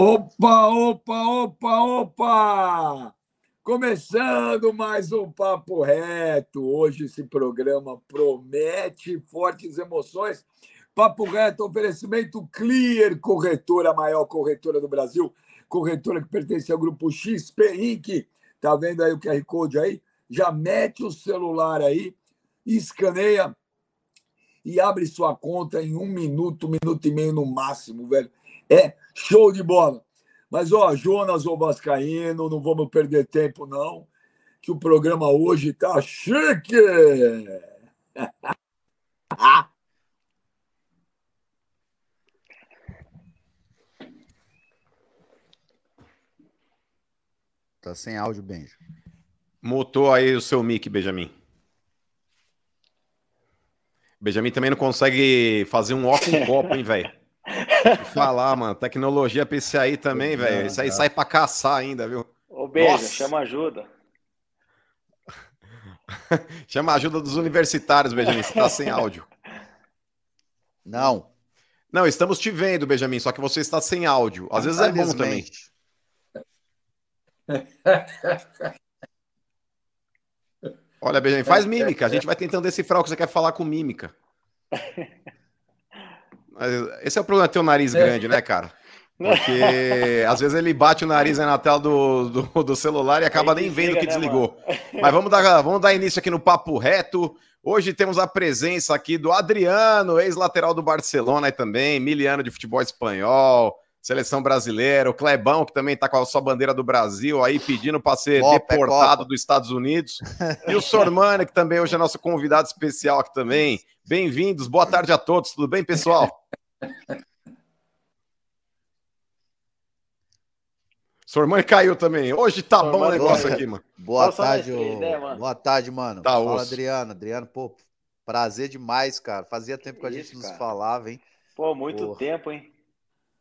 [0.00, 3.14] Opa, opa, opa, opa!
[3.64, 6.64] Começando mais um Papo Reto.
[6.64, 10.46] Hoje esse programa promete fortes emoções.
[10.94, 15.34] Papo Reto, oferecimento Clear, corretora, a maior corretora do Brasil,
[15.68, 18.24] corretora que pertence ao grupo XP Inc.
[18.60, 20.00] Tá vendo aí o QR Code aí?
[20.30, 22.14] Já mete o celular aí,
[22.64, 23.52] escaneia
[24.64, 28.30] e abre sua conta em um minuto, um minuto e meio no máximo, velho.
[28.70, 30.02] É show de bola.
[30.50, 34.06] Mas, ó, Jonas ou Vascaíno, não vamos perder tempo, não,
[34.62, 36.76] que o programa hoje tá chique!
[47.80, 48.76] Tá sem áudio, Benjo.
[49.62, 51.30] Mutou aí o seu mic, Benjamin.
[54.20, 57.17] Benjamin também não consegue fazer um ó com copo, hein, velho?
[58.12, 58.74] Falar, mano.
[58.74, 60.66] Tecnologia PCI também, velho.
[60.66, 62.26] Isso aí sai pra caçar ainda, viu?
[62.48, 63.08] Ô, beijo, Nossa.
[63.08, 63.86] chama ajuda.
[66.66, 68.42] chama ajuda dos universitários, Benjamin.
[68.42, 69.26] Você tá sem áudio.
[70.84, 71.30] Não.
[71.92, 74.48] Não, estamos te vendo, Benjamin, só que você está sem áudio.
[74.52, 75.44] Às vezes é bom também.
[81.00, 82.04] Olha, Benjamin, faz mímica.
[82.06, 84.14] A gente vai tentando decifrar o que você quer falar com mímica.
[87.02, 88.72] Esse é o problema de ter um nariz grande, né, cara?
[89.16, 93.54] Porque às vezes ele bate o nariz na tela do, do, do celular e acaba
[93.54, 94.56] nem vendo que né, desligou.
[94.94, 97.34] Mas vamos dar, vamos dar início aqui no Papo Reto.
[97.62, 102.80] Hoje temos a presença aqui do Adriano, ex-lateral do Barcelona e também, miliano de futebol
[102.80, 107.58] espanhol, seleção brasileira, o Clebão, que também está com a sua bandeira do Brasil aí
[107.58, 110.18] pedindo para ser Copa, é deportado é dos Estados Unidos.
[110.68, 113.80] E o Sormani, que também hoje é nosso convidado especial aqui também.
[114.06, 116.28] Bem-vindos, boa tarde a todos, tudo bem, pessoal?
[121.28, 122.32] Sormani caiu também.
[122.32, 123.84] Hoje tá Sormani, bom o negócio aqui, mano.
[123.98, 125.38] Boa tarde, né, mano?
[125.38, 126.22] Boa tarde, mano.
[126.22, 126.72] Tá Fala, osso.
[126.72, 127.10] Adriano.
[127.10, 127.76] Adriano, pô,
[128.24, 129.44] prazer demais, cara.
[129.44, 131.20] Fazia tempo que a gente nos falava, hein?
[131.54, 132.72] Pô, muito tempo, hein?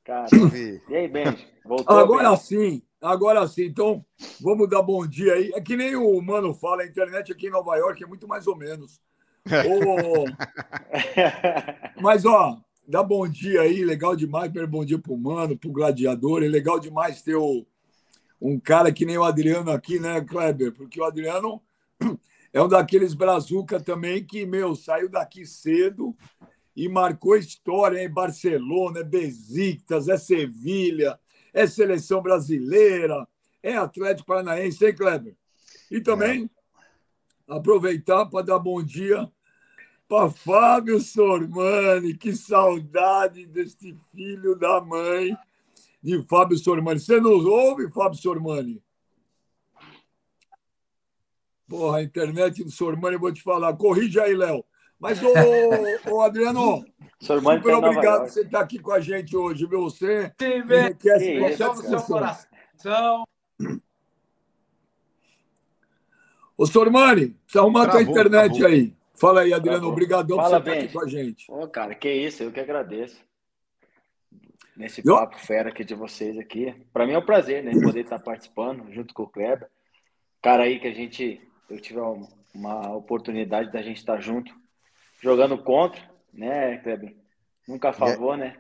[0.08, 0.26] Cara,
[0.90, 1.46] e aí, Benji?
[1.66, 2.44] Voltou, agora Benji?
[2.44, 3.66] sim, agora sim.
[3.66, 4.06] Então,
[4.40, 5.52] vamos dar bom dia aí.
[5.54, 8.48] É que nem o Mano fala, a internet aqui em Nova York é muito mais
[8.48, 9.02] ou menos.
[12.02, 12.58] Mas, ó,
[12.88, 14.46] dá bom dia aí, legal demais.
[14.46, 16.42] Primeiro bom dia pro Mano, pro Gladiador.
[16.42, 17.66] É legal demais ter o,
[18.42, 20.72] um cara que nem o Adriano aqui, né, Kleber?
[20.72, 21.62] Porque o Adriano
[22.54, 26.16] é um daqueles brazuca também que, meu, saiu daqui cedo
[26.78, 31.20] e marcou história em Barcelona, é Besiktas, é Sevilha,
[31.52, 33.28] é seleção brasileira,
[33.64, 35.36] é Atlético Paranaense, hein, Kleber?
[35.90, 36.48] E também
[37.50, 37.56] é.
[37.56, 39.28] aproveitar para dar bom dia
[40.08, 45.36] para Fábio Sormani, que saudade deste filho da mãe
[46.02, 47.00] de Fábio Sormani.
[47.00, 48.84] Você nos ouve, Fábio Sormani?
[51.68, 53.76] Porra, a internet do Sormani, eu vou te falar.
[53.76, 54.64] Corrija aí, Léo.
[55.00, 55.30] Mas, ô,
[56.12, 56.84] ô Adriano,
[57.22, 59.82] super tá obrigado por você estar aqui com a gente hoje, viu?
[59.84, 63.24] Você Sim, enriquece bastante seu coração.
[66.58, 68.68] Ô, Sormani, precisa arrumar a tua internet travou.
[68.68, 68.96] aí.
[69.14, 69.88] Fala aí, Adriano.
[69.88, 71.52] Obrigadão por você estar aqui com a gente.
[71.52, 73.24] Ô, cara, que isso, eu que agradeço.
[74.76, 75.16] Nesse eu...
[75.16, 76.74] papo fera aqui de vocês aqui.
[76.92, 77.72] Para mim é um prazer, né?
[77.72, 79.68] Poder estar participando junto com o Kleber.
[80.42, 81.42] Cara aí que a gente...
[81.70, 82.00] Eu tive
[82.54, 84.54] uma oportunidade da gente estar junto
[85.22, 86.02] jogando contra,
[86.34, 87.16] né, Kleber?
[87.68, 88.38] Nunca a favor, é.
[88.38, 88.58] né?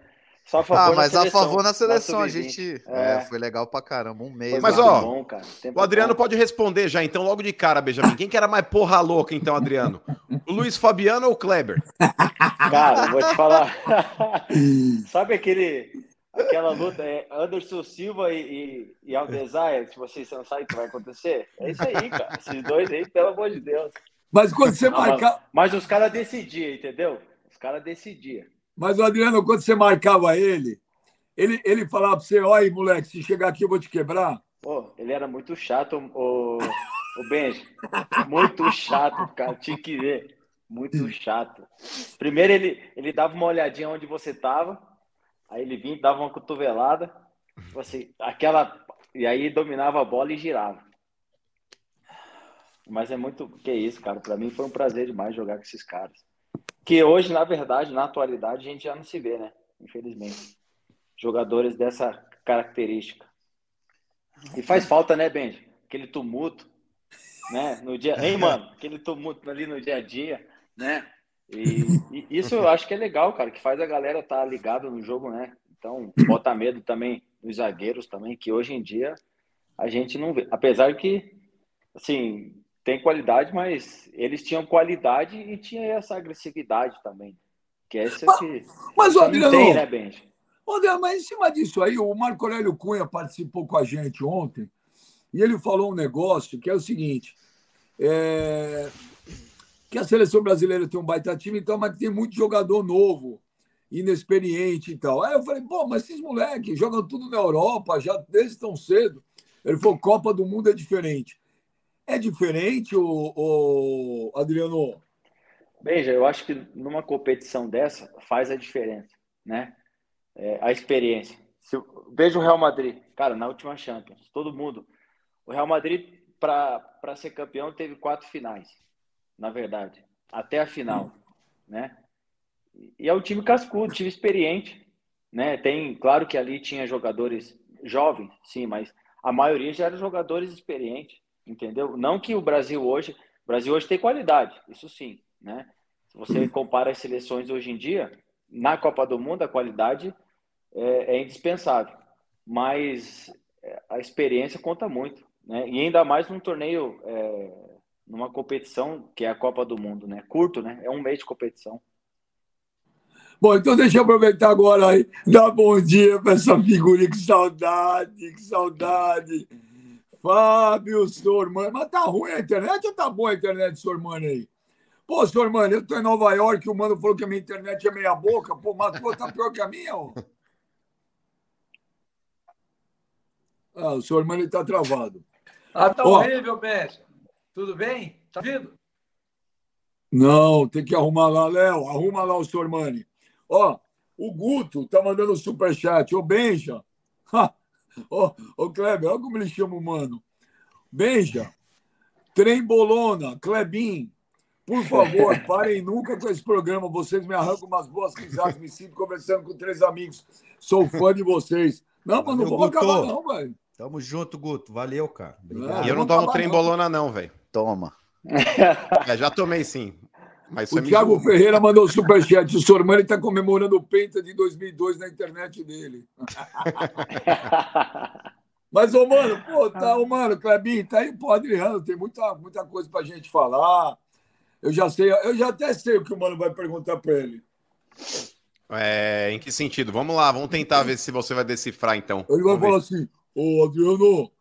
[0.47, 2.81] Só a favor ah, mas a favor na seleção, a gente.
[2.87, 3.17] É.
[3.17, 3.21] é.
[3.21, 4.61] foi legal pra caramba, um mês.
[4.61, 5.27] Mas, ó, bom,
[5.75, 6.17] o Adriano bom.
[6.17, 8.15] pode responder já, então, logo de cara, Benjamin.
[8.15, 10.01] Quem que era mais porra louca, então, Adriano?
[10.47, 11.83] O Luiz Fabiano ou o Kleber?
[12.69, 13.75] Cara, vou te falar.
[15.07, 15.91] Sabe aquele.
[16.33, 20.75] Aquela luta é Anderson Silva e, e, e Aldesaia, se vocês não sabem o que
[20.75, 21.49] vai acontecer?
[21.59, 22.37] É isso aí, cara.
[22.37, 23.91] Esses dois aí, pelo amor de Deus.
[24.31, 25.41] Mas quando você marcava.
[25.53, 27.21] Mas, mas, os caras decidiam, entendeu?
[27.49, 28.45] Os caras decidiam.
[28.75, 30.79] Mas o Adriano, quando você marcava ele,
[31.35, 34.41] ele, ele falava pra você: olha, moleque, se chegar aqui eu vou te quebrar.
[34.61, 37.65] Pô, ele era muito chato, o, o Benji.
[38.27, 39.55] Muito chato, cara.
[39.55, 40.37] Tinha que ver.
[40.69, 41.65] Muito chato.
[42.19, 44.81] Primeiro ele, ele dava uma olhadinha onde você tava,
[45.49, 47.13] aí ele vinha, dava uma cotovelada,
[47.71, 48.77] você, aquela,
[49.15, 50.83] e aí dominava a bola e girava.
[52.89, 53.49] Mas é muito.
[53.63, 54.19] Que isso, cara.
[54.19, 56.17] Para mim foi um prazer demais jogar com esses caras.
[56.85, 59.51] Que hoje, na verdade, na atualidade, a gente já não se vê, né?
[59.81, 60.57] Infelizmente.
[61.15, 62.13] Jogadores dessa
[62.45, 63.25] característica.
[64.55, 65.67] E faz falta, né, Benji?
[65.85, 66.69] Aquele tumulto,
[67.51, 67.81] né?
[67.83, 68.15] No dia.
[68.23, 68.69] Hein, mano?
[68.71, 71.05] Aquele tumulto ali no dia a dia, né?
[71.49, 74.45] E, e, isso eu acho que é legal, cara, que faz a galera estar tá
[74.45, 75.55] ligada no jogo, né?
[75.77, 79.15] Então, bota medo também nos zagueiros também, que hoje em dia
[79.77, 80.47] a gente não vê.
[80.51, 81.35] Apesar que,
[81.95, 82.53] assim,
[82.87, 87.37] tem qualidade, mas eles tinham qualidade e tinha essa agressividade também.
[87.89, 90.23] Que é essa mas, que, mas, que Adriano, tem, né, Benji?
[90.65, 94.71] André, mas em cima disso aí, o Marco Aurélio Cunha participou com a gente ontem
[95.33, 97.35] e ele falou um negócio que é o seguinte:
[97.99, 98.89] é,
[99.89, 103.41] que a seleção brasileira tem um baita time, então, mas tem muito jogador novo,
[103.91, 105.23] inexperiente e tal.
[105.23, 109.21] Aí eu falei, pô, mas esses moleques jogam tudo na Europa, já desde tão cedo.
[109.65, 111.37] Ele falou, Copa do Mundo é diferente.
[112.07, 114.99] É diferente, o, o Adriano?
[115.81, 119.15] Veja, eu acho que numa competição dessa faz a diferença,
[119.45, 119.75] né?
[120.35, 121.37] É, a experiência.
[121.59, 121.77] Se,
[122.15, 124.87] veja o Real Madrid, cara, na última Champions, todo mundo.
[125.45, 128.67] O Real Madrid, para ser campeão, teve quatro finais
[129.37, 131.11] na verdade, até a final,
[131.67, 131.95] né?
[132.97, 134.85] E é um time cascudo, time experiente,
[135.31, 135.57] né?
[135.57, 138.93] Tem, claro que ali tinha jogadores jovens, sim, mas
[139.23, 141.95] a maioria já eram jogadores experientes, entendeu?
[141.97, 143.13] Não que o Brasil hoje,
[143.43, 145.67] o Brasil hoje tem qualidade, isso sim, né?
[146.07, 148.11] Se você compara as seleções hoje em dia,
[148.49, 150.13] na Copa do Mundo a qualidade
[150.73, 151.95] é, é indispensável,
[152.45, 153.31] mas
[153.63, 155.67] é, a experiência conta muito, né?
[155.67, 157.51] E ainda mais num torneio é,
[158.07, 160.23] numa competição que é a Copa do Mundo, né?
[160.27, 160.79] Curto, né?
[160.83, 161.81] É um mês de competição.
[163.39, 168.33] Bom, então deixa eu aproveitar agora aí, dar bom dia para essa figurinha, que saudade,
[168.33, 169.47] que saudade.
[170.27, 174.49] Fábio Sormani, mas tá ruim a internet ou tá boa a internet, Sormani aí?
[175.05, 177.91] Pô, Sormani, eu tô em Nova York, o mano falou que a minha internet é
[177.91, 180.11] meia boca, pô, mas pô, tá pior que a minha, ó.
[183.79, 185.23] Ah, o Sormani tá travado.
[185.71, 186.99] Ah, tá ó, horrível, Benja.
[187.53, 188.19] Tudo bem?
[188.31, 188.73] Tá vindo?
[190.11, 191.87] Não, tem que arrumar lá, Léo.
[191.87, 193.05] Arruma lá o Sormani.
[193.47, 193.77] Ó,
[194.17, 196.15] o Guto tá mandando superchat.
[196.15, 196.83] Ô, Benja.
[198.09, 200.21] Ô, ô, Kleber, olha como ele chama o mano.
[200.91, 201.51] Benja.
[202.33, 204.11] Trem Bolona, Klebin.
[204.65, 206.89] Por favor, parem nunca com esse programa.
[206.89, 208.57] Vocês me arrancam umas boas risadas.
[208.57, 210.25] Me sinto conversando com três amigos.
[210.59, 211.83] Sou fã de vocês.
[212.05, 213.55] Não, mas não vou acabar, não, velho.
[213.77, 214.73] Tamo junto, Guto.
[214.73, 215.37] Valeu, cara.
[215.43, 215.85] Obrigado.
[215.85, 217.31] E eu não tomo trem bolona, não, velho.
[217.51, 217.93] Toma.
[219.07, 219.93] É, já tomei sim.
[220.49, 222.55] Mas o Thiago Ferreira mandou o superchat.
[222.55, 226.07] O Sormani está comemorando o Penta de 2002 na internet dele.
[228.71, 232.65] Mas, ô, mano, pô, tá, ô, mano, Clebinho, tá aí, pô, Adriano, tem muita, muita
[232.65, 233.97] coisa pra gente falar.
[234.61, 237.41] Eu já sei, eu já até sei o que o mano vai perguntar pra ele.
[238.69, 239.91] É, em que sentido?
[239.91, 242.25] Vamos lá, vamos tentar ver se você vai decifrar, então.
[242.29, 244.31] Ele vai falar assim, ô, Adriano,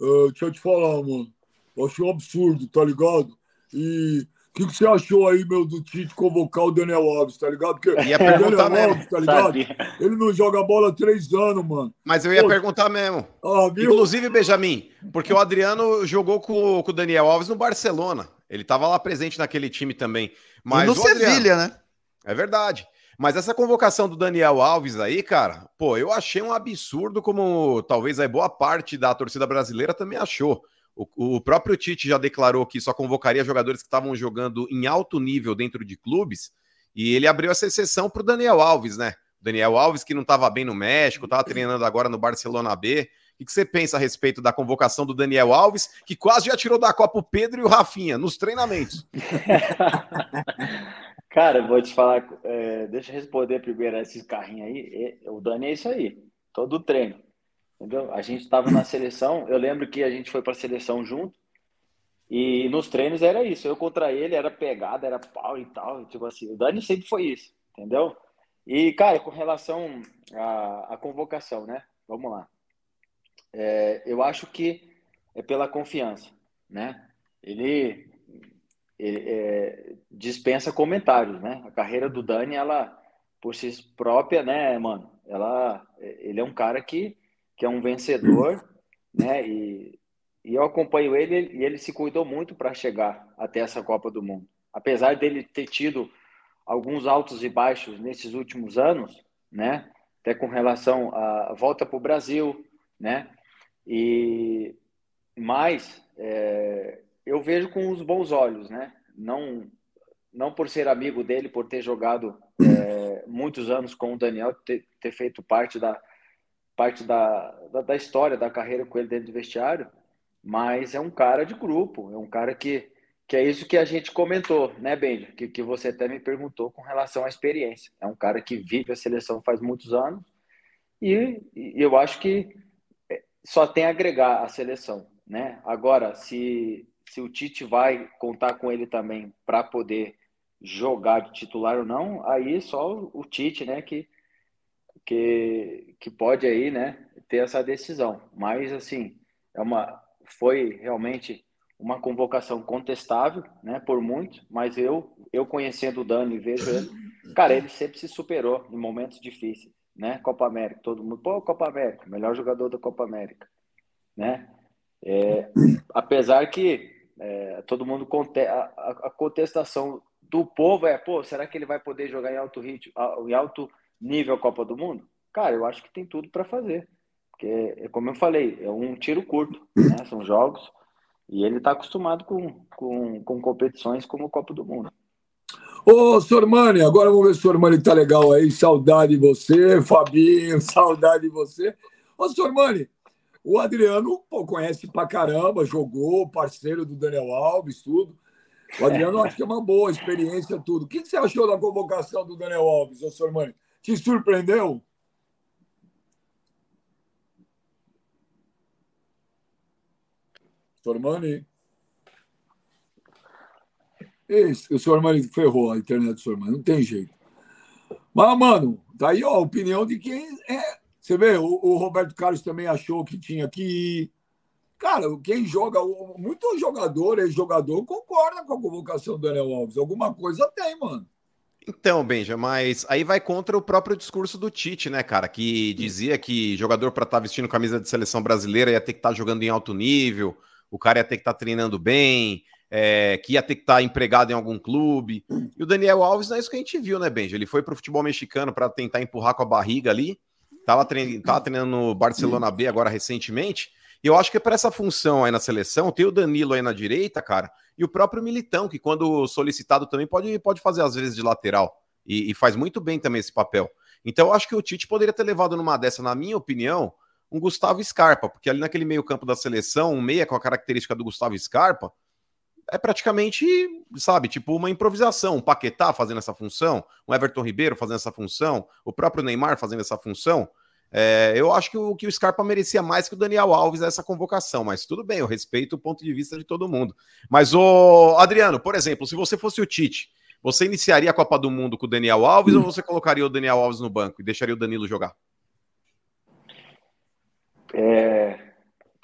[0.00, 1.30] uh, deixa eu te falar, mano.
[1.76, 3.36] Eu achei um absurdo, tá ligado?
[3.72, 7.50] E o que, que, você achou aí, meu, do Tite convocar o Daniel Alves, tá
[7.50, 7.74] ligado?
[7.74, 9.42] Porque ia o Daniel Alves, tá ligado?
[9.46, 9.76] Sabia.
[9.98, 11.92] Ele não joga bola há três anos, mano.
[12.04, 13.26] Mas eu ia Pô, perguntar mesmo.
[13.44, 18.28] Ah, Inclusive, Benjamin, porque o Adriano jogou com, com o Daniel Alves no Barcelona.
[18.48, 20.30] Ele tava lá presente naquele time também.
[20.62, 21.76] Mas e no Sevilha, né?
[22.24, 22.86] É verdade.
[23.18, 28.20] Mas essa convocação do Daniel Alves aí, cara, pô, eu achei um absurdo, como talvez
[28.20, 30.62] a boa parte da torcida brasileira também achou.
[30.96, 35.18] O, o, próprio Tite já declarou que só convocaria jogadores que estavam jogando em alto
[35.18, 36.52] nível dentro de clubes,
[36.94, 39.14] e ele abriu essa exceção para o Daniel Alves, né?
[39.40, 43.08] Daniel Alves, que não estava bem no México, estava treinando agora no Barcelona B.
[43.40, 46.78] O que você pensa a respeito da convocação do Daniel Alves, que quase já tirou
[46.78, 49.04] da Copa o Pedro e o Rafinha nos treinamentos?
[51.28, 55.18] Cara, vou te falar, é, deixa eu responder primeiro esses carrinhos aí.
[55.26, 56.16] O Dani é isso aí,
[56.52, 57.16] todo treino.
[57.84, 58.14] Entendeu?
[58.14, 61.38] A gente estava na seleção, eu lembro que a gente foi para a seleção junto,
[62.30, 63.68] e nos treinos era isso.
[63.68, 66.06] Eu contra ele era pegada, era pau e tal.
[66.06, 68.16] Tipo assim, o Dani sempre foi isso, entendeu?
[68.66, 70.00] E, cara, com relação
[70.32, 71.84] à, à convocação, né?
[72.08, 72.48] Vamos lá.
[73.52, 74.90] É, eu acho que
[75.34, 76.30] é pela confiança,
[76.68, 77.06] né?
[77.42, 78.08] Ele,
[78.98, 81.62] ele é, dispensa comentários, né?
[81.66, 82.98] A carreira do Dani, ela,
[83.42, 85.10] por si própria, né, mano?
[85.26, 87.22] Ela, ele é um cara que
[87.56, 88.68] que é um vencedor,
[89.12, 89.46] né?
[89.46, 89.98] E,
[90.44, 94.22] e eu acompanho ele e ele se cuidou muito para chegar até essa Copa do
[94.22, 94.46] Mundo.
[94.72, 96.10] Apesar dele ter tido
[96.66, 99.90] alguns altos e baixos nesses últimos anos, né?
[100.20, 102.64] Até com relação à volta para o Brasil,
[102.98, 103.30] né?
[103.86, 104.74] E
[105.36, 108.92] mas é, eu vejo com os bons olhos, né?
[109.16, 109.70] Não
[110.32, 114.84] não por ser amigo dele, por ter jogado é, muitos anos com o Daniel, ter,
[115.00, 116.00] ter feito parte da,
[116.76, 119.86] parte da, da, da, história da carreira com ele dentro do vestiário,
[120.42, 122.90] mas é um cara de grupo, é um cara que,
[123.26, 125.32] que é isso que a gente comentou, né, Benja?
[125.32, 127.92] Que, que você até me perguntou com relação à experiência.
[128.00, 130.22] É um cara que vive a seleção faz muitos anos
[131.00, 132.54] E, e eu acho que
[133.10, 135.60] é, só tem a agregar a seleção, né?
[135.64, 140.16] Agora, se, se o Tite vai contar com ele também para poder
[140.60, 144.08] jogar de titular ou não, aí só o Tite, né, que,
[145.04, 148.20] que, que pode aí, né, ter essa decisão.
[148.34, 149.16] Mas, assim,
[149.54, 151.44] é uma, foi realmente
[151.78, 156.88] uma convocação contestável, né, por muito, mas eu, eu conhecendo o Dani, vejo ele,
[157.34, 161.68] cara, ele sempre se superou em momentos difíceis, né, Copa América, todo mundo, pô, Copa
[161.68, 163.48] América, melhor jogador da Copa América,
[164.16, 164.48] né,
[165.04, 165.50] é,
[165.92, 168.08] apesar que é, todo mundo,
[168.48, 172.60] a, a contestação do povo é, pô, será que ele vai poder jogar em alto
[172.60, 172.92] ritmo,
[173.28, 173.70] em alto
[174.00, 175.04] nível Copa do Mundo?
[175.32, 176.88] Cara, eu acho que tem tudo para fazer.
[177.30, 180.04] Porque, é como eu falei, é um tiro curto, né?
[180.08, 180.70] São jogos.
[181.28, 184.92] E ele está acostumado com, com, com competições como a Copa do Mundo.
[185.84, 188.50] Ô, Sormani, agora vamos ver se o Sormani tá legal aí.
[188.50, 191.74] Saudade de você, Fabinho, saudade de você.
[192.16, 192.88] Ô, Sormani,
[193.42, 198.16] o Adriano pô, conhece pra caramba, jogou, parceiro do Daniel Alves, tudo.
[198.80, 200.84] O Adriano acho que é uma boa experiência, tudo.
[200.84, 203.54] O que você achou da convocação do Daniel Alves, ô Sormani?
[203.84, 204.82] Te surpreendeu?
[210.82, 211.46] Sormani?
[214.26, 217.14] Esse, o Sormani ferrou a internet do Sormani, não tem jeito.
[218.14, 220.78] Mas, mano, tá aí ó, a opinião de quem é.
[220.98, 224.10] Você vê, o, o Roberto Carlos também achou que tinha que.
[224.78, 225.80] Cara, quem joga,
[226.16, 229.76] muito jogador, ex-jogador, concorda com a convocação do Daniel Alves.
[229.76, 231.06] Alguma coisa tem, mano.
[231.66, 235.26] Então, Benja, mas aí vai contra o próprio discurso do Tite, né, cara?
[235.26, 238.98] Que dizia que jogador para estar tá vestindo camisa de seleção brasileira ia ter que
[238.98, 240.36] estar tá jogando em alto nível,
[240.70, 243.76] o cara ia ter que estar tá treinando bem, é, que ia ter que estar
[243.76, 245.24] tá empregado em algum clube.
[245.56, 247.36] E o Daniel Alves não é isso que a gente viu, né, Benja?
[247.36, 250.18] Ele foi para o futebol mexicano para tentar empurrar com a barriga ali.
[250.66, 251.20] Tava, trein...
[251.20, 253.70] Tava treinando no Barcelona B agora recentemente.
[254.04, 256.60] E eu acho que é para essa função aí na seleção, tem o Danilo aí
[256.60, 260.94] na direita, cara, e o próprio Militão, que quando solicitado também pode, pode fazer às
[260.94, 261.74] vezes de lateral.
[262.06, 263.70] E, e faz muito bem também esse papel.
[264.04, 266.92] Então eu acho que o Tite poderia ter levado numa dessa, na minha opinião,
[267.32, 271.02] um Gustavo Scarpa, porque ali naquele meio-campo da seleção, um meia com a característica do
[271.02, 271.90] Gustavo Scarpa,
[272.70, 273.46] é praticamente,
[273.96, 275.36] sabe, tipo uma improvisação.
[275.36, 279.80] Um Paquetá fazendo essa função, um Everton Ribeiro fazendo essa função, o próprio Neymar fazendo
[279.80, 280.46] essa função.
[280.96, 284.00] É, eu acho que o, que o Scarpa merecia mais que o Daniel Alves essa
[284.00, 286.94] convocação, mas tudo bem, eu respeito o ponto de vista de todo mundo.
[287.28, 291.50] Mas, o Adriano, por exemplo, se você fosse o Tite, você iniciaria a Copa do
[291.50, 292.58] Mundo com o Daniel Alves hum.
[292.58, 295.16] ou você colocaria o Daniel Alves no banco e deixaria o Danilo jogar?
[297.72, 298.52] É,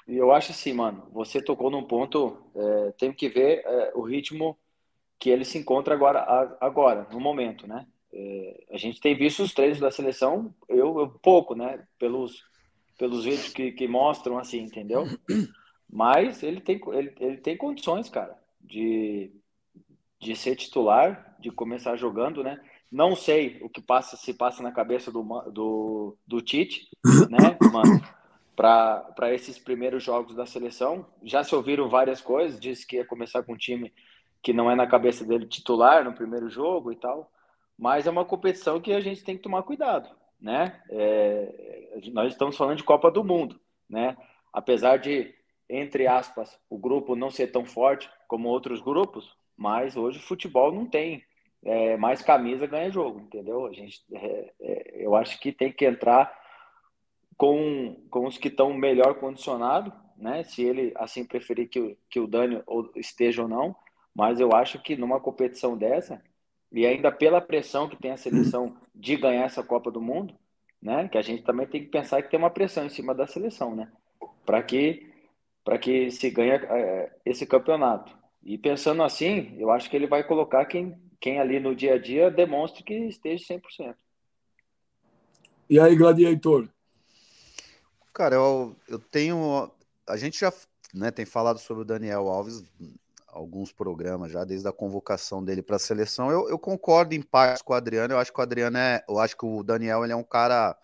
[0.07, 4.57] eu acho assim, mano, você tocou num ponto, é, tem que ver é, o ritmo
[5.19, 7.85] que ele se encontra agora, agora, no momento, né?
[8.13, 11.85] É, a gente tem visto os treinos da seleção, eu, eu pouco, né?
[11.97, 12.43] Pelos,
[12.97, 15.05] pelos vídeos que, que mostram assim, entendeu?
[15.89, 19.31] Mas ele tem, ele, ele tem condições, cara, de,
[20.19, 22.59] de ser titular, de começar jogando, né?
[22.91, 26.89] Não sei o que passa se passa na cabeça do, do, do Tite,
[27.29, 28.01] né, mano?
[28.55, 31.07] Para esses primeiros jogos da seleção.
[31.23, 33.91] Já se ouviram várias coisas, disse que ia começar com um time
[34.43, 37.31] que não é na cabeça dele titular no primeiro jogo e tal
[37.81, 40.07] mas é uma competição que a gente tem que tomar cuidado,
[40.39, 40.79] né?
[40.87, 43.59] É, nós estamos falando de Copa do Mundo,
[43.89, 44.15] né?
[44.53, 45.33] Apesar de,
[45.67, 50.71] entre aspas, o grupo não ser tão forte como outros grupos, mas hoje o futebol
[50.71, 51.23] não tem
[51.63, 53.65] é, mais camisa ganha jogo, entendeu?
[53.65, 56.31] A gente, é, é eu acho que tem que entrar
[57.35, 60.43] com, com os que estão melhor condicionados, né?
[60.43, 62.61] Se ele assim preferir que, que o Dani
[62.95, 63.75] esteja ou não,
[64.13, 66.21] mas eu acho que numa competição dessa
[66.71, 70.33] e ainda pela pressão que tem a seleção de ganhar essa Copa do Mundo,
[70.81, 71.07] né?
[71.09, 73.75] Que a gente também tem que pensar que tem uma pressão em cima da seleção,
[73.75, 73.91] né?
[74.45, 75.09] Para que
[75.63, 78.17] para que se ganhe é, esse campeonato.
[78.43, 81.97] E pensando assim, eu acho que ele vai colocar quem quem ali no dia a
[81.99, 83.95] dia demonstre que esteja 100%.
[85.69, 86.67] E aí, Gladiator?
[88.11, 89.71] Cara, eu, eu tenho.
[90.07, 90.51] A gente já
[90.93, 92.63] né, tem falado sobre o Daniel Alves
[93.31, 96.29] alguns programas já, desde a convocação dele para a seleção.
[96.29, 98.13] Eu, eu, concordo em parte com o Adriano.
[98.13, 99.03] Eu acho que o Adriano é.
[99.07, 100.77] Eu acho que o Daniel ele é um cara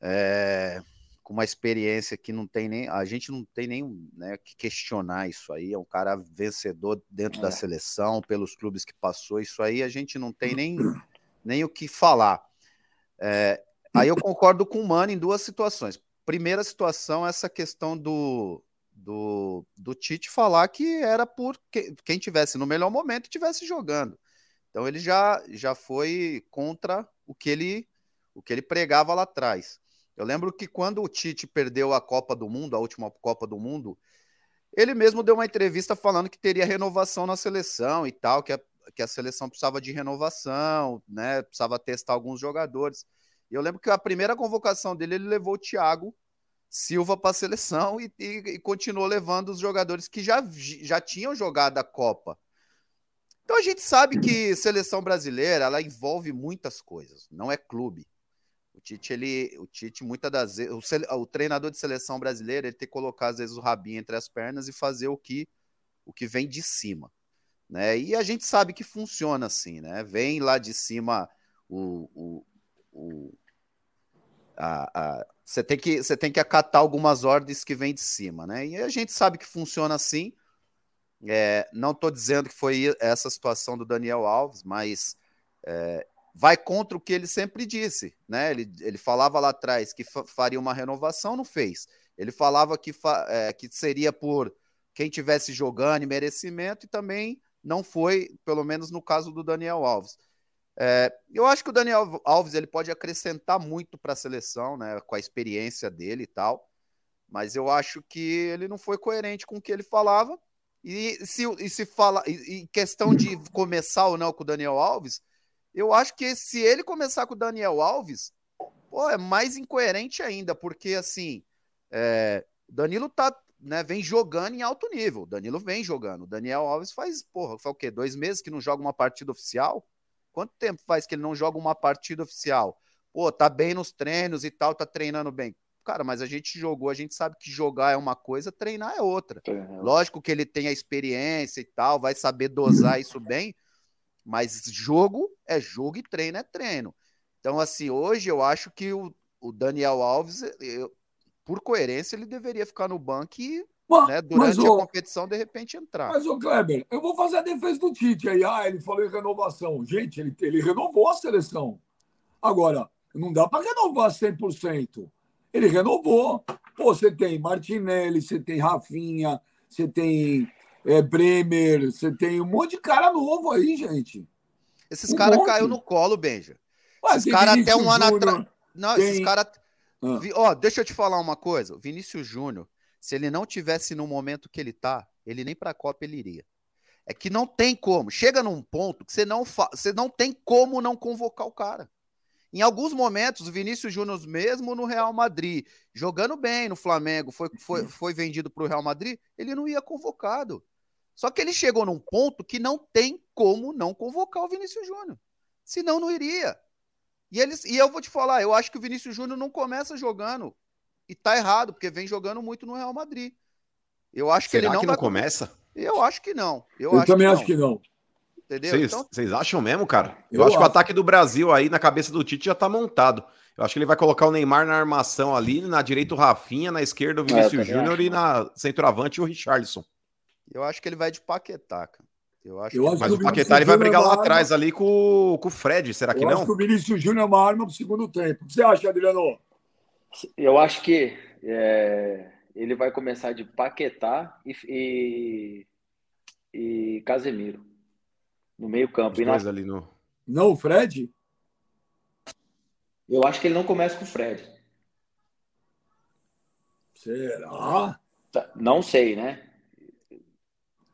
[0.00, 0.82] é,
[1.22, 2.88] com uma experiência que não tem nem.
[2.88, 5.72] A gente não tem nem né, que questionar isso aí.
[5.72, 7.42] É um cara vencedor dentro é.
[7.42, 9.40] da seleção, pelos clubes que passou.
[9.40, 10.76] Isso aí a gente não tem nem,
[11.44, 12.42] nem o que falar.
[13.18, 13.62] É,
[13.94, 16.00] aí eu concordo com o Mano em duas situações.
[16.26, 18.62] Primeira situação, essa questão do,
[19.00, 24.18] do, do Tite falar que era por que, quem tivesse no melhor momento tivesse jogando.
[24.70, 27.88] Então ele já, já foi contra o que ele
[28.32, 29.80] o que ele pregava lá atrás.
[30.16, 33.58] Eu lembro que quando o Tite perdeu a Copa do Mundo, a última Copa do
[33.58, 33.98] Mundo,
[34.76, 38.60] ele mesmo deu uma entrevista falando que teria renovação na seleção e tal, que a,
[38.94, 41.42] que a seleção precisava de renovação, né?
[41.42, 43.04] Precisava testar alguns jogadores.
[43.50, 46.14] E eu lembro que a primeira convocação dele, ele levou o Thiago
[46.70, 48.24] Silva para a seleção e, e,
[48.54, 50.40] e, continuou levando os jogadores que já,
[50.82, 52.38] já tinham jogado a Copa.
[53.42, 58.06] Então a gente sabe que seleção brasileira ela envolve muitas coisas, não é clube.
[58.72, 62.76] O Tite, ele, o Tite, muitas das vezes, o, o, treinador de seleção brasileira, ele
[62.76, 65.48] tem que colocar às vezes o rabinho entre as pernas e fazer o que
[66.04, 67.12] o que vem de cima,
[67.68, 67.98] né?
[67.98, 70.02] E a gente sabe que funciona assim, né?
[70.04, 71.28] Vem lá de cima
[71.68, 72.46] o, o,
[72.92, 73.38] o
[75.44, 78.66] você tem que você tem que acatar algumas ordens que vêm de cima, né?
[78.66, 80.32] E a gente sabe que funciona assim.
[81.26, 85.16] É, não estou dizendo que foi essa situação do Daniel Alves, mas
[85.66, 88.50] é, vai contra o que ele sempre disse, né?
[88.50, 91.86] Ele, ele falava lá atrás que faria uma renovação, não fez.
[92.16, 92.94] Ele falava que,
[93.28, 94.54] é, que seria por
[94.94, 99.84] quem tivesse jogando e merecimento, e também não foi, pelo menos no caso do Daniel
[99.84, 100.16] Alves.
[100.82, 104.98] É, eu acho que o Daniel Alves ele pode acrescentar muito para a seleção, né?
[105.02, 106.66] Com a experiência dele e tal.
[107.28, 110.38] Mas eu acho que ele não foi coerente com o que ele falava.
[110.82, 114.78] E se, e se fala, e, e questão de começar ou não com o Daniel
[114.78, 115.20] Alves,
[115.74, 118.32] eu acho que se ele começar com o Daniel Alves,
[118.88, 121.44] pô, é mais incoerente ainda, porque assim,
[121.90, 125.26] é, Danilo tá, né, vem jogando em alto nível.
[125.26, 126.22] Danilo vem jogando.
[126.22, 127.90] O Daniel Alves faz, porra, foi o quê?
[127.90, 129.86] Dois meses que não joga uma partida oficial?
[130.32, 132.80] Quanto tempo faz que ele não joga uma partida oficial?
[133.12, 135.54] Pô, tá bem nos treinos e tal, tá treinando bem.
[135.84, 139.02] Cara, mas a gente jogou, a gente sabe que jogar é uma coisa, treinar é
[139.02, 139.40] outra.
[139.46, 139.52] É.
[139.80, 143.54] Lógico que ele tem a experiência e tal, vai saber dosar isso bem,
[144.24, 146.94] mas jogo é jogo e treino é treino.
[147.40, 150.94] Então, assim, hoje eu acho que o, o Daniel Alves, eu,
[151.44, 155.76] por coerência, ele deveria ficar no banco e mas, né, durante a competição, de repente,
[155.76, 156.08] entrar.
[156.08, 158.44] Mas, ô Kleber, eu vou fazer a defesa do Tite aí.
[158.44, 159.84] Ah, ele falou em renovação.
[159.84, 161.80] Gente, ele, ele renovou a seleção.
[162.40, 165.10] Agora, não dá para renovar 100%.
[165.52, 166.44] Ele renovou.
[166.76, 170.48] Pô, você tem Martinelli, você tem Rafinha, você tem
[170.86, 174.26] é, Bremer, você tem um monte de cara novo aí, gente.
[174.88, 176.56] Esses um caras caiu no colo, Benja.
[177.04, 178.46] Ué, esses caras até um ano atrás.
[178.74, 179.08] Não, tem...
[179.08, 179.46] esses caras.
[180.02, 180.20] Ah.
[180.34, 181.74] Ó, deixa eu te falar uma coisa.
[181.74, 182.68] O Vinícius Júnior,
[183.00, 186.46] se ele não tivesse no momento que ele tá, ele nem pra Copa ele iria.
[187.06, 188.10] É que não tem como.
[188.10, 191.90] Chega num ponto que você não, você não tem como não convocar o cara.
[192.52, 197.48] Em alguns momentos, o Vinícius Júnior, mesmo no Real Madrid, jogando bem no Flamengo, foi,
[197.58, 200.62] foi, foi vendido para o Real Madrid, ele não ia convocado.
[201.14, 205.18] Só que ele chegou num ponto que não tem como não convocar o Vinícius Júnior.
[205.64, 206.58] Senão não iria.
[207.30, 209.96] E, eles, e eu vou te falar, eu acho que o Vinícius Júnior não começa
[209.96, 210.54] jogando.
[211.10, 213.32] E tá errado, porque vem jogando muito no Real Madrid.
[214.14, 215.50] Eu acho Será que ele não que não começa?
[215.74, 216.64] Eu acho que não.
[216.78, 217.80] Eu, eu acho também que acho que não.
[218.38, 218.88] Entendeu?
[218.88, 219.40] Vocês então...
[219.40, 220.16] acham mesmo, cara?
[220.30, 222.54] Eu, eu acho, acho que o ataque do Brasil aí na cabeça do Tite já
[222.54, 223.24] tá montado.
[223.58, 226.70] Eu acho que ele vai colocar o Neymar na armação ali, na direita o Rafinha,
[226.70, 229.84] na esquerda o Vinícius é, Júnior e na centroavante o Richarlison.
[230.54, 232.08] Eu acho que ele vai de Paquetá, cara.
[232.44, 232.88] Eu acho eu que...
[232.88, 235.50] Acho Mas que o Paquetá ele vai brigar é lá atrás ali com, com o
[235.50, 236.30] Fred, será que eu não?
[236.30, 238.44] Eu acho que o Vinícius Júnior é uma arma pro segundo tempo.
[238.44, 239.40] O que você acha, Adriano?
[240.36, 245.66] Eu acho que é, ele vai começar de Paquetá e, e,
[246.52, 247.64] e Casemiro
[248.58, 249.20] no meio campo.
[249.24, 249.34] na...
[249.34, 249.88] ali no...
[250.26, 251.10] Não, o Fred?
[253.08, 254.48] Eu acho que ele não começa com o Fred.
[256.94, 257.98] Será?
[258.30, 259.50] Tá, não sei, né?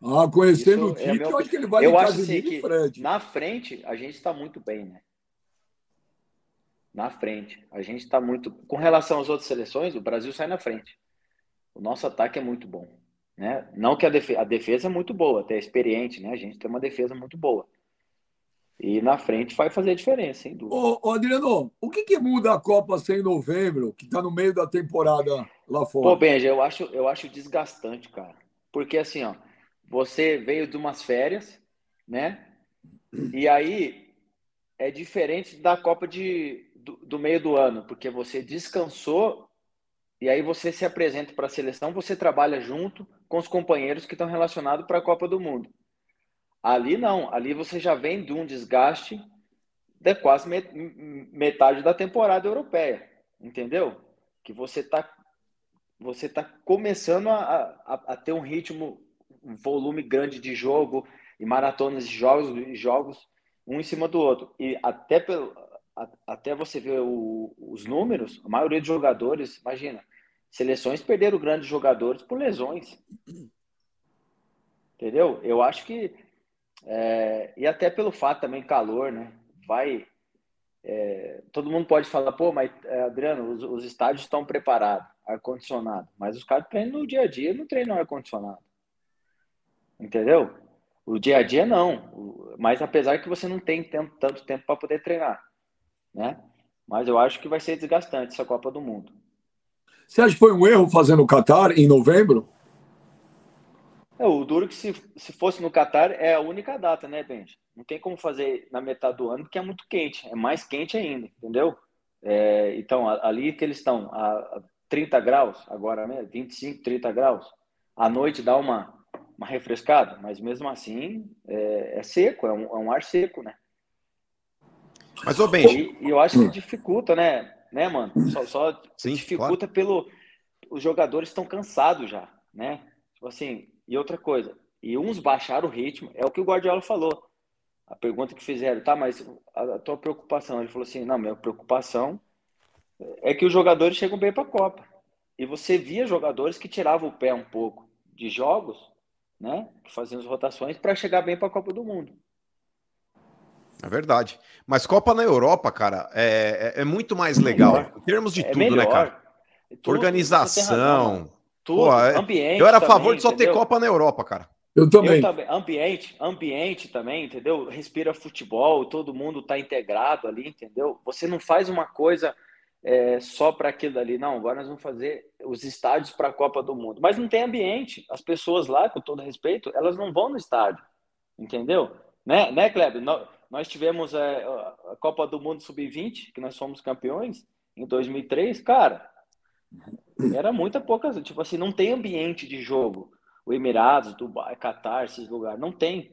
[0.00, 1.30] Ah, conhecendo Isso o é Tite, é meu...
[1.30, 3.00] eu acho que ele vai eu acho assim que Fred.
[3.02, 5.00] Na frente, a gente está muito bem, né?
[6.96, 7.62] Na frente.
[7.70, 8.50] A gente está muito.
[8.50, 10.98] Com relação às outras seleções, o Brasil sai na frente.
[11.74, 12.88] O nosso ataque é muito bom.
[13.36, 13.68] Né?
[13.76, 16.30] Não que a defesa, a defesa é muito boa, até experiente, né?
[16.32, 17.68] A gente tem uma defesa muito boa.
[18.80, 20.74] E na frente vai fazer diferença, sem dúvida.
[20.74, 24.30] Ô, ô Adriano, o que, que muda a Copa ser em novembro, que está no
[24.30, 26.08] meio da temporada lá fora?
[26.08, 28.36] Pô, Benja, eu acho, eu acho desgastante, cara.
[28.72, 29.34] Porque assim, ó,
[29.86, 31.60] você veio de umas férias,
[32.08, 32.46] né?
[33.34, 34.14] E aí
[34.78, 39.50] é diferente da Copa de, do, do meio do ano, porque você descansou
[40.20, 44.14] e aí você se apresenta para a seleção, você trabalha junto com os companheiros que
[44.14, 45.68] estão relacionados para a Copa do Mundo.
[46.62, 49.20] Ali não, ali você já vem de um desgaste
[50.00, 50.48] de quase
[51.32, 54.00] metade da temporada europeia, entendeu?
[54.44, 55.12] Que você está
[55.98, 57.40] você tá começando a,
[57.86, 59.02] a, a ter um ritmo
[59.42, 61.06] um volume grande de jogo
[61.40, 63.28] e maratonas de jogos, jogos
[63.66, 64.54] um em cima do outro.
[64.58, 65.52] E até pelo,
[66.26, 70.04] até você ver o, os números, a maioria dos jogadores, imagina,
[70.50, 72.98] seleções perderam grandes jogadores por lesões.
[74.94, 75.40] Entendeu?
[75.42, 76.14] Eu acho que.
[76.84, 79.32] É, e até pelo fato também, calor, né?
[79.66, 80.06] Vai.
[80.84, 86.08] É, todo mundo pode falar, pô, mas é, Adriano, os, os estádios estão preparados, ar-condicionado.
[86.16, 88.58] Mas os caras treinam no dia a dia não treinam ar-condicionado.
[89.98, 90.54] Entendeu?
[91.04, 92.54] O dia a dia não.
[92.58, 95.45] Mas apesar que você não tem tanto tempo para poder treinar.
[96.16, 96.38] Né?
[96.88, 99.12] Mas eu acho que vai ser desgastante essa Copa do Mundo.
[100.08, 102.48] Você acha que foi um erro fazendo o Qatar em novembro?
[104.18, 107.58] É, o duro que se, se fosse no Catar é a única data, né, Benji?
[107.76, 110.96] Não tem como fazer na metade do ano porque é muito quente, é mais quente
[110.96, 111.76] ainda, entendeu?
[112.22, 117.46] É, então, ali que eles estão, a 30 graus, agora, né, 25, 30 graus,
[117.94, 118.94] à noite dá uma,
[119.36, 123.54] uma refrescada, mas mesmo assim é, é seco, é um, é um, ar seco, né?
[125.24, 125.96] Mas, ô Benji...
[126.00, 128.12] E, eu acho que dificulta, né, né mano?
[128.30, 129.72] Só, só Sim, dificulta claro.
[129.72, 130.10] pelo...
[130.70, 132.80] Os jogadores estão cansados já, né?
[133.14, 136.82] Tipo assim, e outra coisa, e uns baixaram o ritmo, é o que o Guardiola
[136.82, 137.26] falou.
[137.86, 139.24] A pergunta que fizeram, tá, mas
[139.54, 140.60] a, tua preocupação?
[140.60, 142.20] Ele falou assim: não, minha preocupação
[143.22, 144.84] é que os jogadores chegam bem para a Copa.
[145.38, 148.78] E você via jogadores que tiravam o pé um pouco de jogos,
[149.38, 152.12] né, que faziam as rotações para chegar bem para a Copa do Mundo.
[153.82, 154.38] É verdade.
[154.66, 157.92] Mas Copa na Europa, cara, é, é, é muito mais legal.
[157.96, 158.84] Em termos de é tudo, né, melhor.
[158.86, 159.22] né, cara?
[159.82, 161.30] Tudo, Organização,
[161.62, 162.60] tudo, Pô, é, ambiente.
[162.60, 163.52] Eu era a favor de só entendeu?
[163.52, 164.48] ter Copa na Europa, cara.
[164.74, 165.16] Eu também.
[165.16, 165.46] Eu também.
[165.48, 167.68] Ambiente, ambiente também, entendeu?
[167.68, 171.00] Respira futebol, todo mundo tá integrado ali, entendeu?
[171.04, 172.34] Você não faz uma coisa
[172.84, 174.18] é, só para aquilo ali.
[174.18, 177.00] Não, agora nós vamos fazer os estádios para a Copa do Mundo.
[177.00, 178.04] Mas não tem ambiente.
[178.10, 180.84] As pessoas lá, com todo respeito, elas não vão no estádio,
[181.38, 181.90] entendeu?
[182.24, 183.02] Né, né Kleber?
[183.56, 188.60] Nós tivemos é, a Copa do Mundo Sub-20, que nós fomos campeões em 2003.
[188.60, 189.10] Cara,
[190.34, 193.10] era muita pouca, tipo assim, não tem ambiente de jogo.
[193.46, 196.12] O Emirados, Dubai, Qatar, esses lugares, não tem,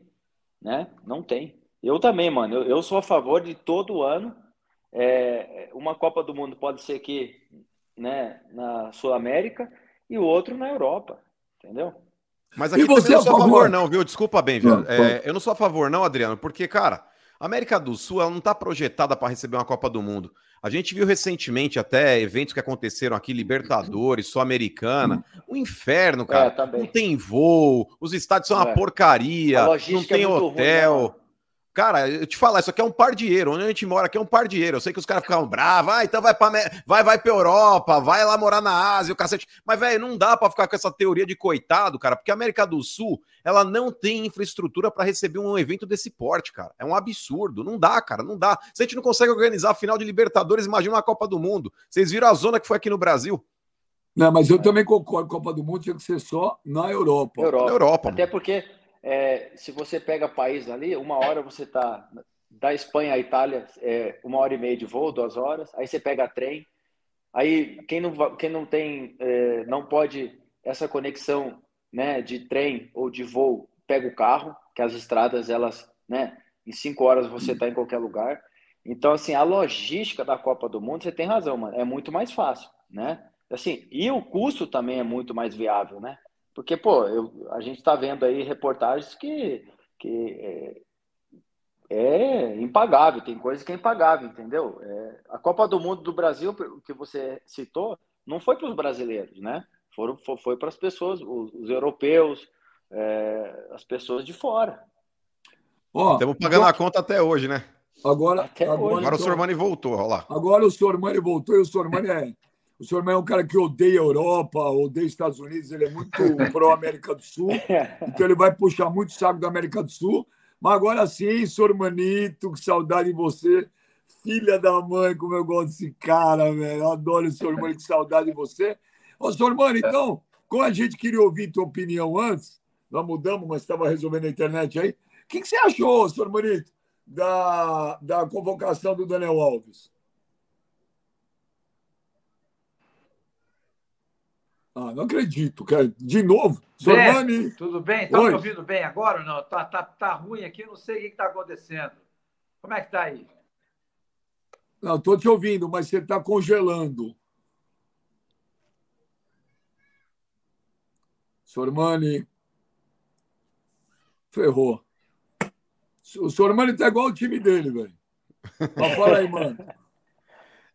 [0.62, 0.88] né?
[1.06, 1.60] Não tem.
[1.84, 4.34] Eu também, mano, eu, eu sou a favor de todo ano
[4.94, 7.36] é, uma Copa do Mundo pode ser aqui,
[7.98, 9.70] né, na Sul América
[10.10, 11.20] e o outro na Europa,
[11.62, 11.94] entendeu?
[12.56, 14.02] Mas aqui e você eu não sou a favor, não, viu?
[14.02, 14.86] Desculpa bem, viu?
[14.88, 17.12] É, eu não sou a favor, não, Adriano, porque, cara,
[17.44, 20.34] a América do Sul ela não está projetada para receber uma Copa do Mundo.
[20.62, 25.26] A gente viu recentemente até eventos que aconteceram aqui, Libertadores, Sul-Americana.
[25.46, 26.46] Um inferno, cara.
[26.46, 28.64] É, tá não tem voo, os estádios são é.
[28.64, 30.98] uma porcaria, não tem é hotel.
[31.00, 31.23] Ruim, né,
[31.74, 33.54] Cara, eu te falar, isso aqui é um par de euro.
[33.54, 34.78] Onde a gente mora aqui é um par de euro.
[34.78, 38.00] Eu sei que os caras ficam bravos, ah, então vai para vai, vai pra Europa,
[38.00, 39.48] vai lá morar na Ásia, o cacete.
[39.66, 42.68] Mas, velho, não dá para ficar com essa teoria de coitado, cara, porque a América
[42.68, 46.72] do Sul, ela não tem infraestrutura para receber um evento desse porte, cara.
[46.78, 47.64] É um absurdo.
[47.64, 48.58] Não dá, cara, não dá.
[48.72, 51.74] Se a gente não consegue organizar a final de Libertadores, imagina uma Copa do Mundo.
[51.90, 53.44] Vocês viram a zona que foi aqui no Brasil?
[54.16, 55.28] Não, mas eu também concordo.
[55.28, 57.42] Copa do Mundo tinha que ser só na Europa.
[57.42, 57.66] Europa.
[57.66, 58.10] Na Europa.
[58.10, 58.64] Até porque
[59.04, 62.10] é, se você pega país ali, uma hora você está
[62.50, 65.74] da Espanha à Itália, é, uma hora e meia de voo, duas horas.
[65.76, 66.66] Aí você pega trem.
[67.34, 71.62] Aí quem não, quem não tem, é, não pode essa conexão
[71.92, 76.72] né, de trem ou de voo, pega o carro, que as estradas, elas, né, em
[76.72, 78.42] cinco horas você está em qualquer lugar.
[78.86, 82.32] Então, assim, a logística da Copa do Mundo, você tem razão, mano, é muito mais
[82.32, 83.24] fácil, né?
[83.50, 86.18] Assim, e o custo também é muito mais viável, né?
[86.54, 89.68] Porque, pô, eu, a gente está vendo aí reportagens que,
[90.00, 90.82] que é,
[91.90, 94.80] é, impagável, tem coisa que é impagável, entendeu?
[94.82, 99.40] É, a Copa do Mundo do Brasil, que você citou, não foi para os brasileiros,
[99.40, 99.64] né?
[99.96, 102.48] Foram, foi, foi para as pessoas, os, os europeus,
[102.92, 104.84] é, as pessoas de fora.
[105.94, 107.64] Ó, Estamos pagando a conta até hoje, né?
[108.04, 110.26] Agora, agora, agora então, o Sormani voltou, olha lá.
[110.30, 112.34] Agora o Sormani voltou e o Sormani é
[112.84, 115.90] o senhor é um cara que odeia a Europa, odeia os Estados Unidos, ele é
[115.90, 116.12] muito
[116.52, 117.50] pró-América do Sul,
[118.06, 120.28] então ele vai puxar muito saco da América do Sul.
[120.60, 123.70] Mas agora sim, senhor Manito, que saudade de você.
[124.22, 126.82] Filha da mãe, como eu gosto desse cara, velho.
[126.84, 128.78] Eu adoro o senhor Mani, que saudade de você.
[129.18, 133.62] Ô, senhor Mani, então, como a gente queria ouvir tua opinião antes, nós mudamos, mas
[133.62, 134.90] estava resolvendo a internet aí.
[134.90, 134.96] O
[135.30, 136.72] que, que você achou, senhor Manito,
[137.08, 139.93] da, da convocação do Daniel Alves?
[144.76, 145.88] Ah, não acredito, cara.
[145.98, 146.62] De novo.
[146.78, 147.52] Sormani.
[147.52, 148.06] Tudo bem?
[148.06, 149.44] Está me ouvindo bem agora ou não?
[149.44, 151.92] Tá, tá, tá ruim aqui, não sei o que está acontecendo.
[152.62, 153.28] Como é que está aí?
[154.82, 157.16] Não, estou te ouvindo, mas você está congelando.
[161.46, 162.28] Sormani.
[164.32, 164.84] Ferrou.
[166.20, 167.98] O Sormani está igual o time dele, velho.
[168.76, 169.58] Mas fala aí, mano.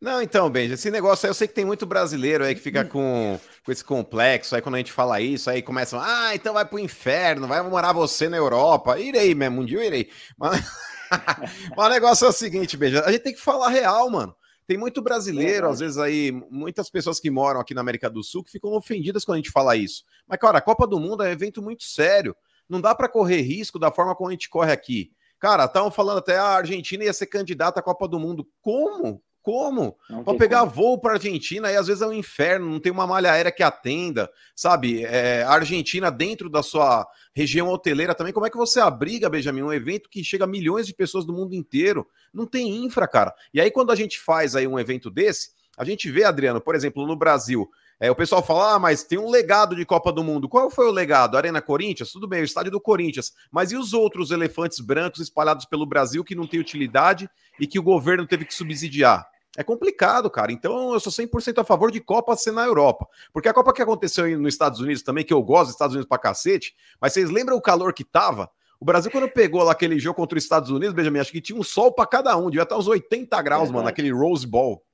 [0.00, 2.84] Não, então, Benja, esse negócio aí, eu sei que tem muito brasileiro aí que fica
[2.84, 6.64] com, com esse complexo, aí quando a gente fala isso, aí começam, ah, então vai
[6.64, 8.98] pro inferno, vai morar você na Europa.
[8.98, 10.08] Irei mesmo, um dia eu irei.
[10.36, 10.64] Mas,
[11.76, 14.34] Mas o negócio é o seguinte, Benja, a gente tem que falar real, mano.
[14.66, 18.22] Tem muito brasileiro, é, às vezes aí, muitas pessoas que moram aqui na América do
[18.22, 20.04] Sul que ficam ofendidas quando a gente fala isso.
[20.26, 22.36] Mas, cara, a Copa do Mundo é um evento muito sério.
[22.68, 25.10] Não dá para correr risco da forma como a gente corre aqui.
[25.38, 28.46] Cara, estavam falando até a Argentina ia ser candidata à Copa do Mundo.
[28.60, 29.22] Como?
[29.42, 29.96] Como?
[30.24, 30.72] Para pegar como.
[30.72, 33.62] voo para Argentina, aí às vezes é um inferno, não tem uma malha aérea que
[33.62, 35.04] atenda, sabe?
[35.04, 39.62] É, a Argentina dentro da sua região hoteleira também, como é que você abriga, Benjamin,
[39.62, 42.06] um evento que chega a milhões de pessoas do mundo inteiro?
[42.32, 43.34] Não tem infra, cara.
[43.54, 46.74] E aí quando a gente faz aí um evento desse, a gente vê, Adriano, por
[46.74, 47.68] exemplo, no Brasil,
[48.00, 50.48] é, o pessoal fala, ah, mas tem um legado de Copa do Mundo.
[50.48, 51.36] Qual foi o legado?
[51.36, 52.12] Arena Corinthians?
[52.12, 53.32] Tudo bem, o estádio do Corinthians.
[53.50, 57.78] Mas e os outros elefantes brancos espalhados pelo Brasil que não têm utilidade e que
[57.78, 59.26] o governo teve que subsidiar?
[59.56, 60.52] É complicado, cara.
[60.52, 63.08] Então eu sou 100% a favor de Copa ser na Europa.
[63.32, 65.94] Porque a Copa que aconteceu aí nos Estados Unidos também, que eu gosto dos Estados
[65.94, 68.48] Unidos pra cacete, mas vocês lembram o calor que tava?
[68.80, 71.58] O Brasil, quando pegou lá aquele jogo contra os Estados Unidos, Benjamin, acho que tinha
[71.58, 74.84] um sol para cada um, devia estar uns 80 graus, é mano, naquele Rose Bowl.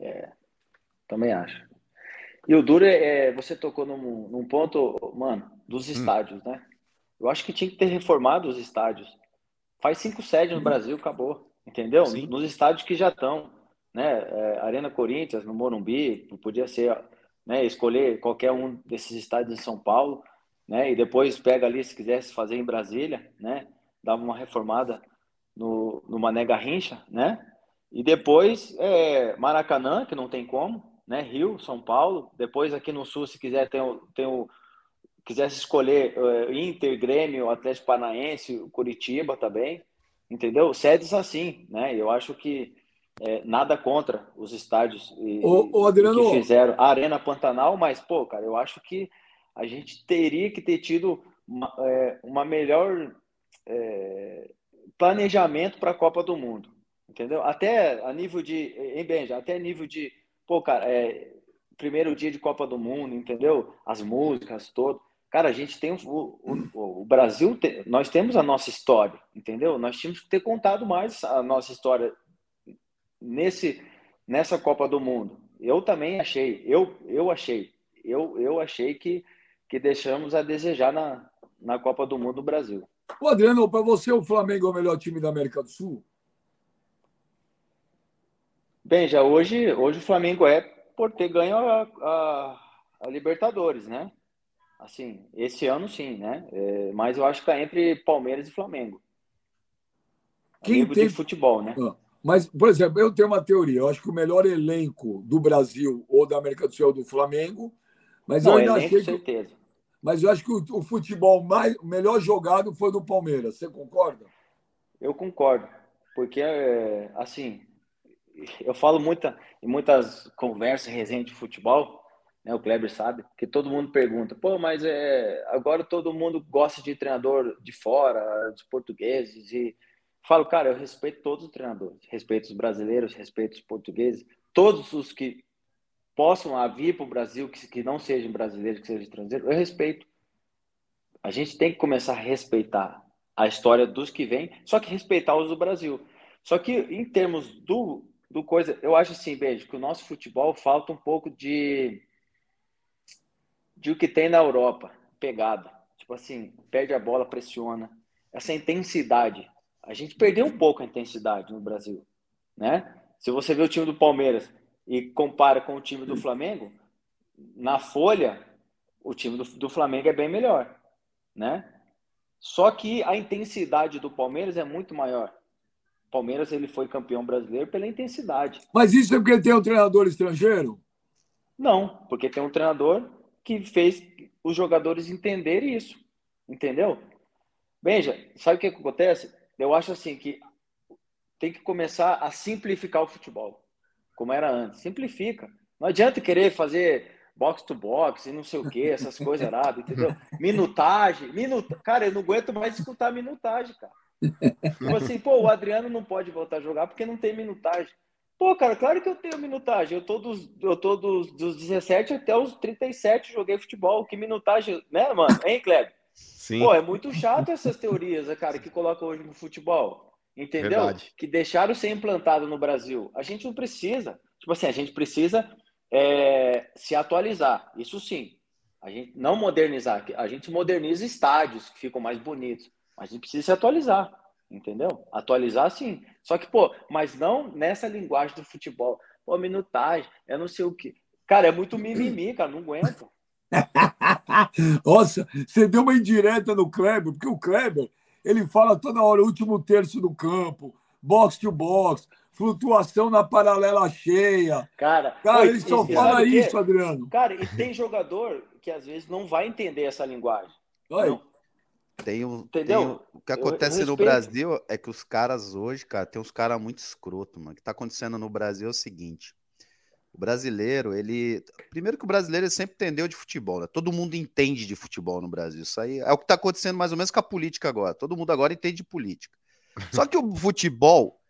[0.00, 0.30] É,
[1.08, 1.66] também acho.
[2.48, 5.92] E o duro é, é você tocou num, num ponto, mano, dos hum.
[5.92, 6.50] estádios, hum.
[6.50, 6.62] né?
[7.18, 9.08] Eu acho que tinha que ter reformado os estádios.
[9.80, 10.64] Faz cinco sedes no hum.
[10.64, 12.06] Brasil, acabou entendeu?
[12.06, 12.26] Sim.
[12.26, 13.50] Nos estádios que já estão,
[13.92, 14.22] né?
[14.30, 16.96] É, Arena Corinthians, no Morumbi, podia ser,
[17.44, 17.64] né?
[17.64, 20.22] Escolher qualquer um desses estádios em São Paulo,
[20.68, 20.92] né?
[20.92, 23.66] E depois pega ali, se quisesse fazer em Brasília, né?
[24.02, 25.02] Dava uma reformada
[25.56, 27.44] no, no Mané Garrincha, né?
[27.92, 31.22] E depois é, Maracanã, que não tem como, né?
[31.22, 32.30] Rio, São Paulo.
[32.36, 34.48] Depois aqui no Sul, se quiser, tem o, tem o
[35.24, 39.82] quisesse escolher uh, Inter, Grêmio, Atlético Paranaense, Curitiba também
[40.30, 40.72] entendeu?
[40.74, 41.94] Sedes assim, né?
[41.94, 42.74] Eu acho que
[43.20, 46.30] é, nada contra os estádios e, ô, Adriano...
[46.30, 49.08] que fizeram a Arena Pantanal, mas, pô, cara, eu acho que
[49.54, 53.14] a gente teria que ter tido uma, é, uma melhor
[53.64, 54.50] é,
[54.98, 56.68] planejamento para a Copa do Mundo,
[57.16, 57.42] entendeu?
[57.42, 60.12] Até a nível de, em Benja, até nível de,
[60.46, 61.32] pô, cara, é,
[61.78, 63.74] primeiro dia de Copa do Mundo, entendeu?
[63.86, 65.00] As músicas, todo.
[65.30, 69.78] Cara, a gente tem o, o, o Brasil, tem, nós temos a nossa história, entendeu?
[69.78, 72.12] Nós tínhamos que ter contado mais a nossa história
[73.20, 73.82] nesse
[74.28, 75.38] nessa Copa do Mundo.
[75.58, 77.72] Eu também achei, eu eu achei,
[78.04, 79.24] eu eu achei que
[79.68, 81.28] que deixamos a desejar na,
[81.60, 82.86] na Copa do Mundo do Brasil.
[83.20, 86.04] O Adriano, para você o Flamengo é o melhor time da América do Sul?
[88.86, 90.60] Bem, já hoje hoje o Flamengo é
[90.96, 92.60] por ter ganho a, a,
[93.00, 94.12] a Libertadores, né?
[94.78, 96.46] Assim, esse ano sim, né?
[96.52, 99.02] É, mas eu acho que é entre Palmeiras e Flamengo.
[100.62, 101.08] Quem tem...
[101.08, 101.74] de futebol, né?
[101.76, 103.80] Ah, mas, por exemplo, eu tenho uma teoria.
[103.80, 106.92] Eu acho que o melhor elenco do Brasil ou da América do Sul é o
[106.92, 107.74] do Flamengo.
[108.24, 109.04] Mas Não, eu ainda elenco, achei que...
[109.04, 109.56] certeza.
[110.00, 113.56] Mas eu acho que o, o futebol mais, melhor jogado foi do Palmeiras.
[113.56, 114.26] Você concorda?
[115.00, 115.66] Eu concordo.
[116.14, 117.66] Porque, é, assim,
[118.60, 122.02] eu falo muita, em muitas conversas, resenha de futebol,
[122.46, 122.54] né?
[122.54, 126.94] O Kleber sabe que todo mundo pergunta, pô, mas é, agora todo mundo gosta de
[126.94, 129.76] treinador de fora, dos portugueses e
[130.22, 135.12] falo, cara, eu respeito todos os treinadores, respeito os brasileiros, respeito os portugueses, todos os
[135.12, 135.44] que
[136.14, 140.06] possam vir para o Brasil que, que não sejam brasileiros, que sejam estrangeiros, eu respeito.
[141.22, 143.04] A gente tem que começar a respeitar
[143.36, 146.00] a história dos que vêm, só que respeitar os do Brasil.
[146.44, 150.52] Só que em termos do, do coisa, eu acho assim, beijo, que o nosso futebol
[150.52, 152.02] falta um pouco de
[153.74, 155.72] de o que tem na Europa, pegada.
[155.96, 157.90] Tipo assim, perde a bola, pressiona.
[158.30, 159.50] Essa intensidade.
[159.82, 162.06] A gente perdeu um pouco a intensidade no Brasil,
[162.54, 162.94] né?
[163.18, 164.52] Se você vê o time do Palmeiras
[164.86, 166.70] e compara com o time do Flamengo,
[167.54, 168.46] na folha,
[169.02, 170.78] o time do, do Flamengo é bem melhor,
[171.34, 171.66] né?
[172.38, 175.34] Só que a intensidade do Palmeiras é muito maior.
[176.10, 178.60] Palmeiras ele foi campeão brasileiro pela intensidade.
[178.72, 180.80] Mas isso é porque tem um treinador estrangeiro?
[181.58, 183.08] Não, porque tem um treinador
[183.42, 184.02] que fez
[184.42, 185.98] os jogadores entenderem isso,
[186.48, 186.98] entendeu?
[187.82, 189.32] Veja, sabe o que acontece?
[189.58, 190.40] Eu acho assim que
[191.38, 193.62] tem que começar a simplificar o futebol,
[194.16, 194.80] como era antes.
[194.80, 195.48] Simplifica.
[195.78, 199.78] Não adianta querer fazer box to box e não sei o que, essas coisas erradas,
[199.78, 200.14] entendeu?
[200.40, 201.78] Minutagem, minuta...
[201.84, 203.92] cara, eu não aguento mais escutar minutagem, cara.
[204.22, 207.92] Tipo assim, pô, o Adriano não pode voltar a jogar porque não tem minutagem.
[208.38, 209.96] Pô, cara, claro que eu tenho minutagem.
[209.96, 214.04] Eu tô dos, eu tô dos, dos 17 até os 37 joguei futebol.
[214.04, 215.38] Que minutagem, né, mano?
[215.44, 215.94] Hein, Kleber?
[216.12, 216.60] Sim.
[216.60, 220.12] Pô, é muito chato essas teorias, cara, que colocam hoje no futebol.
[220.36, 220.70] entendeu?
[220.70, 221.12] Verdade.
[221.16, 223.10] Que deixaram ser implantado no Brasil.
[223.14, 224.20] A gente não precisa.
[224.38, 225.50] Tipo assim, a gente precisa
[225.90, 227.72] é, se atualizar.
[227.76, 228.36] Isso sim.
[228.82, 230.04] A gente não modernizar.
[230.16, 232.70] A gente moderniza estádios que ficam mais bonitos.
[232.96, 234.12] Mas a gente precisa se atualizar.
[234.50, 235.04] Entendeu?
[235.12, 236.04] Atualizar sim.
[236.22, 239.00] Só que, pô, mas não nessa linguagem do futebol.
[239.24, 240.94] Pô, minutagem, eu não sei o que.
[241.26, 243.08] Cara, é muito mimimi, cara, não aguento.
[244.84, 247.88] Nossa, você deu uma indireta no Kleber, porque o Kleber,
[248.24, 254.68] ele fala toda hora, último terço do campo, box to box, flutuação na paralela cheia.
[254.76, 257.08] Cara, cara ele só fala isso, Adriano.
[257.08, 260.54] Cara, e tem jogador que às vezes não vai entender essa linguagem.
[260.90, 261.10] Oi.
[261.10, 261.20] Não.
[262.04, 262.64] Tem um, Entendeu?
[262.64, 266.30] Tem um, o que acontece no Brasil é que os caras hoje, cara, tem uns
[266.30, 267.52] caras muito escroto, mano.
[267.52, 269.34] O que tá acontecendo no Brasil é o seguinte.
[270.12, 271.44] O brasileiro, ele.
[271.70, 273.66] Primeiro que o brasileiro sempre entendeu de futebol, né?
[273.66, 275.62] Todo mundo entende de futebol no Brasil.
[275.62, 277.94] Isso aí é o que está acontecendo mais ou menos com a política agora.
[277.94, 279.36] Todo mundo agora entende de política.
[279.92, 281.20] Só que o futebol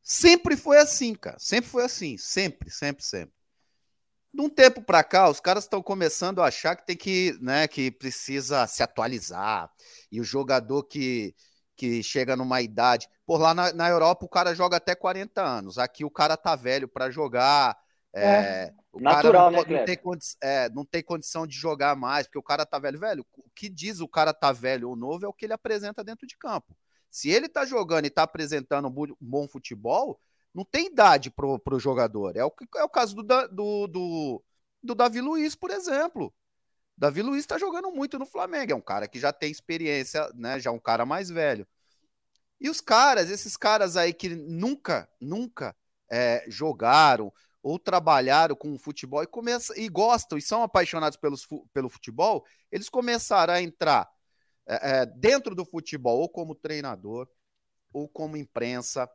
[0.00, 1.38] sempre foi assim, cara.
[1.40, 2.16] Sempre foi assim.
[2.16, 3.35] Sempre, sempre, sempre.
[4.36, 7.66] De um tempo para cá, os caras estão começando a achar que tem que, né,
[7.66, 9.70] que precisa se atualizar.
[10.12, 11.34] E o jogador que,
[11.74, 13.08] que chega numa idade.
[13.24, 15.78] Por lá na, na Europa, o cara joga até 40 anos.
[15.78, 17.74] Aqui o cara tá velho para jogar
[18.14, 19.98] é, o natural, não, né, não tem,
[20.42, 22.98] é, não tem condição de jogar mais, porque o cara tá velho.
[22.98, 26.04] Velho, o que diz o cara tá velho ou novo é o que ele apresenta
[26.04, 26.76] dentro de campo.
[27.08, 30.20] Se ele tá jogando e tá apresentando um bom futebol,
[30.56, 32.34] não tem idade pro, pro jogador.
[32.34, 34.44] É o, é o caso do, do, do,
[34.82, 36.32] do Davi Luiz, por exemplo.
[36.96, 38.72] Davi Luiz tá jogando muito no Flamengo.
[38.72, 40.58] É um cara que já tem experiência, né?
[40.58, 41.68] Já é um cara mais velho.
[42.58, 45.76] E os caras, esses caras aí que nunca, nunca
[46.10, 47.30] é, jogaram,
[47.62, 52.46] ou trabalharam com o futebol e, começam, e gostam e são apaixonados pelos, pelo futebol,
[52.72, 54.08] eles começaram a entrar
[54.66, 57.28] é, é, dentro do futebol, ou como treinador,
[57.92, 59.06] ou como imprensa.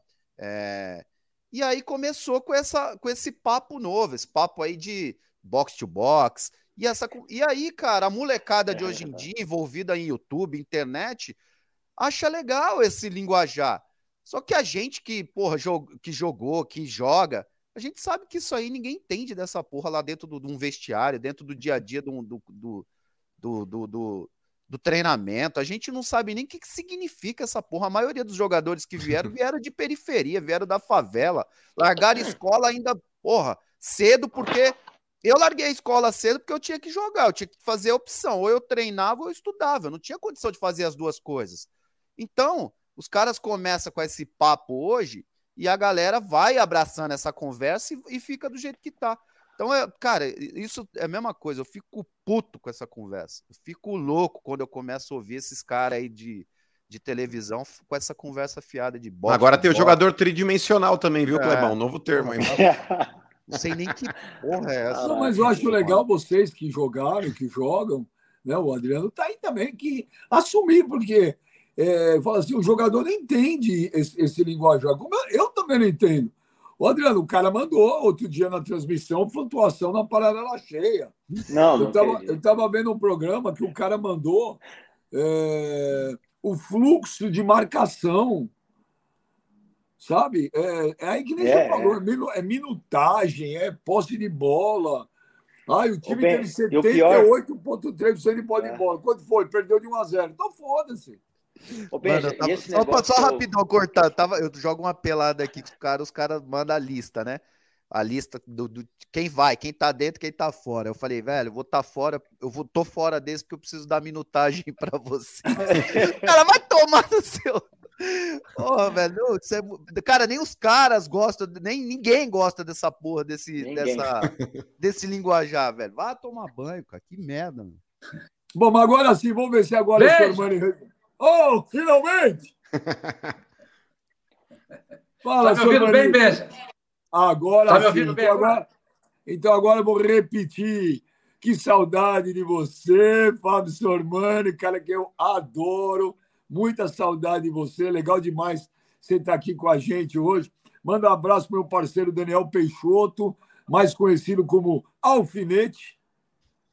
[1.54, 5.76] É, e aí começou com, essa, com esse papo novo, esse papo aí de box
[5.76, 6.52] to box.
[6.78, 11.36] E, essa, e aí, cara, a molecada de hoje em dia, envolvida em YouTube, internet,
[11.98, 13.84] acha legal esse linguajar.
[14.24, 18.38] Só que a gente que, porra, jog, que jogou, que joga, a gente sabe que
[18.38, 21.80] isso aí ninguém entende dessa porra lá dentro de um vestiário, dentro do dia a
[21.80, 22.86] dia do, do, do,
[23.66, 24.32] do, do,
[24.72, 25.60] do treinamento.
[25.60, 27.88] A gente não sabe nem o que, que significa essa porra.
[27.88, 31.46] A maioria dos jogadores que vieram vieram de periferia, vieram da favela.
[31.78, 34.74] Largaram escola ainda, porra, cedo, porque
[35.22, 37.96] eu larguei a escola cedo porque eu tinha que jogar, eu tinha que fazer a
[37.96, 38.40] opção.
[38.40, 39.88] Ou eu treinava ou eu estudava.
[39.88, 41.68] Eu não tinha condição de fazer as duas coisas.
[42.18, 45.26] Então, os caras começam com esse papo hoje
[45.58, 49.20] e a galera vai abraçando essa conversa e, e fica do jeito que tá.
[49.62, 51.62] Então, é, cara, isso é a mesma coisa.
[51.62, 53.44] Eu fico puto com essa conversa.
[53.48, 56.48] Eu fico louco quando eu começo a ouvir esses caras aí de,
[56.90, 59.36] de televisão com essa conversa fiada de bola.
[59.36, 61.44] Agora tem o jogador tridimensional também, viu, é.
[61.44, 61.74] Clebão?
[61.74, 62.40] Um novo termo aí.
[63.48, 64.08] Não sei nem que
[64.42, 65.08] porra é essa.
[65.08, 68.08] Não, mas eu acho legal vocês que jogaram, que jogam,
[68.44, 68.58] né?
[68.58, 71.38] O Adriano tá aí também que assumir, porque
[71.78, 74.98] é, fala assim, o jogador não entende esse, esse linguajar.
[74.98, 76.32] Como eu, eu, também não entendo.
[76.82, 81.14] O Adriano, o cara mandou outro dia na transmissão flutuação na paralela cheia.
[81.48, 84.60] Não, não eu estava vendo um programa que o cara mandou
[85.14, 88.50] é, o fluxo de marcação.
[89.96, 90.50] Sabe?
[90.56, 92.40] É, é aí que nem é, você falou, é.
[92.40, 95.08] é minutagem, é posse de bola.
[95.70, 98.76] Ai, o time Ô, teve 78,3% de posse de é.
[98.76, 99.00] bola.
[99.00, 99.48] Quanto foi?
[99.48, 100.32] Perdeu de 1 a 0.
[100.32, 101.22] Então foda-se.
[101.92, 106.08] Ô, Mano, tava, só, só rapidão cortar, tava, eu jogo uma pelada aqui os caras,
[106.08, 107.40] os caras mandam a lista, né?
[107.90, 110.90] A lista do, do, quem vai, quem tá dentro, quem tá fora.
[110.90, 113.88] Eu falei, velho, eu vou tá fora, eu vou tô fora desse porque eu preciso
[113.88, 115.42] dar minutagem para você.
[116.26, 117.62] cara, vai tomar no seu.
[118.56, 119.16] Porra, velho,
[119.96, 120.02] é...
[120.02, 124.22] cara, nem os caras gostam, nem ninguém gosta dessa porra desse dessa
[124.80, 125.94] desse linguajar, velho.
[125.94, 127.04] Vai tomar banho, cara.
[127.06, 127.78] Que merda, mano.
[128.56, 130.34] Bom, mas agora sim, vamos ver se agora Beijo.
[130.34, 130.91] o Sormani
[131.24, 132.58] Oh, finalmente!
[135.24, 136.50] Fala, tá me ouvindo bem, Beja?
[137.12, 138.68] Agora tá me ouvindo bem então agora?
[139.28, 141.04] Então agora eu vou repetir.
[141.40, 146.18] Que saudade de você, Fábio Sormani, cara que eu adoro.
[146.50, 147.92] Muita saudade de você.
[147.92, 148.68] Legal demais
[149.00, 150.52] você estar aqui com a gente hoje.
[150.84, 153.38] Manda um abraço para meu parceiro Daniel Peixoto,
[153.70, 156.00] mais conhecido como Alfinete,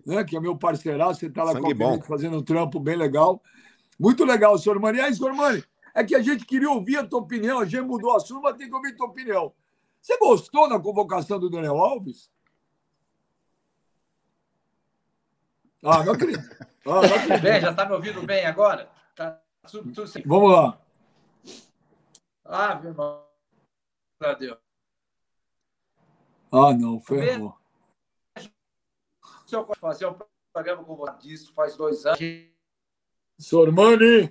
[0.06, 0.24] né?
[0.24, 1.20] que é meu parceiraço.
[1.20, 2.00] Você está lá Sangue com bom.
[2.00, 3.42] fazendo um trampo bem legal.
[3.98, 5.00] Muito legal, senhor Mani.
[5.00, 8.14] Aí, senhor Mani, é que a gente queria ouvir a tua opinião, a gente mudou
[8.14, 9.52] a sua, mas tem que ouvir a tua opinião.
[10.00, 12.30] Você gostou da convocação do Daniel Alves?
[15.82, 16.66] Ah, não acredito.
[16.86, 17.42] Ah, não acredito.
[17.42, 18.90] Bem, já está me ouvindo bem agora?
[19.14, 19.40] Tá
[19.70, 20.80] tudo, tudo Vamos lá.
[22.44, 24.58] Ave Maria Deus.
[26.50, 27.54] Ah, não, ferrou.
[29.46, 30.16] Se eu fazer um
[30.52, 32.18] programa com disso faz dois anos.
[33.38, 34.28] Sormani!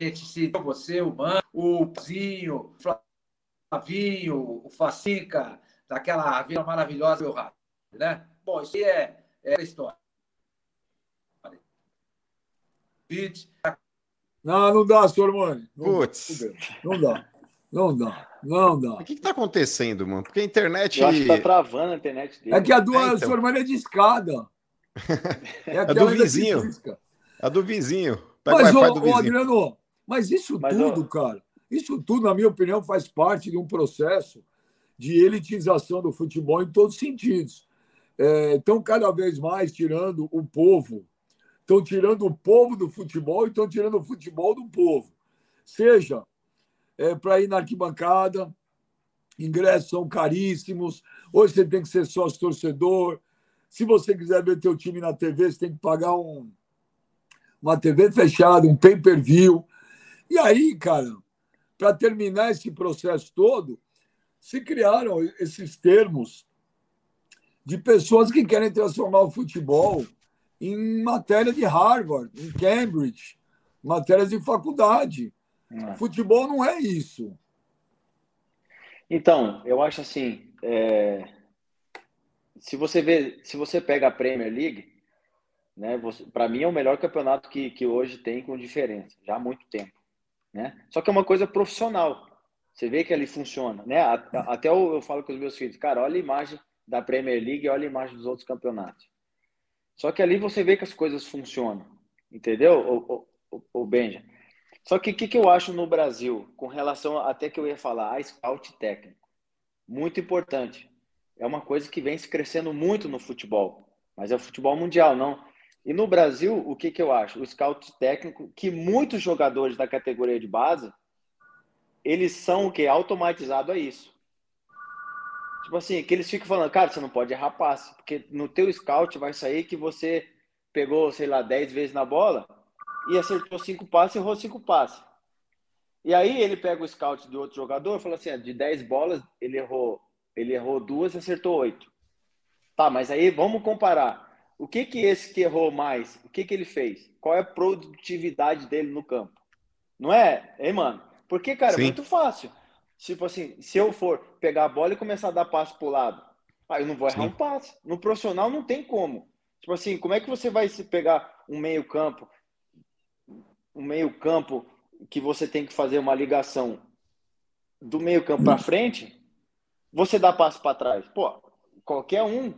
[0.63, 2.75] Você, o Mano, o Zinho, o
[3.71, 7.53] Flavinho, o Facinca, daquela vila maravilhosa do Rádio,
[7.93, 8.27] né?
[8.45, 9.95] Bom, isso aí é, é a história.
[14.43, 15.69] Não, não dá, Sormani.
[15.75, 16.45] Putz.
[16.83, 17.25] Não dá.
[17.71, 18.27] Não dá.
[18.43, 18.93] Não dá.
[18.93, 20.23] O que, que tá acontecendo, mano?
[20.23, 20.99] Porque a internet.
[20.99, 22.55] Eu acho que tá travando a internet dele.
[22.55, 23.29] É que a do é, então.
[23.29, 24.47] Sormani é de escada.
[25.67, 26.71] É, a do vizinho.
[27.39, 28.21] A do vizinho.
[28.47, 31.03] Pega mas, ô, ô, Adriano, mas isso mas, tudo, ó...
[31.03, 34.41] cara, isso tudo, na minha opinião, faz parte de um processo
[34.97, 37.67] de elitização do futebol em todos os sentidos.
[38.55, 41.05] Estão é, cada vez mais tirando o povo,
[41.59, 45.11] estão tirando o povo do futebol e estão tirando o futebol do povo.
[45.65, 46.23] Seja
[46.97, 48.51] é, para ir na arquibancada,
[49.37, 53.19] ingressos são caríssimos, hoje você tem que ser sócio torcedor,
[53.69, 56.49] se você quiser ver teu time na TV, você tem que pagar um,
[57.61, 59.65] uma TV fechada, um pay-per-view.
[60.29, 61.15] E aí, cara,
[61.77, 63.79] para terminar esse processo todo,
[64.39, 66.45] se criaram esses termos
[67.65, 70.05] de pessoas que querem transformar o futebol
[70.59, 73.37] em matéria de Harvard, em Cambridge,
[73.83, 75.33] matérias de faculdade.
[75.69, 75.93] É.
[75.95, 77.37] Futebol não é isso.
[79.09, 81.37] Então, eu acho assim, é
[82.59, 84.91] se você vê, se você pega a Premier League,
[85.77, 86.01] né,
[86.33, 89.65] para mim é o melhor campeonato que, que hoje tem com diferença, já há muito
[89.69, 89.93] tempo,
[90.51, 90.75] né?
[90.89, 92.27] Só que é uma coisa profissional.
[92.73, 94.01] Você vê que ali funciona, né?
[94.01, 97.65] Até eu, eu falo com os meus filhos, cara, olha a imagem da Premier League
[97.65, 99.07] e olha a imagem dos outros campeonatos.
[99.95, 101.85] Só que ali você vê que as coisas funcionam,
[102.31, 104.23] entendeu, o, o, o Benja?
[104.83, 107.77] Só que o que, que eu acho no Brasil, com relação até que eu ia
[107.77, 109.27] falar, a scout técnico,
[109.87, 110.89] muito importante
[111.39, 115.15] é uma coisa que vem se crescendo muito no futebol, mas é o futebol mundial,
[115.15, 115.43] não.
[115.87, 117.41] E no Brasil, o que, que eu acho?
[117.41, 120.91] O scout técnico, que muitos jogadores da categoria de base,
[122.03, 122.85] eles são o que?
[122.85, 124.13] Automatizado a isso.
[125.63, 128.71] Tipo assim, que eles ficam falando, cara, você não pode errar passe, porque no teu
[128.71, 130.27] scout vai sair que você
[130.73, 132.45] pegou, sei lá, 10 vezes na bola
[133.09, 135.01] e acertou cinco passes e errou cinco passes.
[136.03, 139.23] E aí ele pega o scout de outro jogador e fala assim, de 10 bolas,
[139.39, 140.01] ele errou
[140.37, 141.91] ele errou duas e acertou oito.
[142.75, 144.26] Tá, mas aí vamos comparar.
[144.57, 147.09] O que que esse que errou mais, o que que ele fez?
[147.21, 149.39] Qual é a produtividade dele no campo?
[149.99, 150.55] Não é?
[150.59, 151.01] Hein, mano?
[151.27, 151.81] Porque, cara, Sim.
[151.81, 152.51] é muito fácil.
[152.97, 156.23] Tipo assim, se eu for pegar a bola e começar a dar passo pro lado,
[156.67, 157.27] aí eu não vou errar Sim.
[157.27, 157.75] um passe.
[157.83, 159.27] No profissional não tem como.
[159.59, 162.27] Tipo assim, como é que você vai se pegar um meio campo,
[163.75, 164.65] um meio campo
[165.09, 166.81] que você tem que fazer uma ligação
[167.79, 169.17] do meio campo para frente
[169.91, 171.07] você dá passo para trás.
[171.09, 171.41] Pô,
[171.83, 172.53] qualquer um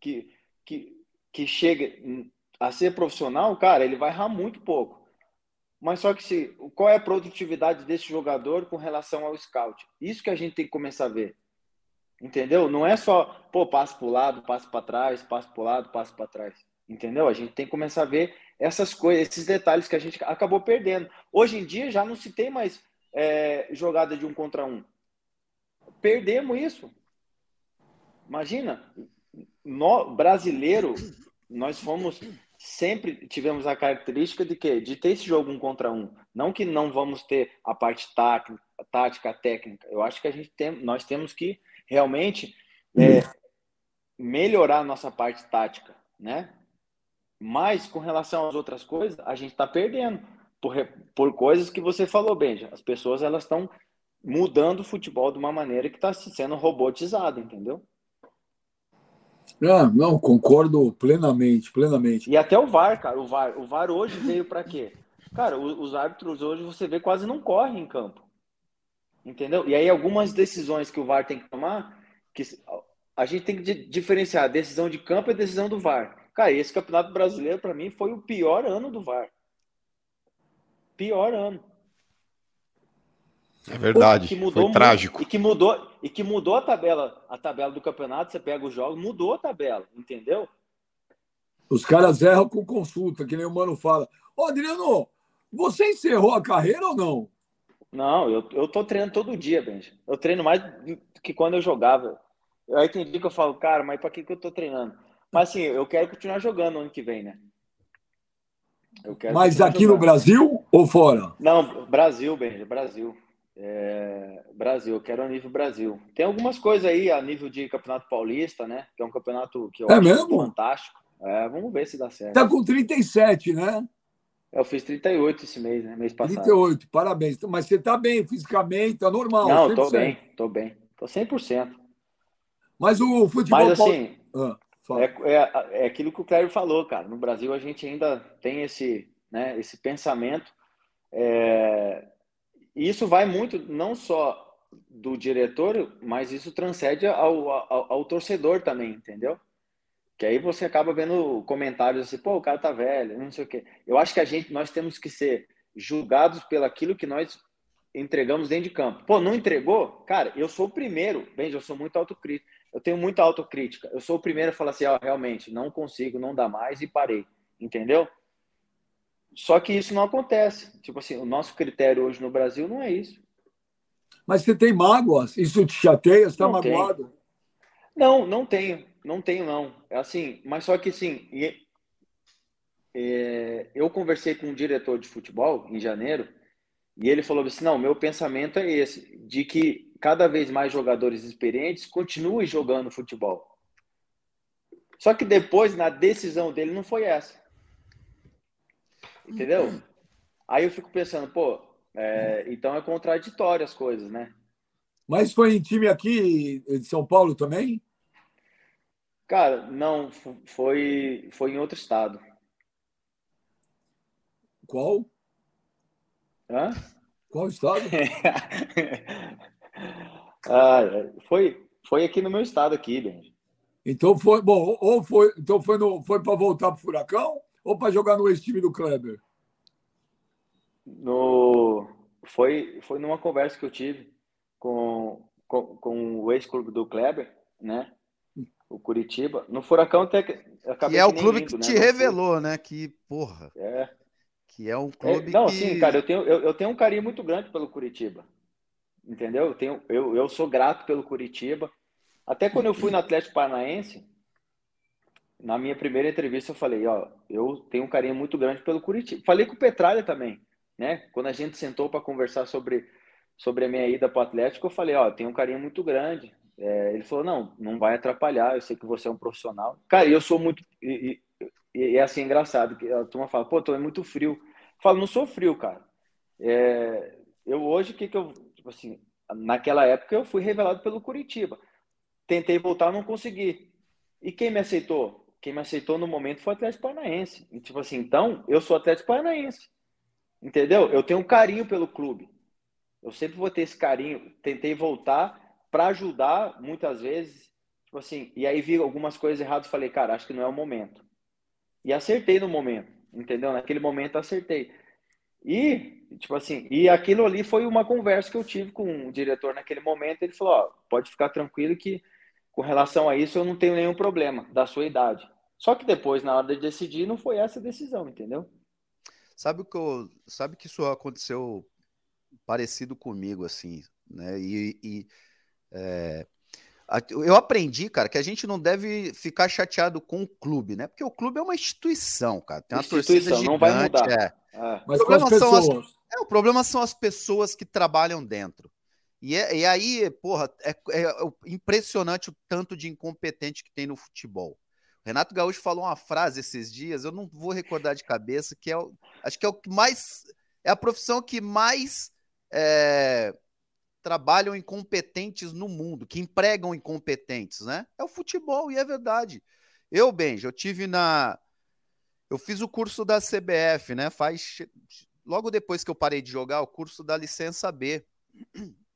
[0.00, 0.32] que,
[0.64, 0.95] que,
[1.36, 1.92] que chega
[2.58, 5.06] a ser profissional, cara, ele vai errar muito pouco.
[5.78, 9.86] Mas só que se, qual é a produtividade desse jogador com relação ao scout?
[10.00, 11.36] Isso que a gente tem que começar a ver.
[12.22, 12.70] Entendeu?
[12.70, 15.90] Não é só, pô, passo para o lado, passo para trás, passo para o lado,
[15.90, 16.54] passo para trás.
[16.88, 17.28] Entendeu?
[17.28, 20.62] A gente tem que começar a ver essas coisas, esses detalhes que a gente acabou
[20.62, 21.10] perdendo.
[21.30, 22.82] Hoje em dia já não se tem mais
[23.12, 24.82] é, jogada de um contra um.
[26.00, 26.90] Perdemos isso.
[28.26, 28.90] Imagina,
[29.64, 30.94] no, brasileiro,
[31.48, 32.20] nós fomos
[32.58, 36.10] sempre tivemos a característica de que de ter esse jogo um contra um.
[36.34, 38.60] Não que não vamos ter a parte tática,
[38.90, 39.86] tática técnica.
[39.90, 42.54] Eu acho que a gente tem, nós temos que realmente
[42.96, 43.22] é,
[44.18, 46.52] melhorar nossa parte tática, né?
[47.38, 50.20] Mas com relação às outras coisas, a gente está perdendo
[50.60, 50.74] por,
[51.14, 52.68] por coisas que você falou, Benja.
[52.72, 53.68] As pessoas elas estão
[54.24, 57.86] mudando o futebol de uma maneira que está sendo robotizado, entendeu?
[59.62, 62.30] Ah, não, concordo plenamente, plenamente.
[62.30, 64.92] E até o VAR, cara, o VAR, o VAR hoje veio para quê?
[65.34, 68.22] Cara, os árbitros hoje você vê quase não correm em campo.
[69.24, 69.68] Entendeu?
[69.68, 71.98] E aí algumas decisões que o VAR tem que tomar,
[72.32, 72.42] que
[73.16, 76.16] a gente tem que diferenciar a decisão de campo e a decisão do VAR.
[76.34, 79.28] Cara, esse Campeonato Brasileiro para mim foi o pior ano do VAR.
[80.96, 81.62] Pior ano.
[83.70, 84.28] É verdade.
[84.28, 85.22] Que mudou foi trágico.
[85.22, 88.32] E que mudou e que mudou a tabela, a tabela do campeonato.
[88.32, 90.48] Você pega os jogos, mudou a tabela, entendeu?
[91.68, 94.08] Os caras erram com consulta, que nem o mano fala.
[94.36, 95.08] Ô, Adriano,
[95.52, 97.28] você encerrou a carreira ou não?
[97.90, 99.92] Não, eu, eu tô treinando todo dia, Benji.
[100.06, 102.20] Eu treino mais do que quando eu jogava.
[102.74, 104.94] Aí tem dia que eu falo, cara, mas pra que, que eu tô treinando?
[105.32, 107.38] Mas assim, eu quero continuar jogando ano que vem, né?
[109.32, 109.94] mas aqui jogando.
[109.94, 111.32] no Brasil ou fora?
[111.38, 113.16] Não, Brasil, Benji, Brasil.
[113.58, 115.98] É, Brasil, eu quero a nível Brasil.
[116.14, 118.86] Tem algumas coisas aí a nível de Campeonato Paulista, né?
[118.96, 120.40] Que é um campeonato que eu É acho mesmo?
[120.44, 121.00] fantástico.
[121.22, 122.34] É, vamos ver se dá certo.
[122.34, 123.86] Tá com 37, né?
[124.52, 125.96] Eu fiz 38 esse mês, né?
[125.96, 126.36] Mês passado.
[126.42, 127.38] 38, parabéns.
[127.48, 129.48] Mas você tá bem fisicamente, tá normal.
[129.48, 129.90] Não, tô 100%.
[129.90, 130.76] bem, tô bem.
[130.96, 131.72] Tô 100%.
[132.78, 133.58] Mas o futebol.
[133.68, 134.58] Mas assim, Ah,
[134.98, 137.08] é, é, é aquilo que o Cléber falou, cara.
[137.08, 140.52] No Brasil a gente ainda tem esse, né, esse pensamento.
[141.10, 142.06] É,
[142.76, 144.42] e isso vai muito, não só
[144.90, 149.40] do diretor, mas isso transcende ao, ao, ao torcedor também, entendeu?
[150.18, 153.46] Que aí você acaba vendo comentários assim, pô, o cara tá velho, não sei o
[153.46, 153.64] quê.
[153.86, 157.38] Eu acho que a gente, nós temos que ser julgados pelo aquilo que nós
[157.94, 159.04] entregamos dentro de campo.
[159.04, 159.88] Pô, não entregou?
[160.06, 162.50] Cara, eu sou o primeiro, bem, eu sou muito autocrítico.
[162.72, 163.88] Eu tenho muita autocrítica.
[163.92, 166.86] Eu sou o primeiro a falar assim, ó, realmente, não consigo, não dá mais e
[166.86, 167.26] parei.
[167.58, 168.06] Entendeu?
[169.36, 170.80] Só que isso não acontece.
[170.80, 173.20] Tipo assim, o nosso critério hoje no Brasil não é isso.
[174.26, 175.36] Mas você tem mágoas?
[175.36, 176.28] Isso te chateia?
[176.30, 176.74] Você tá tenho.
[176.74, 177.12] magoado?
[177.94, 179.74] Não, não tenho, não tenho não.
[179.90, 181.66] É assim, mas só que assim, e-
[182.94, 186.26] é, eu conversei com um diretor de futebol em janeiro
[186.96, 191.24] e ele falou assim, não, meu pensamento é esse, de que cada vez mais jogadores
[191.24, 193.46] experientes continuem jogando futebol.
[194.98, 197.38] Só que depois, na decisão dele, não foi essa.
[199.26, 199.82] Entendeu?
[200.48, 201.60] Aí eu fico pensando, pô,
[201.94, 204.32] é, então é contraditório as coisas, né?
[205.08, 207.80] Mas foi em time aqui de São Paulo também?
[209.26, 210.10] Cara, não,
[210.44, 212.20] foi, foi em outro estado.
[214.66, 215.04] Qual?
[216.50, 216.72] Hã?
[217.28, 217.82] Qual estado?
[220.48, 220.82] Ah,
[221.26, 223.34] foi, foi aqui no meu estado aqui, Benji.
[223.84, 227.90] Então foi, bom, ou foi, então foi no, foi para voltar pro Furacão ou para
[227.90, 229.20] jogar no ex-time do Kleber?
[230.86, 231.88] No,
[232.24, 234.12] foi, foi numa conversa que eu tive
[234.58, 237.28] com, com, com o ex-clube do Kleber,
[237.60, 237.92] né?
[238.68, 239.44] O Curitiba.
[239.48, 240.32] No Furacão até que
[240.64, 241.60] acabei Que é o clube indo, que né?
[241.60, 242.56] te revelou, né?
[242.56, 243.88] Que, porra, É.
[244.46, 245.52] que é um É, clube não, que...
[245.52, 248.24] sim, cara, eu tenho, eu, eu tenho um carinho muito grande pelo Curitiba.
[249.04, 249.46] Entendeu?
[249.46, 251.70] Eu, tenho, eu, eu sou grato pelo Curitiba.
[252.26, 254.04] Até quando eu fui no Atlético Paranaense,
[255.42, 259.22] na minha primeira entrevista eu falei, ó, eu tenho um carinho muito grande pelo Curitiba.
[259.24, 260.40] Falei com o Petralha também,
[260.78, 261.08] né?
[261.12, 262.88] Quando a gente sentou para conversar sobre,
[263.36, 265.84] sobre a minha ida para o Atlético, eu falei, ó, eu tenho um carinho muito
[265.84, 266.34] grande.
[266.58, 269.78] É, ele falou, não, não vai atrapalhar, eu sei que você é um profissional.
[269.88, 270.64] Cara, eu sou muito...
[270.82, 271.20] E,
[271.74, 274.32] e, e é assim, engraçado, que a turma fala, pô, tô é muito frio.
[274.40, 275.84] Eu falo, não sou frio, cara.
[276.40, 277.14] É,
[277.44, 278.32] eu hoje, que que eu...
[278.54, 278.98] Tipo assim,
[279.34, 281.58] naquela época eu fui revelado pelo Curitiba.
[282.26, 283.70] Tentei voltar, não consegui.
[284.22, 285.25] E quem me aceitou?
[285.46, 287.46] Quem me aceitou no momento foi o Atlético Paranaense.
[287.52, 289.70] E, tipo assim, então, eu sou Atlético Paranaense.
[290.42, 290.88] Entendeu?
[290.88, 292.28] Eu tenho um carinho pelo clube.
[293.00, 294.28] Eu sempre vou ter esse carinho.
[294.42, 295.40] Tentei voltar
[295.70, 297.48] para ajudar, muitas vezes.
[297.84, 299.68] Tipo assim, e aí vi algumas coisas erradas.
[299.68, 301.00] Falei, cara, acho que não é o momento.
[301.84, 302.90] E acertei no momento.
[303.14, 303.52] Entendeu?
[303.52, 304.72] Naquele momento acertei.
[305.44, 309.54] E, tipo assim, e aquilo ali foi uma conversa que eu tive com o diretor
[309.54, 310.24] naquele momento.
[310.24, 312.02] Ele falou: ó, pode ficar tranquilo que
[312.50, 315.35] com relação a isso eu não tenho nenhum problema da sua idade.
[315.58, 318.48] Só que depois, na hora de decidir, não foi essa a decisão, entendeu?
[319.34, 321.66] Sabe o que eu, sabe que isso aconteceu
[322.44, 324.38] parecido comigo, assim, né?
[324.38, 325.06] E, e,
[325.72, 326.26] é,
[327.10, 330.86] eu aprendi, cara, que a gente não deve ficar chateado com o clube, né?
[330.86, 332.62] Porque o clube é uma instituição, cara.
[332.62, 334.22] Tem uma Instituição, torcida não vai gigante, mudar.
[334.22, 334.32] é.
[334.54, 335.94] Ah, Mas O problema são as- pessoas.
[336.12, 338.70] É, o problema são as pessoas que trabalham dentro.
[339.20, 341.06] E, é- e aí, porra, é, é
[341.46, 344.56] impressionante o tanto de incompetente que tem no futebol.
[345.06, 348.76] Renato Gaúcho falou uma frase esses dias, eu não vou recordar de cabeça, que é
[349.22, 350.24] acho que é o que mais
[350.64, 352.10] é a profissão que mais
[352.52, 353.32] é,
[354.02, 357.86] trabalham incompetentes no mundo, que empregam incompetentes, né?
[357.96, 359.40] É o futebol e é verdade.
[359.92, 361.38] Eu, Benji, eu tive na
[362.28, 364.10] eu fiz o curso da CBF, né?
[364.10, 364.58] Faz
[365.24, 368.04] logo depois que eu parei de jogar, o curso da licença B.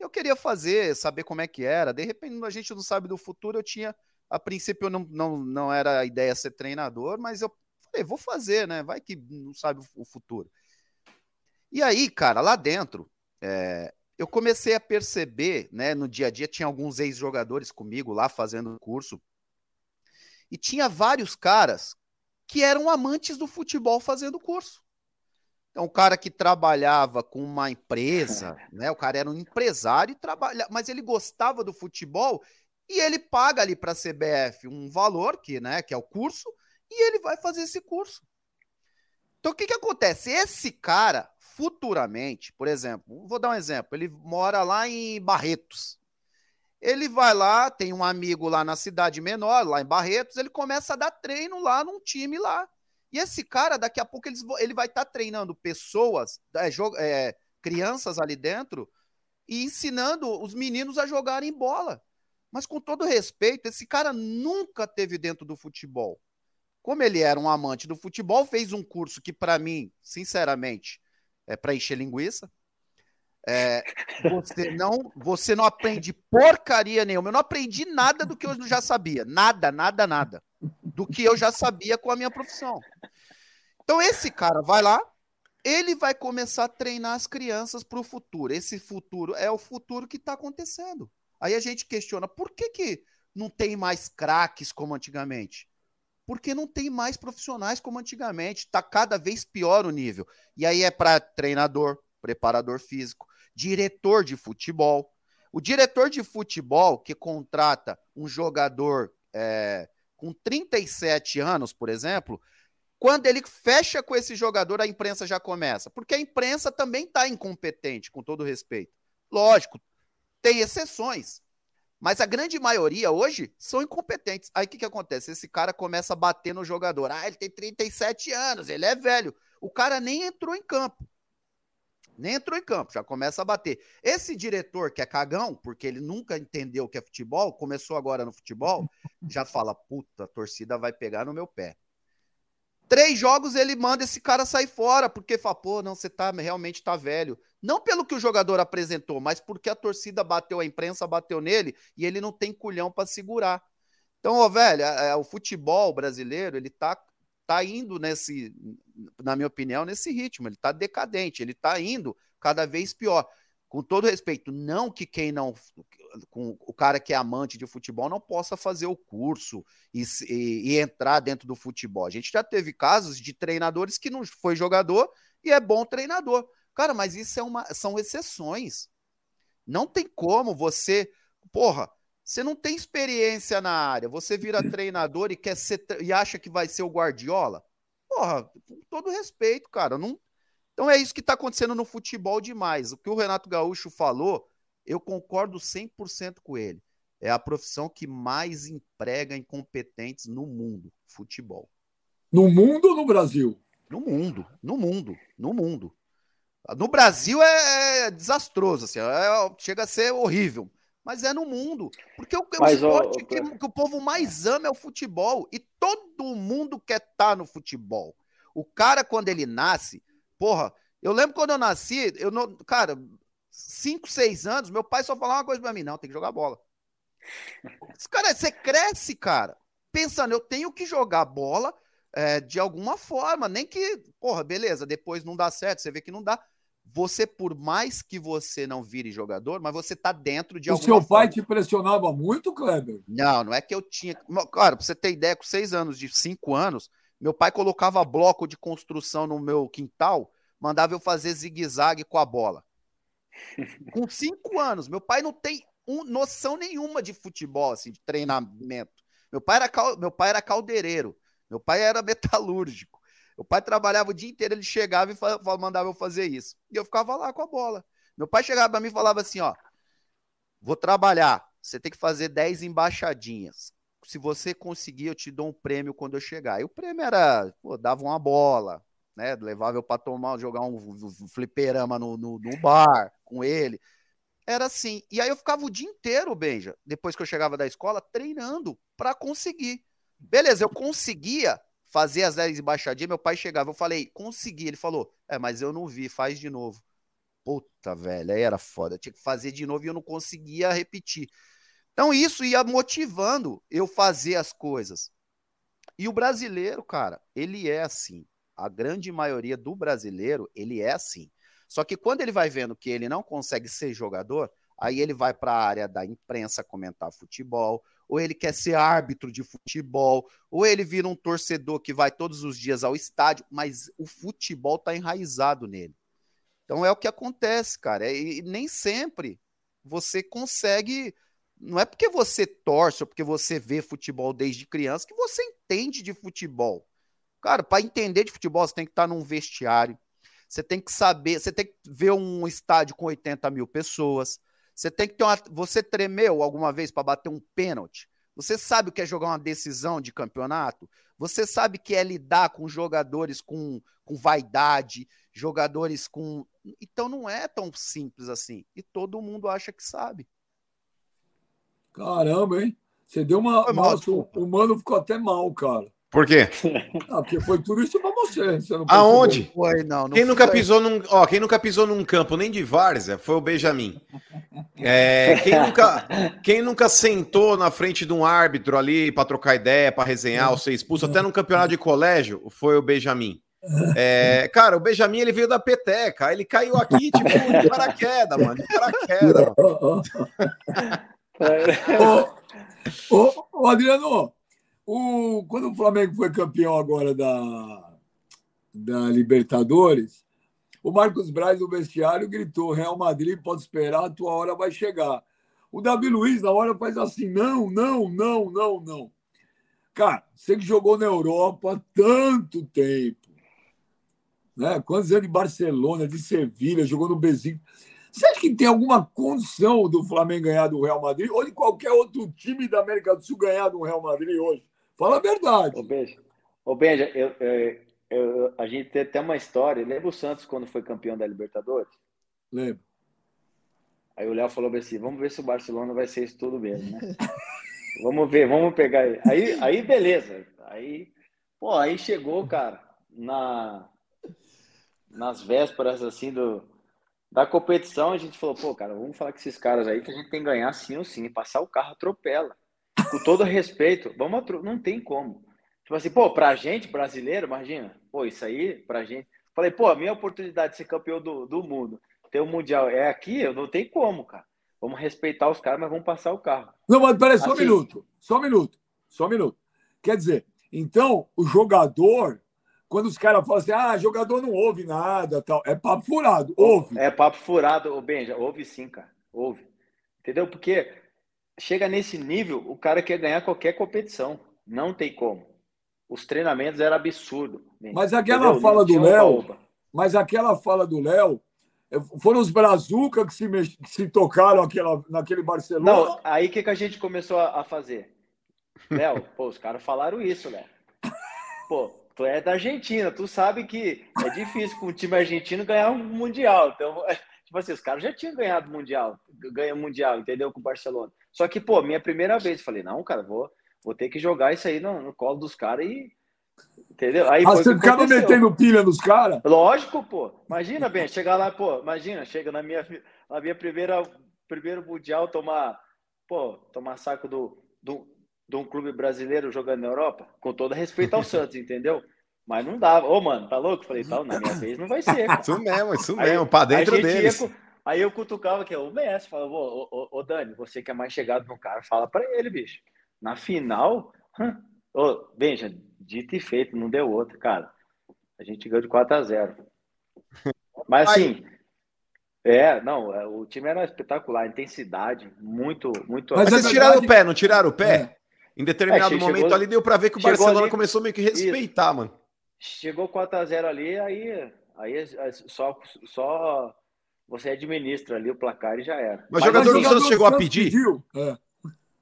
[0.01, 1.93] Eu queria fazer, saber como é que era.
[1.93, 3.59] De repente, a gente não sabe do futuro.
[3.59, 3.95] Eu tinha,
[4.31, 7.53] a princípio, eu não, não, não era a ideia ser treinador, mas eu
[7.85, 8.83] falei, vou fazer, né?
[8.83, 10.49] Vai que não sabe o futuro.
[11.73, 13.11] E aí, cara, lá dentro,
[13.43, 15.95] é, eu comecei a perceber, né?
[15.95, 19.21] No dia a dia, tinha alguns ex-jogadores comigo lá fazendo curso.
[20.51, 21.97] E tinha vários caras
[22.47, 24.83] que eram amantes do futebol fazendo curso.
[25.71, 28.91] Então, o cara que trabalhava com uma empresa, né?
[28.91, 32.43] O cara era um empresário e trabalha, mas ele gostava do futebol
[32.91, 36.53] e ele paga ali para a CBF um valor que, né, que é o curso,
[36.91, 38.21] e ele vai fazer esse curso.
[39.39, 40.29] Então o que, que acontece?
[40.29, 46.01] Esse cara, futuramente, por exemplo, vou dar um exemplo, ele mora lá em Barretos.
[46.81, 50.95] Ele vai lá, tem um amigo lá na cidade menor, lá em Barretos, ele começa
[50.95, 52.69] a dar treino lá num time lá.
[53.13, 54.29] E esse cara, daqui a pouco,
[54.59, 58.91] ele, vai estar tá treinando pessoas, é, é, crianças ali dentro,
[59.47, 62.03] e ensinando os meninos a jogarem bola.
[62.51, 66.21] Mas com todo respeito, esse cara nunca teve dentro do futebol.
[66.83, 71.01] Como ele era um amante do futebol, fez um curso que, para mim, sinceramente,
[71.47, 72.51] é para encher linguiça.
[73.49, 73.83] É,
[74.23, 77.29] você não você não aprende porcaria nenhuma.
[77.29, 79.25] Eu não aprendi nada do que eu já sabia.
[79.25, 80.43] Nada, nada, nada.
[80.83, 82.81] Do que eu já sabia com a minha profissão.
[83.83, 85.01] Então, esse cara vai lá,
[85.65, 88.53] ele vai começar a treinar as crianças para o futuro.
[88.53, 91.11] Esse futuro é o futuro que está acontecendo.
[91.41, 93.03] Aí a gente questiona por que, que
[93.35, 95.69] não tem mais craques como antigamente?
[96.27, 98.67] Porque não tem mais profissionais como antigamente.
[98.67, 100.27] Está cada vez pior o nível.
[100.57, 105.13] E aí é para treinador, preparador físico, diretor de futebol.
[105.53, 112.41] O diretor de futebol que contrata um jogador é, com 37 anos, por exemplo,
[112.99, 115.89] quando ele fecha com esse jogador, a imprensa já começa.
[115.91, 118.93] Porque a imprensa também está incompetente, com todo respeito.
[119.33, 119.81] Lógico,
[120.43, 121.43] tem exceções.
[122.01, 124.51] Mas a grande maioria hoje são incompetentes.
[124.55, 125.31] Aí o que, que acontece?
[125.31, 127.11] Esse cara começa a bater no jogador.
[127.11, 129.35] Ah, ele tem 37 anos, ele é velho.
[129.61, 131.07] O cara nem entrou em campo.
[132.17, 133.83] Nem entrou em campo, já começa a bater.
[134.03, 138.25] Esse diretor que é cagão, porque ele nunca entendeu o que é futebol, começou agora
[138.27, 138.91] no futebol,
[139.27, 141.77] já fala: puta, a torcida vai pegar no meu pé.
[142.91, 146.83] Três jogos ele manda esse cara sair fora, porque fala, pô, não, você tá, realmente
[146.83, 147.39] tá velho.
[147.63, 151.77] Não pelo que o jogador apresentou, mas porque a torcida bateu, a imprensa bateu nele
[151.97, 153.63] e ele não tem culhão para segurar.
[154.19, 157.01] Então, ó, velho, é, é, o futebol brasileiro, ele tá,
[157.47, 158.53] tá indo nesse,
[159.23, 160.49] na minha opinião, nesse ritmo.
[160.49, 163.25] Ele tá decadente, ele tá indo cada vez pior.
[163.71, 165.55] Com todo respeito, não que quem não
[166.29, 169.65] com o cara que é amante de futebol não possa fazer o curso
[169.95, 172.05] e, e, e, entrar dentro do futebol.
[172.05, 175.09] A gente já teve casos de treinadores que não foi jogador
[175.45, 176.49] e é bom treinador.
[176.75, 178.89] Cara, mas isso é uma, são exceções.
[179.65, 181.09] Não tem como você,
[181.53, 181.89] porra,
[182.25, 186.51] você não tem experiência na área, você vira treinador e quer ser e acha que
[186.51, 187.65] vai ser o Guardiola?
[188.09, 190.19] Porra, com todo respeito, cara, não
[190.81, 192.91] então é isso que está acontecendo no futebol demais.
[192.91, 194.49] O que o Renato Gaúcho falou
[194.87, 196.83] eu concordo 100% com ele.
[197.21, 201.69] É a profissão que mais emprega incompetentes no mundo, futebol.
[202.33, 203.61] No mundo ou no Brasil?
[203.91, 205.95] No mundo, no mundo, no mundo.
[206.75, 210.67] No Brasil é, é desastroso, assim, é, chega a ser horrível.
[211.05, 211.91] Mas é no mundo.
[212.17, 215.47] Porque o, o esporte que, que, o povo mais ama é o futebol.
[215.53, 218.17] E todo mundo quer estar tá no futebol.
[218.55, 220.03] O cara, quando ele nasce,
[220.41, 220.73] porra,
[221.03, 222.99] eu lembro quando eu nasci, eu não, cara,
[223.51, 226.33] 5, 6 anos, meu pai só falava uma coisa pra mim: não, tem que jogar
[226.33, 226.59] bola.
[228.11, 229.55] Cara, você cresce, cara,
[229.93, 231.75] pensando, eu tenho que jogar bola
[232.15, 236.11] é, de alguma forma, nem que, porra, beleza, depois não dá certo, você vê que
[236.11, 236.43] não dá.
[236.93, 240.97] Você, por mais que você não vire jogador, mas você tá dentro de o alguma
[240.97, 243.01] O seu pai te pressionava muito, Kleber?
[243.07, 244.15] Não, não é que eu tinha.
[244.51, 248.47] Cara, pra você ter ideia, com seis anos, de cinco anos, meu pai colocava bloco
[248.47, 252.65] de construção no meu quintal, mandava eu fazer zigue-zague com a bola.
[253.93, 254.89] Com cinco anos.
[254.89, 258.93] Meu pai não tem um, noção nenhuma de futebol, assim, de treinamento.
[259.31, 261.17] Meu pai, era, meu pai era caldeireiro.
[261.49, 263.01] Meu pai era metalúrgico.
[263.37, 265.17] Meu pai trabalhava o dia inteiro, ele chegava e
[265.59, 266.57] mandava eu fazer isso.
[266.71, 267.85] E eu ficava lá com a bola.
[268.17, 269.55] Meu pai chegava para mim e falava assim: ó,
[270.61, 273.73] vou trabalhar, você tem que fazer 10 embaixadinhas.
[274.05, 276.61] Se você conseguir, eu te dou um prêmio quando eu chegar.
[276.61, 278.85] E o prêmio era, pô, dava uma bola,
[279.15, 279.37] né?
[279.37, 283.81] Levava eu para tomar, jogar um, um fliperama no, no, no, bar com ele.
[284.47, 285.03] Era assim.
[285.11, 288.79] E aí eu ficava o dia inteiro, Benja, depois que eu chegava da escola, treinando
[288.97, 289.85] para conseguir.
[290.19, 294.69] Beleza, eu conseguia fazer as 10 embaixadinhas, meu pai chegava, eu falei, consegui.
[294.69, 296.83] Ele falou, é, mas eu não vi, faz de novo.
[297.45, 298.95] Puta, velho, aí era foda.
[298.95, 301.29] Eu tinha que fazer de novo e eu não conseguia repetir.
[301.93, 305.11] Então isso ia motivando eu fazer as coisas.
[305.99, 308.27] E o brasileiro, cara, ele é assim
[308.61, 311.31] a grande maioria do brasileiro, ele é assim.
[311.67, 315.33] Só que quando ele vai vendo que ele não consegue ser jogador, aí ele vai
[315.33, 320.67] para a área da imprensa comentar futebol, ou ele quer ser árbitro de futebol, ou
[320.67, 324.95] ele vira um torcedor que vai todos os dias ao estádio, mas o futebol está
[324.95, 325.95] enraizado nele.
[326.65, 328.13] Então é o que acontece, cara.
[328.13, 329.41] E nem sempre
[329.85, 331.15] você consegue.
[331.61, 336.03] Não é porque você torce ou porque você vê futebol desde criança que você entende
[336.03, 336.87] de futebol.
[337.43, 339.99] Cara, para entender de futebol, você tem que estar num vestiário,
[340.49, 344.41] você tem que saber, você tem que ver um estádio com 80 mil pessoas,
[344.75, 345.37] você tem que ter uma.
[345.51, 348.09] Você tremeu alguma vez para bater um pênalti?
[348.35, 350.89] Você sabe o que é jogar uma decisão de campeonato?
[351.19, 356.47] Você sabe o que é lidar com jogadores com, com vaidade, jogadores com.
[356.81, 358.65] Então não é tão simples assim.
[358.75, 360.27] E todo mundo acha que sabe.
[361.93, 362.77] Caramba, hein?
[363.07, 363.65] Você deu uma.
[363.65, 365.87] Foi mal, Nossa, o mano ficou até mal, cara.
[366.11, 366.49] Por quê?
[367.09, 368.61] Ah, porque foi tudo isso pra você.
[368.61, 369.51] você Aonde?
[369.55, 372.65] Foi, não, não quem, nunca pisou num, ó, quem nunca pisou num campo nem de
[372.65, 374.01] várzea foi o Benjamin.
[374.77, 376.09] É, quem, nunca,
[376.43, 380.59] quem nunca sentou na frente de um árbitro ali para trocar ideia, para resenhar ou
[380.59, 383.41] ser expulso, até num campeonato de colégio, foi o Benjamin.
[383.95, 388.55] É, cara, o Benjamin ele veio da peteca, ele caiu aqui, tipo, de paraquedas, mano,
[388.57, 389.53] de paraquedas.
[393.11, 394.33] ô, ô, ô, Adriano,
[394.85, 397.97] o, quando o Flamengo foi campeão agora da,
[398.75, 400.25] da Libertadores,
[400.83, 405.23] o Marcos Braz, no vestiário, gritou: Real Madrid pode esperar, a tua hora vai chegar.
[405.73, 409.13] O Davi Luiz, na hora, faz assim: não, não, não, não, não.
[409.95, 413.29] Cara, você que jogou na Europa há tanto tempo,
[414.57, 414.81] né?
[414.81, 417.90] Quantos anos de Barcelona, de Sevilha, jogou no Besiktas.
[418.13, 421.91] Você acha que tem alguma condição do Flamengo ganhar do Real Madrid ou de qualquer
[421.93, 424.65] outro time da América do Sul ganhar do Real Madrid hoje?
[424.97, 425.79] Fala a verdade.
[425.79, 426.19] Ô, Benja,
[426.65, 427.81] Ô, Benja eu, eu,
[428.11, 429.87] eu, a gente tem até uma história.
[429.87, 431.91] Lembra o Santos quando foi campeão da Libertadores?
[432.53, 432.83] Lembro.
[434.17, 436.91] Aí o Léo falou assim: vamos ver se o Barcelona vai ser isso tudo mesmo,
[436.91, 437.17] né?
[438.03, 439.21] vamos ver, vamos pegar aí.
[439.25, 439.59] aí.
[439.61, 440.47] Aí, beleza.
[440.67, 441.13] Aí,
[441.59, 443.89] pô, aí chegou, cara, na,
[445.11, 446.63] nas vésperas assim do,
[447.31, 450.15] da competição, a gente falou, pô, cara, vamos falar com esses caras aí que a
[450.15, 452.57] gente tem que ganhar sim ou sim, passar o carro atropela
[453.11, 455.45] com todo respeito, vamos não tem como.
[455.83, 459.29] Tipo assim, pô, pra gente brasileiro, imagina, pô, isso aí, pra gente.
[459.55, 462.01] Falei, pô, a minha oportunidade de ser campeão do, do mundo,
[462.31, 464.45] ter o um Mundial é aqui, eu não tem como, cara.
[464.81, 466.73] Vamos respeitar os caras, mas vamos passar o carro.
[466.89, 468.79] Não, mas peraí, só assim, um minuto, só um minuto,
[469.09, 469.59] só um minuto.
[470.03, 472.41] Quer dizer, então, o jogador,
[472.91, 476.99] quando os caras falam assim, ah, jogador não ouve nada, tal, é papo furado, ouve.
[476.99, 479.65] É papo furado, ô Benja, ouve sim, cara, ouve.
[480.19, 480.49] Entendeu?
[480.49, 480.93] Porque
[481.59, 484.41] chega nesse nível, o cara quer ganhar qualquer competição.
[484.67, 485.47] Não tem como.
[486.09, 487.65] Os treinamentos eram absurdo.
[487.95, 488.61] Mas aquela Entendeu?
[488.61, 489.57] fala do Léo,
[489.93, 491.41] mas aquela fala do Léo,
[492.21, 493.49] foram os Brazuca que se,
[493.87, 495.93] se tocaram aquela, naquele Barcelona?
[495.93, 498.13] Não, aí o que, que a gente começou a, fazer?
[498.91, 500.65] Léo, pô, os caras falaram isso, Léo.
[501.69, 505.91] Pô, tu é da Argentina, tu sabe que é difícil com o time argentino ganhar
[505.91, 506.71] um Mundial.
[506.75, 507.03] Então,
[507.47, 509.19] tipo assim, os caras já tinham ganhado Mundial,
[509.55, 510.53] ganha Mundial, entendeu?
[510.53, 511.11] Com o Barcelona.
[511.33, 513.51] Só que, pô, minha primeira vez, falei, não, cara, vou,
[513.83, 516.13] vou ter que jogar isso aí no, no colo dos caras e.
[516.91, 517.31] Entendeu?
[517.31, 519.41] Aí ah, você ficava metendo pilha nos caras?
[519.43, 520.31] Lógico, pô.
[520.47, 522.87] Imagina, bem, chegar lá, pô, imagina, chega na minha,
[523.31, 524.03] na minha primeira,
[524.47, 525.81] primeiro mundial, tomar,
[526.29, 528.07] pô, tomar saco do, do,
[528.51, 532.03] de um clube brasileiro jogando na Europa, com todo respeito ao Santos, entendeu?
[532.47, 533.07] Mas não dava.
[533.07, 533.87] Ô, mano, tá louco?
[533.87, 535.27] Falei, tal, na minha vez não vai ser.
[535.27, 535.39] Cara.
[535.41, 537.41] Isso mesmo, isso mesmo, pra dentro deles.
[537.41, 537.51] Ia,
[537.85, 540.95] Aí eu cutucava que é o mestre, falava, ô, ô, ô, Dani, você que é
[540.95, 542.79] mais chegado no cara, fala para ele, bicho.
[543.23, 544.13] Na final,
[544.93, 547.71] ô, veja, dito e feito, não deu outro, cara.
[548.39, 549.57] A gente ganhou de 4 a 0
[550.89, 551.43] Mas assim,
[552.45, 556.35] é, não, é, o time era espetacular, intensidade, muito, muito.
[556.35, 558.20] Mas vocês tiraram o pé, não tiraram o pé?
[558.57, 561.15] Em determinado é, chegou, momento ali deu para ver que o Barcelona ali, começou meio
[561.15, 561.97] que respeitar, isso.
[561.97, 562.13] mano.
[562.59, 565.07] Chegou 4 a 0 ali, aí, aí
[565.47, 566.75] só, só
[567.27, 569.27] você administra ali o placar e já era.
[569.31, 570.73] Mas, Mas jogador do Santos chegou a pedir?
[571.17, 571.37] É.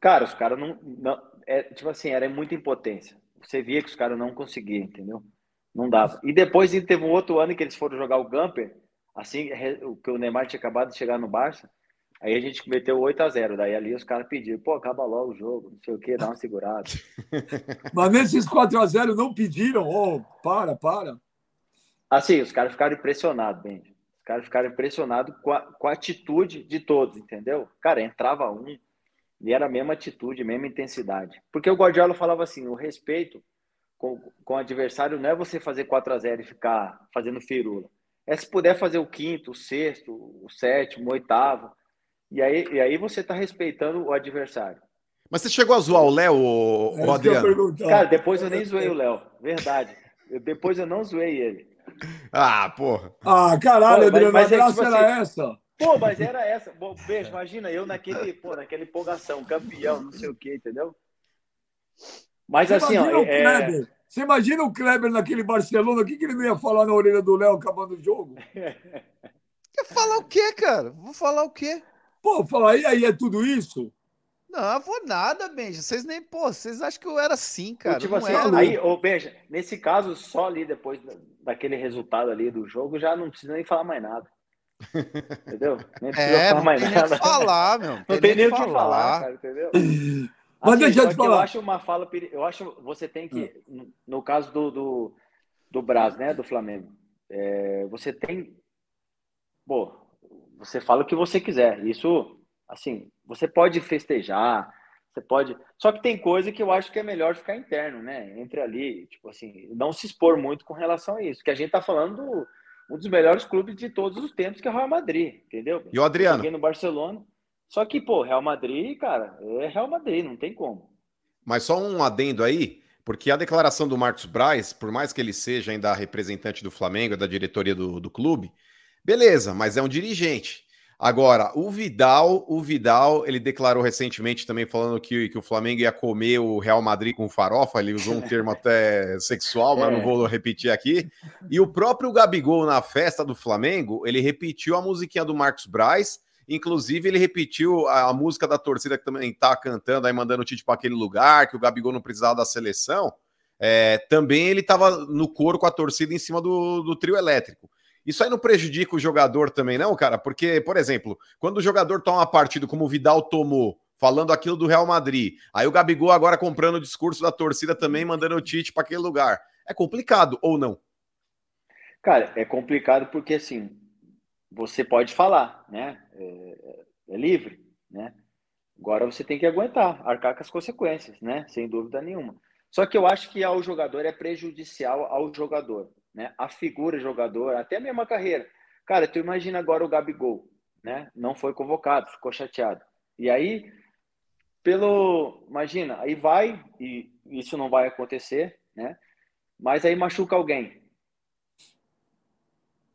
[0.01, 1.22] Cara, os caras não, não.
[1.46, 3.16] É, tipo assim, era muita impotência.
[3.40, 5.22] Você via que os caras não conseguiam, entendeu?
[5.74, 6.18] Não dava.
[6.24, 8.74] E depois teve um outro ano que eles foram jogar o Gamper,
[9.14, 9.49] assim,
[10.03, 11.70] que o Neymar tinha acabado de chegar no Barça.
[12.20, 15.32] Aí a gente meteu 8 a 0 Daí ali os caras pediram, pô, acaba logo
[15.32, 16.90] o jogo, não sei o quê, dá uma segurada.
[17.94, 21.16] Mas nesses 4 a 0 não pediram, oh, para, para.
[22.10, 23.98] Assim, os caras ficaram impressionados, Benji
[24.28, 27.66] caras ficaram impressionados com a, com a atitude de todos, entendeu?
[27.80, 28.78] Cara, entrava um
[29.40, 31.40] e era a mesma atitude, a mesma intensidade.
[31.50, 33.42] Porque o Guardiola falava assim: o respeito
[33.96, 37.88] com, com o adversário não é você fazer 4 a 0 e ficar fazendo firula.
[38.26, 41.72] É se puder fazer o quinto, o sexto, o sétimo, o oitavo.
[42.30, 44.80] E aí, e aí você está respeitando o adversário.
[45.30, 47.76] Mas você chegou a zoar o Léo, o, é Adriano?
[47.76, 49.96] Cara, depois eu nem zoei o Léo, verdade.
[50.30, 51.78] Eu, depois eu não zoei ele.
[52.32, 53.12] Ah, porra.
[53.24, 55.58] Ah, caralho, pô, Adriano, mas, mas a graça é, tipo era assim, essa.
[55.78, 56.72] Pô, mas era essa.
[56.72, 60.94] Bom, beijo, imagina eu naquele, pô, naquela empolgação, campeão, não sei o quê, entendeu?
[62.46, 63.20] Mas assim, ó.
[63.20, 63.42] O é...
[63.42, 66.92] Kleber, Você imagina o Kleber naquele Barcelona, o que, que ele não ia falar na
[66.92, 68.34] orelha do Léo acabando o jogo?
[68.54, 70.90] Quer falar o quê, cara?
[70.90, 71.82] Vou falar o quê?
[72.22, 73.92] Pô, falar, e aí é tudo isso?
[74.48, 75.82] Não, vou nada, Benja.
[75.82, 77.98] Vocês nem, pô, vocês acham que eu era assim, cara?
[77.98, 78.56] Tipo não assim, era.
[78.56, 83.14] aí, ô Benja, nesse caso, só ali depois da- daquele resultado ali do jogo, já
[83.14, 84.30] não precisa nem falar mais nada.
[85.46, 85.76] Entendeu?
[86.00, 87.16] Nem precisa É, falar não mais tem nem o nada.
[87.16, 87.96] que falar, meu.
[87.96, 89.70] Não tem nem o que falar, cara, entendeu?
[90.60, 91.42] Mas Assim, deixa eu te que Eu falar.
[91.42, 92.10] acho uma fala.
[92.32, 95.16] Eu acho você tem que, no- no caso do, do,
[95.70, 96.32] do Brás, né?
[96.34, 96.92] Do Flamengo,
[97.30, 98.56] é, você tem.
[99.66, 99.97] Pô,
[100.59, 101.84] você fala o que você quiser.
[101.86, 102.36] Isso,
[102.68, 104.68] assim, você pode festejar,
[105.12, 105.56] você pode.
[105.78, 108.38] Só que tem coisa que eu acho que é melhor ficar interno, né?
[108.38, 111.42] Entre ali, tipo assim, não se expor muito com relação a isso.
[111.42, 112.46] Que a gente tá falando do,
[112.90, 115.82] um dos melhores clubes de todos os tempos, que é o Real Madrid, entendeu?
[115.92, 116.38] E o Adriano?
[116.38, 117.24] Joguei no Barcelona.
[117.68, 120.90] Só que, pô, Real Madrid, cara, é Real Madrid, não tem como.
[121.44, 125.32] Mas só um adendo aí, porque a declaração do Marcos Braz, por mais que ele
[125.32, 128.50] seja ainda representante do Flamengo, da diretoria do, do clube,
[129.05, 130.66] beleza, mas é um dirigente.
[131.01, 135.92] Agora, o Vidal, o Vidal, ele declarou recentemente também falando que, que o Flamengo ia
[135.92, 139.92] comer o Real Madrid com farofa, ele usou um termo até sexual, mas É.
[139.92, 141.09] não vou repetir aqui.
[141.49, 146.18] E o próprio Gabigol, na festa do Flamengo, ele repetiu a musiquinha do Marcos Braz,
[146.49, 150.44] inclusive ele repetiu a, a música da torcida que também tá cantando, aí mandando o
[150.44, 153.12] Tite para aquele lugar, que o Gabigol não precisava da seleção.
[153.61, 157.70] É, também ele estava no coro com a torcida em cima do, do trio elétrico.
[158.09, 160.16] Isso aí não prejudica o jogador também, não, cara?
[160.16, 164.56] Porque, por exemplo, quando o jogador toma uma partida como o Vidal tomou, falando aquilo
[164.56, 168.40] do Real Madrid, aí o Gabigol agora comprando o discurso da torcida também, mandando o
[168.40, 169.38] Tite para aquele lugar.
[169.68, 170.80] É complicado ou não?
[172.00, 173.78] Cara, é complicado porque assim,
[174.50, 176.02] você pode falar, né?
[176.14, 178.14] É, é livre, né?
[178.80, 181.44] Agora você tem que aguentar, arcar com as consequências, né?
[181.50, 182.36] Sem dúvida nenhuma.
[182.70, 186.34] Só que eu acho que ao jogador é prejudicial ao jogador, né?
[186.36, 188.44] A figura jogador, até a carreira.
[188.84, 190.50] Cara, tu imagina agora o Gabigol,
[190.82, 191.12] né?
[191.14, 192.84] Não foi convocado, ficou chateado.
[193.16, 193.72] E aí,
[194.60, 195.46] pelo.
[195.48, 198.98] Imagina, aí vai, e isso não vai acontecer, né?
[199.60, 200.82] Mas aí machuca alguém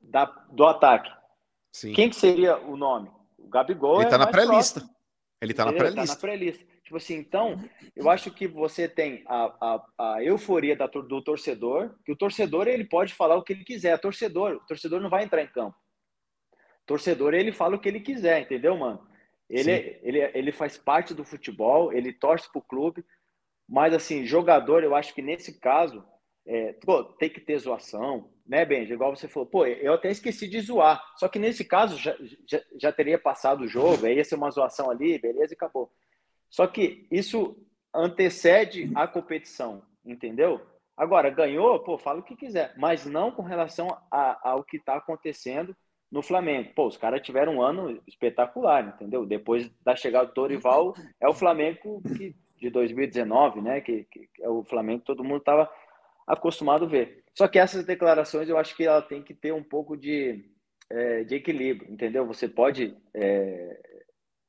[0.02, 1.10] da, do ataque.
[1.72, 1.94] Sim.
[1.94, 3.10] Quem que seria o nome?
[3.38, 4.84] O Gabigol ele é tá na pré-lista.
[5.40, 5.72] Ele tá na?
[5.72, 5.78] Tá
[6.18, 6.73] pré-lista.
[6.84, 7.58] Tipo assim, então,
[7.96, 9.46] eu acho que você tem a,
[10.00, 13.64] a, a euforia da, do torcedor, que o torcedor ele pode falar o que ele
[13.64, 13.98] quiser.
[14.00, 15.78] Torcedor, o torcedor não vai entrar em campo.
[16.86, 19.08] Torcedor, ele fala o que ele quiser, entendeu, mano?
[19.50, 23.06] Ele, é, ele, ele faz parte do futebol, ele torce pro clube,
[23.68, 26.04] mas assim, jogador, eu acho que nesse caso,
[26.46, 28.92] é, pô, tem que ter zoação, né, Benji?
[28.92, 31.02] Igual você falou, pô, eu até esqueci de zoar.
[31.18, 32.16] Só que nesse caso já,
[32.46, 35.90] já, já teria passado o jogo, aí ia ser uma zoação ali, beleza, e acabou.
[36.54, 37.58] Só que isso
[37.92, 40.62] antecede a competição, entendeu?
[40.96, 44.96] Agora, ganhou, pô, fala o que quiser, mas não com relação a, ao que está
[44.98, 45.76] acontecendo
[46.12, 46.72] no Flamengo.
[46.76, 49.26] Pô, os caras tiveram um ano espetacular, entendeu?
[49.26, 53.82] Depois da chegada do Dorival, é o Flamengo que, de 2019, né?
[53.82, 55.68] Que, que é o Flamengo que todo mundo estava
[56.28, 57.24] acostumado a ver.
[57.34, 60.46] Só que essas declarações eu acho que ela tem que ter um pouco de,
[60.88, 62.28] é, de equilíbrio, entendeu?
[62.28, 63.93] Você pode é,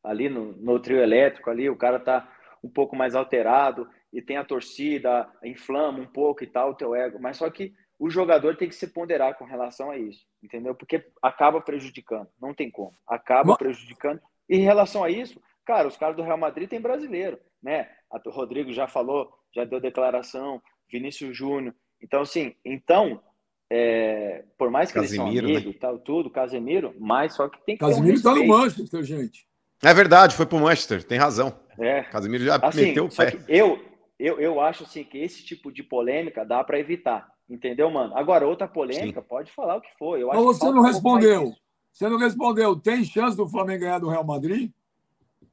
[0.04, 2.30] ali no, no trio elétrico ali o cara tá
[2.62, 6.94] um pouco mais alterado e tem a torcida inflama um pouco e tal o teu
[6.94, 10.74] ego, mas só que o jogador tem que se ponderar com relação a isso, entendeu?
[10.74, 14.20] Porque acaba prejudicando, não tem como, acaba Mas- prejudicando.
[14.48, 17.88] E em relação a isso, cara, os caras do Real Madrid tem brasileiro, né?
[18.26, 21.74] O Rodrigo já falou, já deu declaração, Vinícius Júnior.
[22.00, 23.22] Então, assim, então,
[23.70, 25.56] é, por mais que Casemiro, eles são né?
[25.56, 28.40] amigos e tal, tudo, Casemiro, mas só que tem que Casimiro ter tá um no
[28.40, 28.58] respeito.
[28.58, 29.48] Manchester, gente.
[29.82, 31.58] É verdade, foi pro Manchester, tem razão.
[31.78, 33.38] É, Casimiro já assim, meteu o pé.
[33.48, 33.84] eu,
[34.18, 38.16] eu, eu acho assim que esse tipo de polêmica dá para evitar, entendeu, mano?
[38.16, 40.18] Agora, outra polêmica, pode falar o que for.
[40.18, 41.52] Eu Mas acho você não respondeu.
[41.92, 42.76] Você não respondeu.
[42.76, 44.70] Tem chance do Flamengo ganhar do Real Madrid?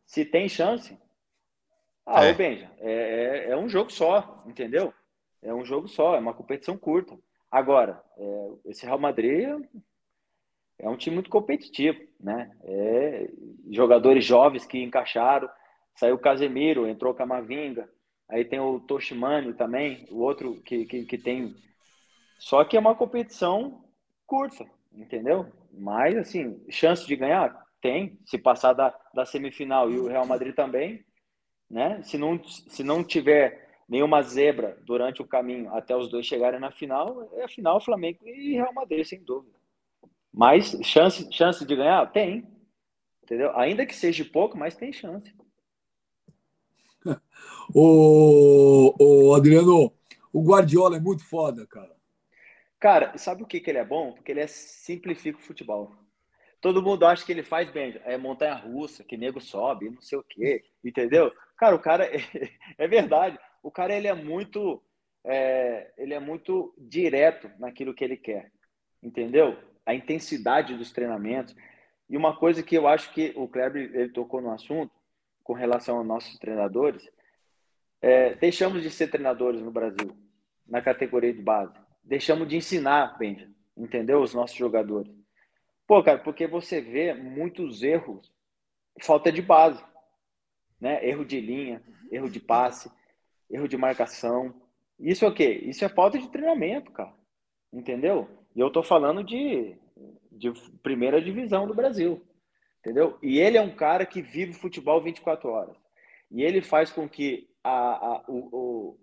[0.06, 0.98] Se tem chance.
[2.06, 2.32] Ah, É.
[2.32, 2.92] ô Benja, é,
[3.48, 4.94] é, é um jogo só, entendeu?
[5.42, 7.18] É um jogo só, é uma competição curta.
[7.50, 9.50] Agora, é, esse Real Madrid
[10.82, 12.52] é um time muito competitivo, né?
[12.64, 13.30] É,
[13.70, 15.48] jogadores jovens que encaixaram.
[15.96, 17.88] Saiu o Casemiro, entrou o Camavinga.
[18.28, 21.56] Aí tem o Toshimani também, o outro que, que, que tem.
[22.40, 23.84] Só que é uma competição
[24.26, 25.46] curta, entendeu?
[25.72, 27.64] Mas, assim, chance de ganhar?
[27.80, 28.18] Tem.
[28.26, 31.06] Se passar da, da semifinal e o Real Madrid também,
[31.70, 32.02] né?
[32.02, 36.72] Se não, se não tiver nenhuma zebra durante o caminho até os dois chegarem na
[36.72, 39.61] final, é a final Flamengo e Real Madrid, sem dúvida.
[40.34, 42.06] Mas chance, chance de ganhar?
[42.12, 42.48] Tem.
[43.24, 43.58] Entendeu?
[43.58, 45.34] Ainda que seja pouco, mas tem chance.
[47.74, 49.94] O, o Adriano,
[50.34, 51.96] o Guardiola é muito foda, cara.
[52.78, 54.12] Cara, sabe o que, que ele é bom?
[54.12, 55.96] Porque ele é simplifica o futebol.
[56.60, 60.18] Todo mundo acha que ele faz bem, é montanha russa, que nego sobe, não sei
[60.18, 61.32] o quê, entendeu?
[61.56, 62.18] Cara, o cara é,
[62.78, 63.40] é verdade.
[63.64, 64.84] O cara ele é muito
[65.24, 68.52] é, ele é muito direto naquilo que ele quer,
[69.02, 69.58] entendeu?
[69.86, 71.56] A intensidade dos treinamentos.
[72.10, 74.92] E uma coisa que eu acho que o Kleber ele tocou no assunto
[75.44, 77.10] com relação aos nossos treinadores,
[78.02, 80.16] é, deixamos de ser treinadores no Brasil
[80.68, 81.74] na categoria de base.
[82.04, 84.22] Deixamos de ensinar, Benja, entendeu?
[84.22, 85.14] Os nossos jogadores.
[85.88, 88.32] Pô, cara, porque você vê muitos erros,
[89.02, 89.84] falta de base,
[90.80, 91.06] né?
[91.08, 92.92] Erro de linha, erro de passe,
[93.50, 94.62] erro de marcação.
[95.00, 95.62] Isso é o quê?
[95.64, 97.14] Isso é falta de treinamento, cara.
[97.72, 98.30] Entendeu?
[98.56, 99.76] E eu tô falando de,
[100.32, 100.52] de
[100.84, 102.22] primeira divisão do Brasil.
[102.80, 103.18] Entendeu?
[103.22, 105.78] E ele é um cara que vive futebol 24 horas.
[106.32, 108.98] E ele faz com que a, a, o,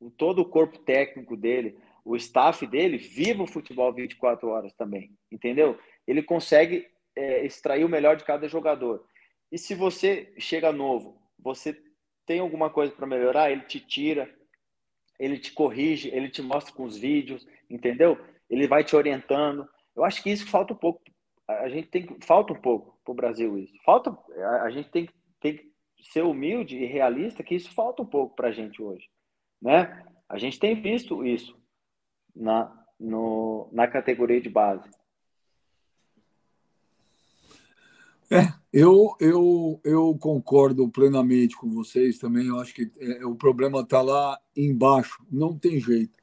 [0.00, 5.16] o, todo o corpo técnico dele, o staff dele, viva o futebol 24 horas também.
[5.30, 5.78] Entendeu?
[6.06, 9.04] Ele consegue é, extrair o melhor de cada jogador.
[9.52, 11.76] E se você chega novo, você
[12.26, 14.32] tem alguma coisa para melhorar, ele te tira,
[15.18, 18.18] ele te corrige, ele te mostra com os vídeos, entendeu?
[18.50, 19.66] Ele vai te orientando.
[19.96, 21.00] Eu acho que isso falta um pouco.
[21.48, 23.74] A gente tem falta um pouco para o Brasil isso.
[23.84, 25.08] Falta a, a gente tem,
[25.40, 29.08] tem que ser humilde e realista que isso falta um pouco para a gente hoje,
[29.62, 30.04] né?
[30.28, 31.56] A gente tem visto isso
[32.34, 34.88] na no, na categoria de base.
[38.30, 42.46] É, eu, eu, eu concordo plenamente com vocês também.
[42.46, 45.24] Eu acho que é, o problema está lá embaixo.
[45.30, 46.16] Não tem jeito.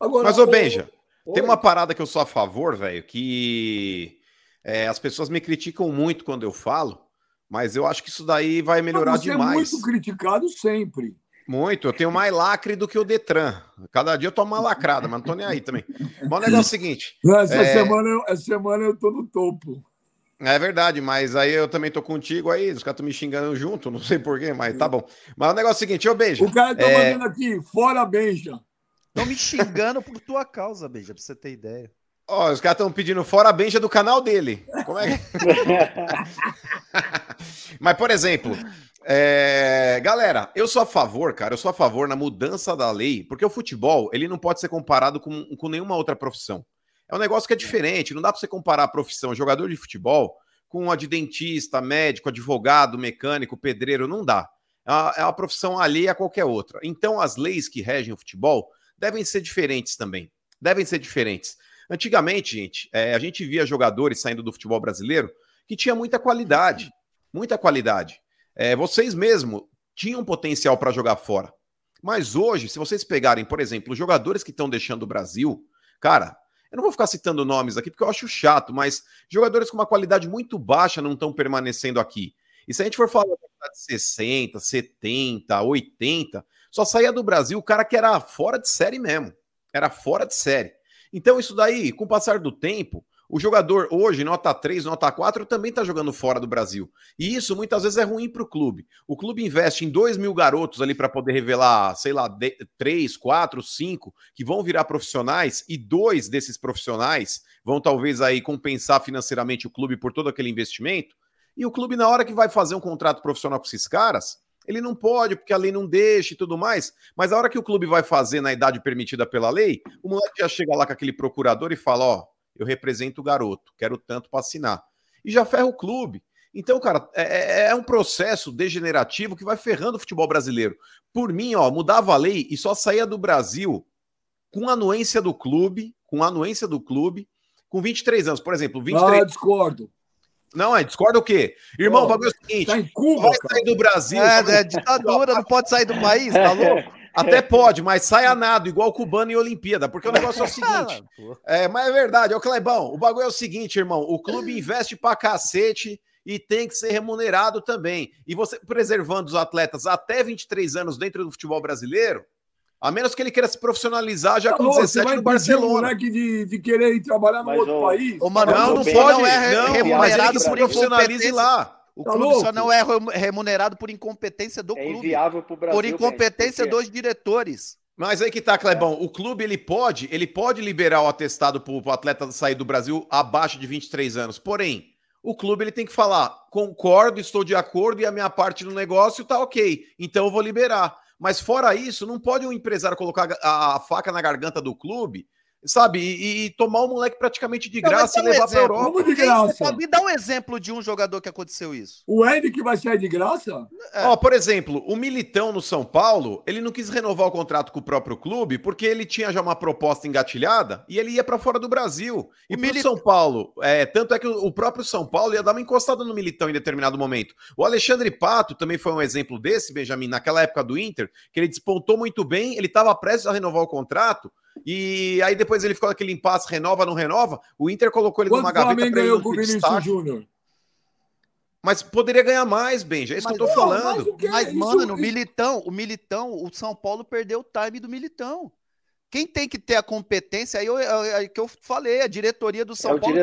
[0.00, 0.90] Agora, Mas, ô Benja,
[1.34, 4.18] tem uma parada que eu sou a favor, velho, que
[4.64, 6.98] é, as pessoas me criticam muito quando eu falo,
[7.48, 9.50] mas eu acho que isso daí vai melhorar você demais.
[9.50, 11.14] é muito criticado sempre.
[11.46, 13.60] Muito, eu tenho mais lacre do que o Detran.
[13.90, 15.84] Cada dia eu tomo uma lacrada, mas não tô nem aí também.
[16.28, 17.16] Mas o negócio é o seguinte.
[17.22, 17.72] Não, essa, é...
[17.72, 19.82] semana, essa semana eu tô no topo.
[20.40, 23.90] É verdade, mas aí eu também tô contigo aí, os caras estão me xingando junto,
[23.90, 25.06] não sei porquê, mas tá bom.
[25.36, 26.44] Mas o negócio é o seguinte, ô Beija.
[26.44, 27.12] O cara tá é...
[27.12, 28.58] mandando aqui, fora Beija.
[29.14, 31.92] Estão me xingando por tua causa, Beija, pra você ter ideia.
[32.26, 34.64] Ó, os caras estão pedindo fora a Benja do canal dele.
[34.86, 35.24] Como é que...
[37.78, 38.56] mas, por exemplo,
[39.04, 40.00] é...
[40.02, 43.44] galera, eu sou a favor, cara, eu sou a favor na mudança da lei, porque
[43.44, 46.64] o futebol, ele não pode ser comparado com, com nenhuma outra profissão.
[47.06, 48.14] É um negócio que é diferente.
[48.14, 50.34] Não dá para você comparar a profissão jogador de futebol
[50.70, 54.08] com a de dentista, médico, advogado, mecânico, pedreiro.
[54.08, 54.48] Não dá.
[54.86, 56.80] É uma, é uma profissão alheia a qualquer outra.
[56.82, 58.70] Então, as leis que regem o futebol
[59.02, 60.30] devem ser diferentes também.
[60.60, 61.56] Devem ser diferentes.
[61.90, 65.28] Antigamente, gente, é, a gente via jogadores saindo do futebol brasileiro
[65.66, 66.88] que tinha muita qualidade.
[67.32, 68.20] Muita qualidade.
[68.54, 71.52] É, vocês mesmo tinham potencial para jogar fora.
[72.00, 75.66] Mas hoje, se vocês pegarem, por exemplo, os jogadores que estão deixando o Brasil,
[76.00, 76.36] cara,
[76.70, 79.86] eu não vou ficar citando nomes aqui porque eu acho chato, mas jogadores com uma
[79.86, 82.34] qualidade muito baixa não estão permanecendo aqui.
[82.68, 87.62] E se a gente for falar de 60, 70, 80, só saía do Brasil o
[87.62, 89.32] cara que era fora de série mesmo.
[89.72, 90.72] Era fora de série.
[91.12, 95.44] Então, isso daí, com o passar do tempo, o jogador hoje, nota 3, nota 4,
[95.44, 96.90] também está jogando fora do Brasil.
[97.18, 98.86] E isso muitas vezes é ruim para o clube.
[99.06, 102.28] O clube investe em 2 mil garotos ali para poder revelar, sei lá,
[102.78, 109.02] 3, 4, 5, que vão virar profissionais, e dois desses profissionais vão talvez aí compensar
[109.02, 111.14] financeiramente o clube por todo aquele investimento.
[111.54, 114.80] E o clube, na hora que vai fazer um contrato profissional com esses caras, ele
[114.80, 116.92] não pode, porque a lei não deixa e tudo mais.
[117.16, 120.40] Mas a hora que o clube vai fazer na idade permitida pela lei, o moleque
[120.40, 124.30] já chega lá com aquele procurador e fala: Ó, eu represento o garoto, quero tanto
[124.30, 124.82] para assinar.
[125.24, 126.22] E já ferra o clube.
[126.54, 130.76] Então, cara, é, é, é, um processo degenerativo que vai ferrando o futebol brasileiro.
[131.12, 133.86] Por mim, ó, mudava a lei e só saía do Brasil
[134.50, 137.26] com anuência do clube, com anuência do clube,
[137.70, 138.40] com 23 anos.
[138.40, 139.22] Por exemplo, 23...
[139.22, 139.90] Ah, discordo.
[140.54, 141.56] Não, é, discorda o quê?
[141.78, 144.22] Irmão, oh, o bagulho é o seguinte: tá em Cuba, vai sair do Brasil.
[144.22, 146.92] É, é ditadura, não pode sair do país, tá louco?
[147.14, 150.44] Até pode, mas sai a nado, igual o cubano em Olimpíada, porque o negócio é
[150.44, 151.04] o seguinte.
[151.46, 154.96] é, mas é verdade, ô Clebão, o bagulho é o seguinte, irmão: o clube investe
[154.96, 158.12] pra cacete e tem que ser remunerado também.
[158.26, 162.24] E você preservando os atletas até 23 anos dentro do futebol brasileiro,
[162.82, 165.66] a menos que ele queira se profissionalizar já tá com 17 no Barcelona.
[165.66, 168.16] Um moleque de, de querer ir trabalhar no mas, outro ô, país.
[168.20, 171.80] Ô, mano, não, não, pode, não é não, remunerado por profissionalize lá.
[171.94, 172.40] O tá clube louco?
[172.40, 174.98] só não é remunerado por incompetência do é clube.
[174.98, 177.78] Inviável pro Brasil, por incompetência dos diretores.
[177.96, 179.00] Mas aí que tá, Clebão.
[179.00, 183.06] O clube ele pode, ele pode liberar o atestado para o atleta sair do Brasil
[183.08, 184.40] abaixo de 23 anos.
[184.40, 184.86] Porém,
[185.22, 188.72] o clube ele tem que falar: concordo, estou de acordo e a minha parte no
[188.72, 189.84] negócio tá ok.
[190.00, 191.00] Então eu vou liberar.
[191.22, 195.24] Mas fora isso, não pode um empresário colocar a, a faca na garganta do clube
[195.64, 196.00] sabe?
[196.00, 198.84] E, e, tomar o moleque praticamente de graça não, e levar um para Europa.
[198.84, 199.72] Como de graça?
[199.72, 202.02] Me dá um exemplo de um jogador que aconteceu isso.
[202.06, 203.66] O Ed que vai sair de graça?
[203.92, 204.06] É.
[204.06, 207.80] Ó, por exemplo, o Militão no São Paulo, ele não quis renovar o contrato com
[207.80, 211.58] o próprio clube porque ele tinha já uma proposta engatilhada e ele ia para fora
[211.58, 212.30] do Brasil.
[212.48, 212.82] E o Milit...
[212.82, 216.14] São Paulo, é, tanto é que o próprio São Paulo ia dar uma encostada no
[216.14, 217.34] Militão em determinado momento.
[217.56, 221.48] O Alexandre Pato também foi um exemplo desse, Benjamin, naquela época do Inter, que ele
[221.48, 224.30] despontou muito bem, ele estava prestes a renovar o contrato,
[224.64, 227.40] e aí depois ele ficou naquele impasse, renova, não renova.
[227.58, 230.26] O Inter colocou ele Quanto numa gaveta para ganhou com o Vinícius Júnior?
[231.62, 233.14] Mas poderia ganhar mais, Benja.
[233.14, 234.16] É isso mas, que eu tô não, falando.
[234.20, 238.50] Mas, mas mano, o Militão, o Militão, o São Paulo perdeu o time do Militão.
[239.08, 242.64] Quem tem que ter a competência, aí eu, é, é, que eu falei, a diretoria
[242.64, 243.14] do São é Paulo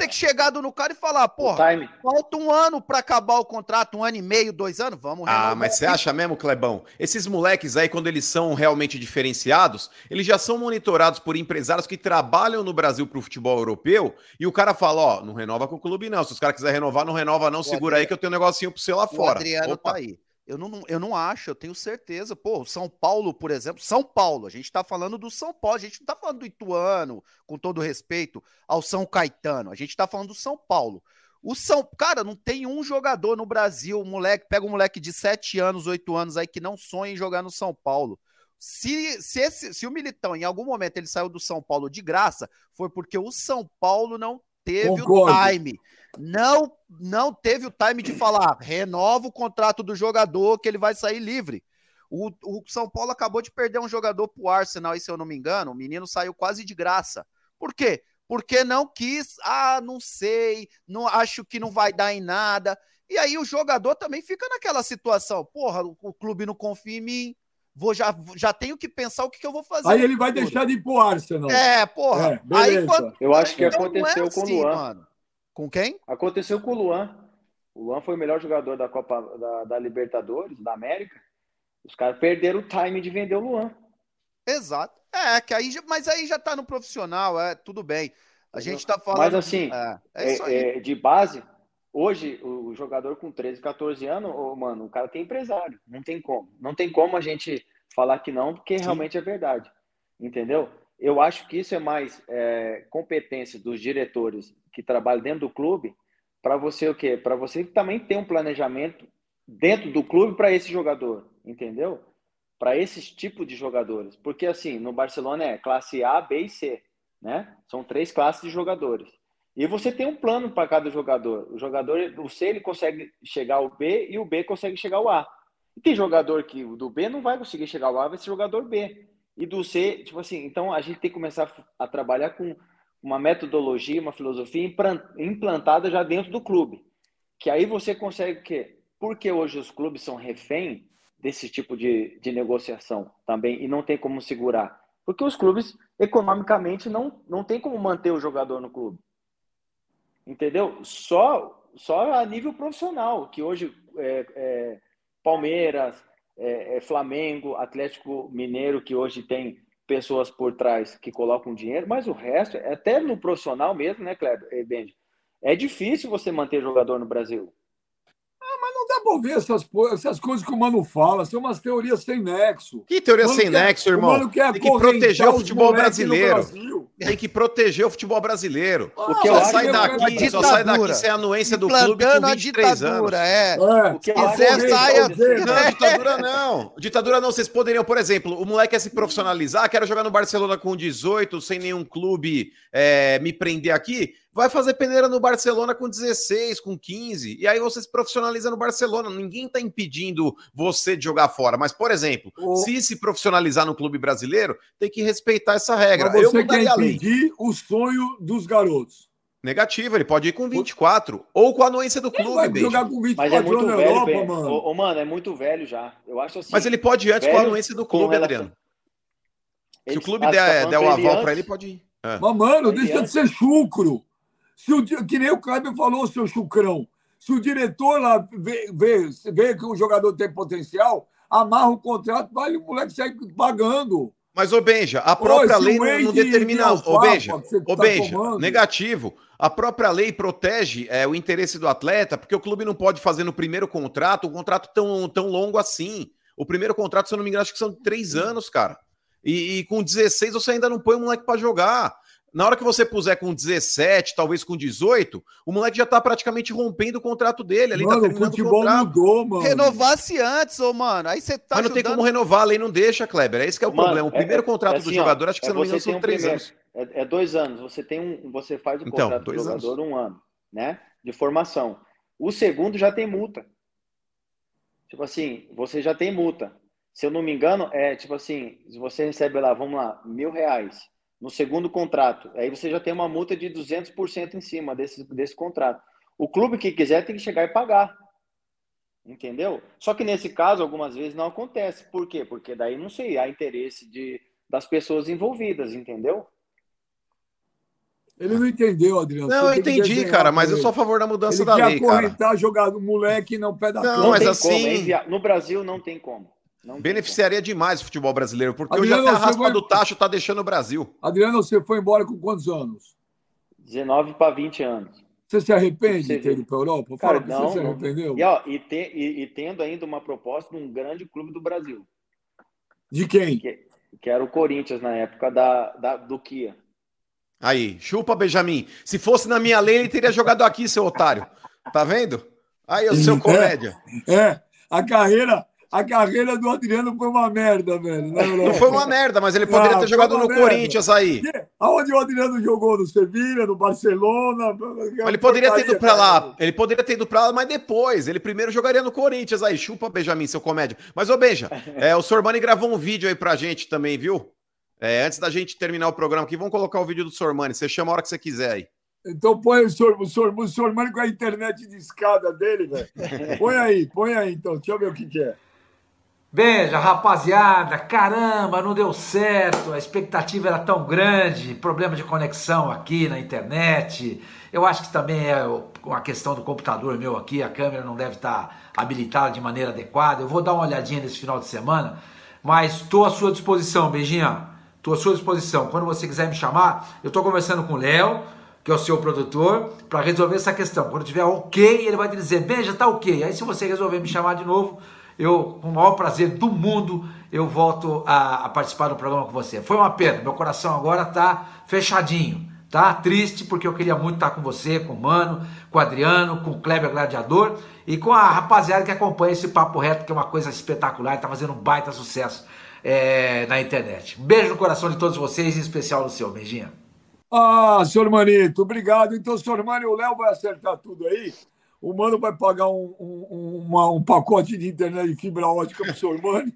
[0.00, 1.64] ter que chegar no cara e falar, porra,
[2.02, 5.54] falta um ano para acabar o contrato, um ano e meio, dois anos, vamos Ah,
[5.54, 6.84] mas você acha mesmo, Clebão?
[6.98, 11.98] Esses moleques aí, quando eles são realmente diferenciados, eles já são monitorados por empresários que
[11.98, 15.80] trabalham no Brasil pro futebol europeu, e o cara fala, ó, não renova com o
[15.80, 18.12] clube não, se os caras quiserem renovar, não renova não, o segura Adriano, aí que
[18.12, 19.38] eu tenho um negocinho pro você lá fora.
[19.38, 19.92] O Adriano Opa.
[19.92, 20.18] tá aí.
[20.50, 22.34] Eu não, eu não acho, eu tenho certeza.
[22.34, 25.80] Pô, São Paulo, por exemplo, São Paulo, a gente está falando do São Paulo, a
[25.80, 30.08] gente não está falando do Ituano, com todo respeito ao São Caetano, a gente está
[30.08, 31.00] falando do São Paulo.
[31.40, 35.60] O São, cara, não tem um jogador no Brasil, moleque, pega um moleque de 7
[35.60, 38.18] anos, 8 anos aí que não sonha em jogar no São Paulo.
[38.58, 42.02] Se, se, esse, se o Militão, em algum momento, ele saiu do São Paulo de
[42.02, 45.32] graça, foi porque o São Paulo não teve Concordo.
[45.32, 45.78] o time
[46.18, 50.94] não não teve o time de falar renova o contrato do jogador que ele vai
[50.94, 51.62] sair livre.
[52.10, 55.24] O, o São Paulo acabou de perder um jogador pro Arsenal, e se eu não
[55.24, 57.24] me engano, o menino saiu quase de graça.
[57.58, 58.02] Por quê?
[58.26, 62.76] Porque não quis, ah, não sei, não acho que não vai dar em nada.
[63.08, 67.00] E aí o jogador também fica naquela situação, porra, o, o clube não confia em
[67.00, 67.36] mim,
[67.74, 69.88] vou já, já tenho que pensar o que, que eu vou fazer.
[69.88, 71.50] Aí ele vai deixar de ir pro Arsenal.
[71.50, 72.42] É, porra.
[72.50, 73.14] É, aí, quando...
[73.20, 74.74] Eu acho que então, aconteceu é assim, com o assim, Luan.
[74.74, 75.06] Mano.
[75.60, 76.00] Com quem?
[76.06, 77.14] Aconteceu com o Luan.
[77.74, 81.20] O Luan foi o melhor jogador da Copa da, da Libertadores, da América.
[81.84, 83.70] Os caras perderam o time de vender o Luan.
[84.46, 84.98] Exato.
[85.12, 88.10] É, que aí, mas aí já tá no profissional, é tudo bem.
[88.50, 89.20] A gente tá falando.
[89.20, 91.42] Mas assim, é, é, é, é de base,
[91.92, 95.78] hoje o jogador com 13, 14 anos, oh, mano, o cara tem empresário.
[95.86, 96.48] Não tem como.
[96.58, 98.84] Não tem como a gente falar que não, porque Sim.
[98.84, 99.70] realmente é verdade.
[100.18, 100.70] Entendeu?
[100.98, 105.94] Eu acho que isso é mais é, competência dos diretores que trabalha dentro do clube,
[106.42, 107.16] para você o quê?
[107.16, 109.06] Para você também ter um planejamento
[109.46, 112.00] dentro do clube para esse jogador, entendeu?
[112.58, 114.16] Para esses tipos de jogadores.
[114.16, 116.82] Porque assim, no Barcelona é classe A, B e C,
[117.20, 117.56] né?
[117.68, 119.08] São três classes de jogadores.
[119.56, 121.52] E você tem um plano para cada jogador.
[121.52, 125.08] O jogador, o C ele consegue chegar ao B e o B consegue chegar ao
[125.08, 125.28] A.
[125.76, 128.62] E tem jogador que do B não vai conseguir chegar ao A, vai ser jogador
[128.62, 129.08] B.
[129.36, 132.54] E do C, tipo assim, então a gente tem que começar a trabalhar com
[133.02, 134.74] uma metodologia, uma filosofia
[135.18, 136.84] implantada já dentro do clube.
[137.38, 138.78] Que aí você consegue o quê?
[138.98, 140.86] Porque hoje os clubes são refém
[141.18, 144.78] desse tipo de, de negociação também e não tem como segurar.
[145.04, 148.98] Porque os clubes, economicamente, não, não tem como manter o jogador no clube.
[150.26, 150.84] Entendeu?
[150.84, 154.80] Só, só a nível profissional, que hoje é, é
[155.22, 156.02] Palmeiras,
[156.36, 159.58] é, é Flamengo, Atlético Mineiro, que hoje tem
[159.90, 164.48] pessoas por trás que colocam dinheiro, mas o resto, até no profissional mesmo, né, Kleber
[164.52, 164.94] e Benji,
[165.42, 167.52] é difícil você manter jogador no Brasil
[169.06, 172.82] ouvir essas, essas coisas que o Mano fala, são umas teorias sem nexo.
[172.86, 174.28] Que teoria sem quer, nexo, irmão?
[174.28, 176.46] Tem que proteger o futebol brasileiro.
[176.98, 178.92] Tem que proteger o futebol brasileiro.
[178.96, 182.26] Ah, o que só sai daqui, só sai daqui sem a anuência do clube com
[182.26, 183.12] 23 anos.
[183.12, 183.54] É.
[183.54, 183.58] é.
[183.92, 185.08] O que quiser, saia.
[185.08, 186.72] Não, ditadura não.
[186.78, 187.32] Ditadura não.
[187.32, 191.40] Vocês poderiam, por exemplo, o moleque quer se profissionalizar, quero jogar no Barcelona com 18,
[191.40, 196.78] sem nenhum clube é, me prender aqui vai fazer peneira no Barcelona com 16, com
[196.78, 199.10] 15, e aí você se profissionaliza no Barcelona.
[199.10, 201.56] Ninguém está impedindo você de jogar fora.
[201.56, 202.56] Mas, por exemplo, o...
[202.56, 206.10] se se profissionalizar no clube brasileiro, tem que respeitar essa regra.
[206.10, 209.08] Mas você Eu quer impedir o sonho dos garotos.
[209.42, 213.00] Negativo, ele pode ir com 24 ou com a anuência do clube, vai jogar com
[213.00, 214.48] 24 Mas é muito na velho, Europa, mano.
[214.50, 215.94] Ô, mano, é muito velho já.
[216.06, 216.50] Eu acho assim.
[216.52, 218.52] Mas ele pode ir antes com a anuência do clube, Adriano.
[219.88, 221.82] Se o clube der, der o aval para ele, pode ir.
[222.04, 222.18] É.
[222.18, 224.04] Mas, mano, deixa de ser chucro.
[224.64, 226.86] Se o, que nem o Kleber falou, seu chucrão.
[227.18, 232.32] Se o diretor lá vê, vê, vê que o jogador tem potencial, amarra o contrato,
[232.32, 234.12] vai o moleque sair pagando.
[234.34, 236.72] Mas, ô Benja, a própria lei não, não determina.
[236.72, 239.14] Ô Benja, ô tá Benja negativo.
[239.38, 243.24] A própria lei protege é, o interesse do atleta, porque o clube não pode fazer
[243.24, 246.10] no primeiro contrato um contrato tão, tão longo assim.
[246.36, 248.78] O primeiro contrato, se eu não me engano, acho que são três anos, cara.
[249.24, 251.94] E, e com 16 você ainda não põe o moleque para jogar.
[252.32, 256.52] Na hora que você puser com 17, talvez com 18, o moleque já tá praticamente
[256.52, 257.72] rompendo o contrato dele.
[257.72, 259.42] Ele tá mano, tá o futebol o mudou, mano.
[259.42, 261.08] Renovasse antes, ô, mano.
[261.08, 261.74] Aí você tá Mas não ajudando...
[261.74, 263.40] tem como renovar, a lei não deixa, Kleber.
[263.40, 264.08] É esse que é o mano, problema.
[264.08, 265.80] O primeiro é, contrato é assim, do jogador, acho que é, se não me engano,
[265.80, 266.54] são um três primeiro, anos.
[266.74, 267.60] É, é, dois anos.
[267.60, 268.30] Você tem um.
[268.30, 269.86] Você faz o então, contrato do jogador anos.
[269.86, 270.80] um ano, né?
[271.02, 271.80] De formação.
[272.16, 273.44] O segundo já tem multa.
[274.88, 276.52] Tipo assim, você já tem multa.
[276.92, 280.30] Se eu não me engano, é tipo assim, se você recebe lá, vamos lá, mil
[280.30, 280.78] reais
[281.20, 282.30] no segundo contrato.
[282.34, 285.82] Aí você já tem uma multa de 200% em cima desse, desse contrato.
[286.16, 287.96] O clube que quiser tem que chegar e pagar.
[289.04, 289.62] Entendeu?
[289.78, 291.84] Só que nesse caso, algumas vezes não acontece.
[291.90, 292.24] Por quê?
[292.24, 296.26] Porque daí, não sei, há interesse de, das pessoas envolvidas, entendeu?
[298.18, 299.28] Ele não entendeu, Adriano.
[299.28, 302.06] Não, eu entendi, cara, mas eu sou a favor da mudança ele da lei, cara.
[302.06, 304.86] Ele quer jogar o moleque no pé da Não, mas assim...
[304.86, 306.30] Como, no Brasil não tem como.
[306.64, 309.52] Não Beneficiaria demais o futebol brasileiro, porque Adriano, hoje até a raspa foi...
[309.52, 310.94] do tacho tá deixando o Brasil.
[311.00, 312.94] Adriano, você foi embora com quantos anos?
[313.58, 315.04] 19 para 20 anos.
[315.26, 316.98] Você se arrepende de ter ido para a Europa?
[316.98, 318.18] Cara, Fala, não, você se arrependeu.
[318.18, 321.40] E, ó, e, te, e, e, tendo ainda uma proposta de um grande clube do
[321.40, 321.86] Brasil.
[322.90, 323.38] De quem?
[323.38, 323.66] Que,
[324.02, 326.56] que era o Corinthians na época da, da, do Kia.
[327.40, 328.66] Aí, chupa, Benjamin.
[328.84, 331.24] Se fosse na minha lei, ele teria jogado aqui, seu otário.
[331.72, 332.26] Tá vendo?
[332.66, 333.76] Aí, o seu é, comédia.
[334.08, 338.12] É, é a carreira a carreira do Adriano foi uma merda, velho.
[338.12, 340.42] Não foi uma merda, mas ele poderia ah, ter jogado no merda.
[340.42, 341.22] Corinthians aí.
[341.60, 342.76] Aonde o Adriano jogou?
[342.76, 344.56] No Sevilha, no Barcelona?
[345.06, 346.34] Ele poderia ter ido pra lá.
[346.40, 348.08] Ele poderia ter ido pra lá, mas depois.
[348.08, 349.56] Ele primeiro jogaria no Corinthians aí.
[349.56, 350.76] Chupa, Benjamin, seu comédia.
[350.92, 354.28] Mas, ô, Benja, é, o Sormani gravou um vídeo aí pra gente também, viu?
[354.80, 357.54] É, antes da gente terminar o programa aqui, vamos colocar o vídeo do Sormani.
[357.54, 358.66] Você chama a hora que você quiser aí.
[359.06, 362.88] Então põe o Sor, o Sor, o Sormani com a internet de escada dele, velho.
[363.38, 364.56] Põe aí, põe aí então.
[364.56, 365.36] Deixa eu ver o que, que é.
[366.32, 373.08] Beija, rapaziada, caramba, não deu certo, a expectativa era tão grande, problema de conexão aqui
[373.08, 374.22] na internet.
[374.52, 375.44] Eu acho que também é
[375.82, 380.22] uma questão do computador meu aqui, a câmera não deve estar habilitada de maneira adequada.
[380.22, 381.98] Eu vou dar uma olhadinha nesse final de semana,
[382.44, 384.50] mas estou à sua disposição, beijinha.
[384.76, 385.66] Estou à sua disposição.
[385.66, 388.22] Quando você quiser me chamar, eu estou conversando com o Léo,
[388.62, 390.90] que é o seu produtor, para resolver essa questão.
[390.90, 393.24] Quando tiver ok, ele vai dizer, beija, tá ok.
[393.24, 394.78] Aí se você resolver me chamar de novo,
[395.20, 399.32] eu, com o maior prazer do mundo, eu volto a, a participar do programa com
[399.32, 399.60] você.
[399.60, 402.94] Foi uma pena, meu coração agora está fechadinho, tá?
[402.94, 406.52] Triste, porque eu queria muito estar com você, com o Mano, com o Adriano, com
[406.52, 410.24] o Kleber Gladiador e com a rapaziada que acompanha esse Papo Reto, que é uma
[410.24, 412.46] coisa espetacular, está fazendo um baita sucesso
[412.82, 414.18] é, na internet.
[414.18, 416.30] Um beijo no coração de todos vocês, em especial no seu.
[416.30, 416.72] Beijinho.
[417.30, 419.14] Ah, senhor Manito, obrigado.
[419.14, 421.30] Então, senhor Mani, o Léo vai acertar tudo aí
[421.80, 425.92] o Mano vai pagar um, um, uma, um pacote de internet de fibra ótica para
[425.92, 426.54] o senhor Mani.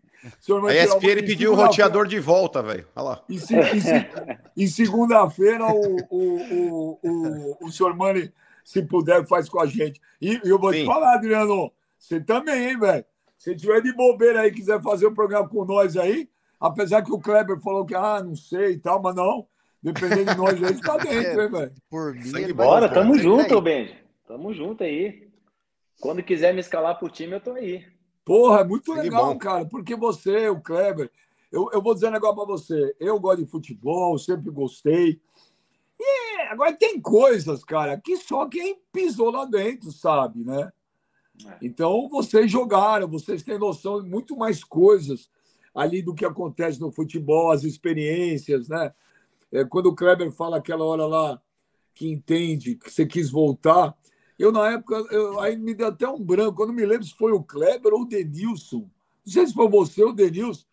[0.68, 2.86] A ESPN pediu o roteador de volta, velho.
[2.94, 3.24] Olha lá.
[3.28, 4.08] E, se, e, se,
[4.56, 8.32] e segunda-feira o, o, o, o, o senhor Mani,
[8.64, 10.00] se puder, faz com a gente.
[10.20, 10.80] E eu vou Sim.
[10.80, 13.04] te falar, Adriano, você também, hein, velho?
[13.36, 16.28] Se tiver de bobeira aí, quiser fazer um programa com nós aí,
[16.58, 19.46] apesar que o Kleber falou que, ah, não sei e tal, mas não,
[19.82, 21.72] dependendo de nós, a gente tá dentro, hein, velho?
[21.90, 24.03] Por mim, bora, tamo junto, Benji.
[24.34, 25.28] Tamo junto aí.
[26.00, 27.86] Quando quiser me escalar pro time, eu tô aí.
[28.24, 29.38] Porra, é muito legal, bom.
[29.38, 31.08] cara, porque você, o Kleber,
[31.52, 32.96] eu, eu vou dizer um negócio pra você.
[32.98, 35.20] Eu gosto de futebol, sempre gostei.
[36.00, 40.72] E agora tem coisas, cara, que só quem pisou lá dentro sabe, né?
[41.46, 41.58] É.
[41.62, 45.30] Então, vocês jogaram, vocês têm noção de muito mais coisas
[45.72, 48.92] ali do que acontece no futebol, as experiências, né?
[49.52, 51.40] É, quando o Kleber fala aquela hora lá
[51.94, 53.96] que entende que você quis voltar,
[54.38, 56.62] eu, na época, eu, aí me deu até um branco.
[56.62, 58.90] Eu não me lembro se foi o Kleber ou o Denilson.
[59.24, 60.64] Não sei se foi você ou o Denilson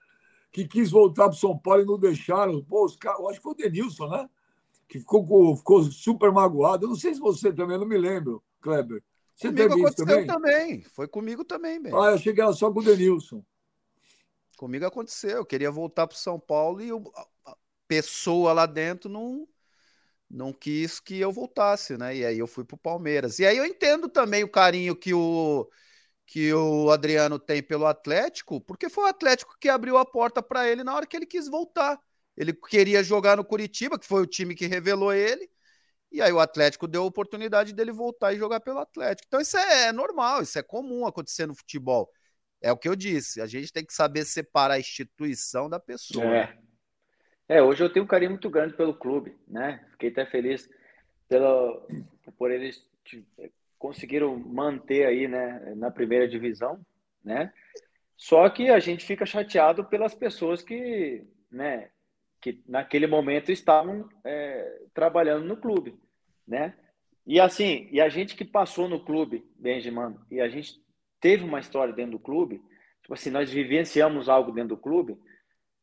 [0.51, 2.61] que quis voltar para São Paulo e não deixaram.
[2.63, 4.29] Pô, os caras, eu acho que foi o Denilson, né?
[4.87, 6.85] Que ficou, ficou super magoado.
[6.85, 9.01] Eu não sei se você também, eu não me lembro, Kleber.
[9.33, 10.27] Você comigo teve isso também?
[10.27, 10.81] também?
[10.83, 11.93] Foi comigo também, bem.
[11.95, 13.43] Ah, eu cheguei só com o Denilson.
[14.57, 15.37] Comigo aconteceu.
[15.37, 16.91] Eu queria voltar para São Paulo e
[17.45, 17.55] a
[17.87, 19.47] pessoa lá dentro não
[20.31, 22.15] não quis que eu voltasse, né?
[22.15, 23.39] E aí eu fui pro Palmeiras.
[23.39, 25.69] E aí eu entendo também o carinho que o
[26.25, 30.65] que o Adriano tem pelo Atlético, porque foi o Atlético que abriu a porta para
[30.65, 31.99] ele na hora que ele quis voltar.
[32.37, 35.49] Ele queria jogar no Curitiba, que foi o time que revelou ele,
[36.09, 39.25] e aí o Atlético deu a oportunidade dele voltar e jogar pelo Atlético.
[39.27, 42.09] Então isso é normal, isso é comum acontecer no futebol.
[42.61, 46.23] É o que eu disse, a gente tem que saber separar a instituição da pessoa.
[46.25, 46.57] É.
[47.51, 49.85] É, hoje eu tenho um carinho muito grande pelo clube, né?
[49.91, 50.69] Fiquei até feliz
[51.27, 51.85] pelo,
[52.37, 52.81] por eles
[53.77, 56.79] conseguiram manter aí, né, na primeira divisão,
[57.21, 57.51] né?
[58.15, 61.89] Só que a gente fica chateado pelas pessoas que, né,
[62.39, 65.99] que naquele momento estavam é, trabalhando no clube,
[66.47, 66.73] né?
[67.27, 70.81] E assim, e a gente que passou no clube, Benjamin, e a gente
[71.19, 72.61] teve uma história dentro do clube,
[73.01, 75.19] tipo assim, nós vivenciamos algo dentro do clube.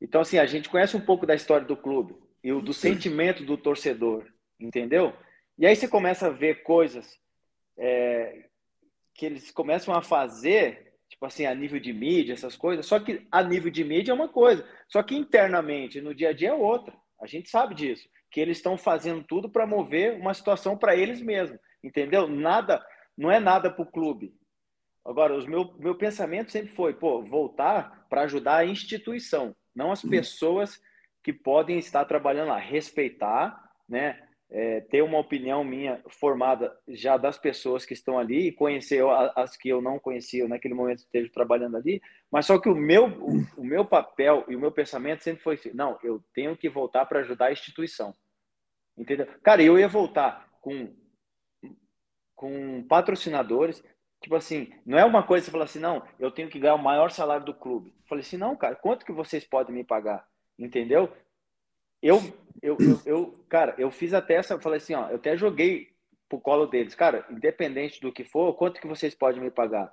[0.00, 3.44] Então assim, a gente conhece um pouco da história do clube e o do sentimento
[3.44, 4.26] do torcedor,
[4.60, 5.12] entendeu?
[5.58, 7.18] E aí você começa a ver coisas
[7.76, 8.44] é,
[9.14, 12.86] que eles começam a fazer tipo assim, a nível de mídia, essas coisas.
[12.86, 16.32] Só que a nível de mídia é uma coisa, só que internamente, no dia a
[16.32, 16.94] dia é outra.
[17.20, 21.20] A gente sabe disso, que eles estão fazendo tudo para mover uma situação para eles
[21.20, 22.28] mesmos, entendeu?
[22.28, 22.84] Nada,
[23.16, 24.34] não é nada para o clube.
[25.04, 30.02] Agora, o meu, meu pensamento sempre foi, pô, voltar para ajudar a instituição, não as
[30.02, 30.78] pessoas
[31.22, 34.28] que podem estar trabalhando lá, respeitar, né?
[34.50, 39.04] é, ter uma opinião minha formada já das pessoas que estão ali e conhecer
[39.36, 42.00] as que eu não conhecia naquele momento esteja trabalhando ali,
[42.30, 45.54] mas só que o meu, o, o, meu papel e o meu pensamento sempre foi
[45.54, 48.14] assim, não, eu tenho que voltar para ajudar a instituição.
[48.96, 49.26] Entendeu?
[49.42, 50.94] Cara, eu ia voltar com
[52.34, 53.82] com patrocinadores,
[54.20, 56.82] tipo assim, não é uma coisa você fala assim, não, eu tenho que ganhar o
[56.82, 57.90] maior salário do clube.
[57.90, 60.26] Eu falei assim, não, cara, quanto que vocês podem me pagar?
[60.58, 61.12] Entendeu?
[62.02, 62.22] Eu
[62.62, 65.88] eu, eu, eu, cara, eu fiz até essa, eu falei assim, ó, eu até joguei
[66.28, 69.92] pro colo deles, cara, independente do que for, quanto que vocês podem me pagar?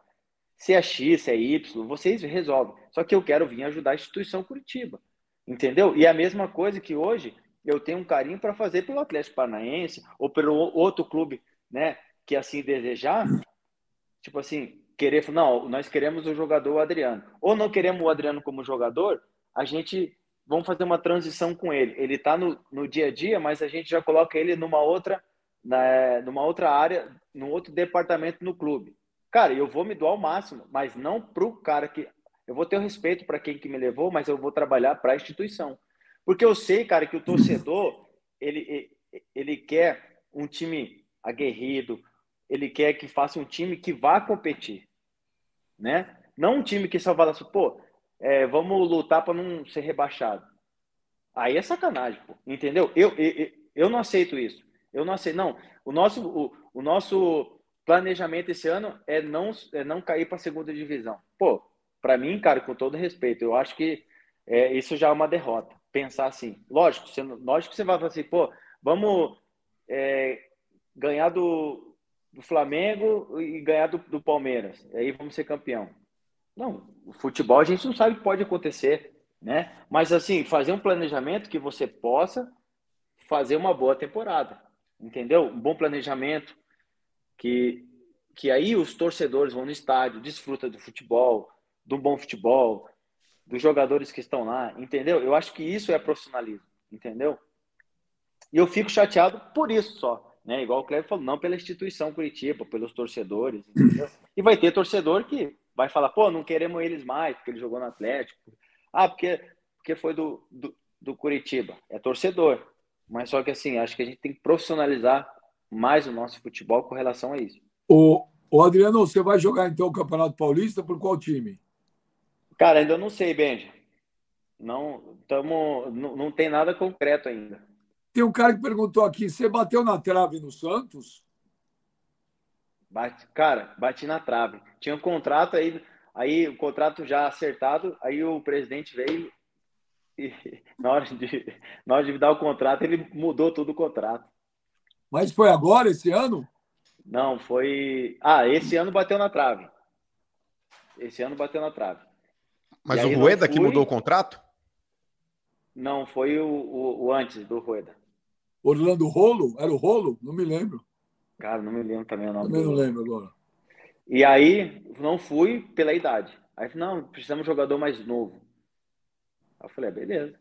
[0.57, 2.75] Se é X, se é Y, vocês resolvem.
[2.91, 4.99] Só que eu quero vir ajudar a instituição Curitiba,
[5.47, 5.95] entendeu?
[5.95, 7.35] E é a mesma coisa que hoje
[7.65, 12.35] eu tenho um carinho para fazer pelo Atlético Paranaense ou pelo outro clube, né, que
[12.35, 13.25] assim desejar,
[14.25, 17.23] tipo assim, querer, não, nós queremos o jogador Adriano.
[17.39, 19.21] Ou não queremos o Adriano como jogador,
[19.53, 21.93] a gente vamos fazer uma transição com ele.
[21.95, 25.23] Ele está no, no dia a dia, mas a gente já coloca ele numa outra,
[25.63, 28.95] na, numa outra área, num outro departamento no clube.
[29.31, 32.09] Cara, eu vou me doar ao máximo, mas não para o cara que.
[32.47, 35.13] Eu vou ter o respeito para quem que me levou, mas eu vou trabalhar para
[35.13, 35.77] a instituição.
[36.25, 38.07] Porque eu sei, cara, que o torcedor,
[38.39, 38.89] ele,
[39.35, 41.99] ele quer um time aguerrido,
[42.49, 44.87] ele quer que faça um time que vá competir,
[45.77, 46.17] né?
[46.37, 47.79] Não um time que só fala assim, pô,
[48.19, 50.45] é, vamos lutar para não ser rebaixado.
[51.33, 52.91] Aí é sacanagem, pô, entendeu?
[52.95, 54.63] Eu, eu, eu não aceito isso.
[54.93, 55.35] Eu não aceito.
[55.35, 60.35] Não, o nosso, o, o nosso planejamento esse ano é não, é não cair para
[60.35, 61.19] a segunda divisão.
[61.37, 61.61] Pô,
[62.01, 64.05] para mim, cara, com todo respeito, eu acho que
[64.47, 65.75] é, isso já é uma derrota.
[65.91, 66.63] Pensar assim.
[66.69, 68.51] Lógico, você, lógico que você vai falar assim, pô,
[68.81, 69.37] vamos
[69.89, 70.41] é,
[70.95, 71.94] ganhar do,
[72.35, 74.85] do Flamengo e ganhar do, do Palmeiras.
[74.93, 75.89] Aí vamos ser campeão.
[76.55, 79.73] Não, o futebol a gente não sabe o que pode acontecer, né?
[79.89, 82.51] Mas assim, fazer um planejamento que você possa
[83.27, 84.61] fazer uma boa temporada,
[84.99, 85.43] entendeu?
[85.43, 86.55] Um bom planejamento
[87.37, 87.83] que
[88.35, 91.49] que aí os torcedores vão no estádio, desfruta do futebol,
[91.85, 92.85] do bom futebol,
[93.47, 95.21] dos jogadores que estão lá, entendeu?
[95.23, 97.39] Eu acho que isso é profissionalismo, entendeu?
[98.51, 100.61] E eu fico chateado por isso só, né?
[100.61, 104.07] Igual o Cleber falou, não pela instituição Curitiba, pelos torcedores, entendeu?
[104.37, 107.79] E vai ter torcedor que vai falar, pô, não queremos eles mais, porque ele jogou
[107.79, 108.39] no Atlético.
[108.93, 109.41] Ah, porque,
[109.77, 111.75] porque foi do, do, do Curitiba.
[111.89, 112.65] É torcedor.
[113.09, 115.27] Mas só que assim, acho que a gente tem que profissionalizar
[115.69, 117.59] mais o nosso futebol com relação a isso.
[117.87, 121.59] O, o Adriano, você vai jogar então o Campeonato Paulista por qual time?
[122.57, 123.71] Cara, ainda não sei, Benji.
[124.59, 127.61] Não, tamo, não, não tem nada concreto ainda.
[128.15, 131.21] Tem um cara que perguntou aqui: você bateu na trave no Santos?
[132.89, 134.61] Bate, cara, bati na trave.
[134.79, 135.83] Tinha um contrato aí,
[136.13, 139.29] aí o contrato já acertado, aí o presidente veio
[140.17, 140.31] e
[140.79, 144.23] na hora de, na hora de dar o contrato, ele mudou todo o contrato.
[145.11, 146.47] Mas foi agora, esse ano?
[147.05, 148.17] Não, foi.
[148.21, 149.67] Ah, esse ano bateu na trave.
[150.97, 151.99] Esse ano bateu na trave.
[152.81, 153.55] Mas o Rueda fui...
[153.55, 154.39] que mudou o contrato?
[155.75, 158.04] Não, foi o, o, o antes do Rueda.
[158.65, 159.55] Orlando Rolo?
[159.59, 160.17] Era o Rolo?
[160.19, 160.83] Não me lembro.
[161.37, 162.47] Cara, não me lembro também o nome.
[162.47, 163.29] Também não lembro agora.
[164.07, 166.35] E aí, não fui pela idade.
[166.57, 168.41] Aí, não, precisamos de um jogador mais novo.
[169.59, 170.35] Aí eu falei, ah, beleza.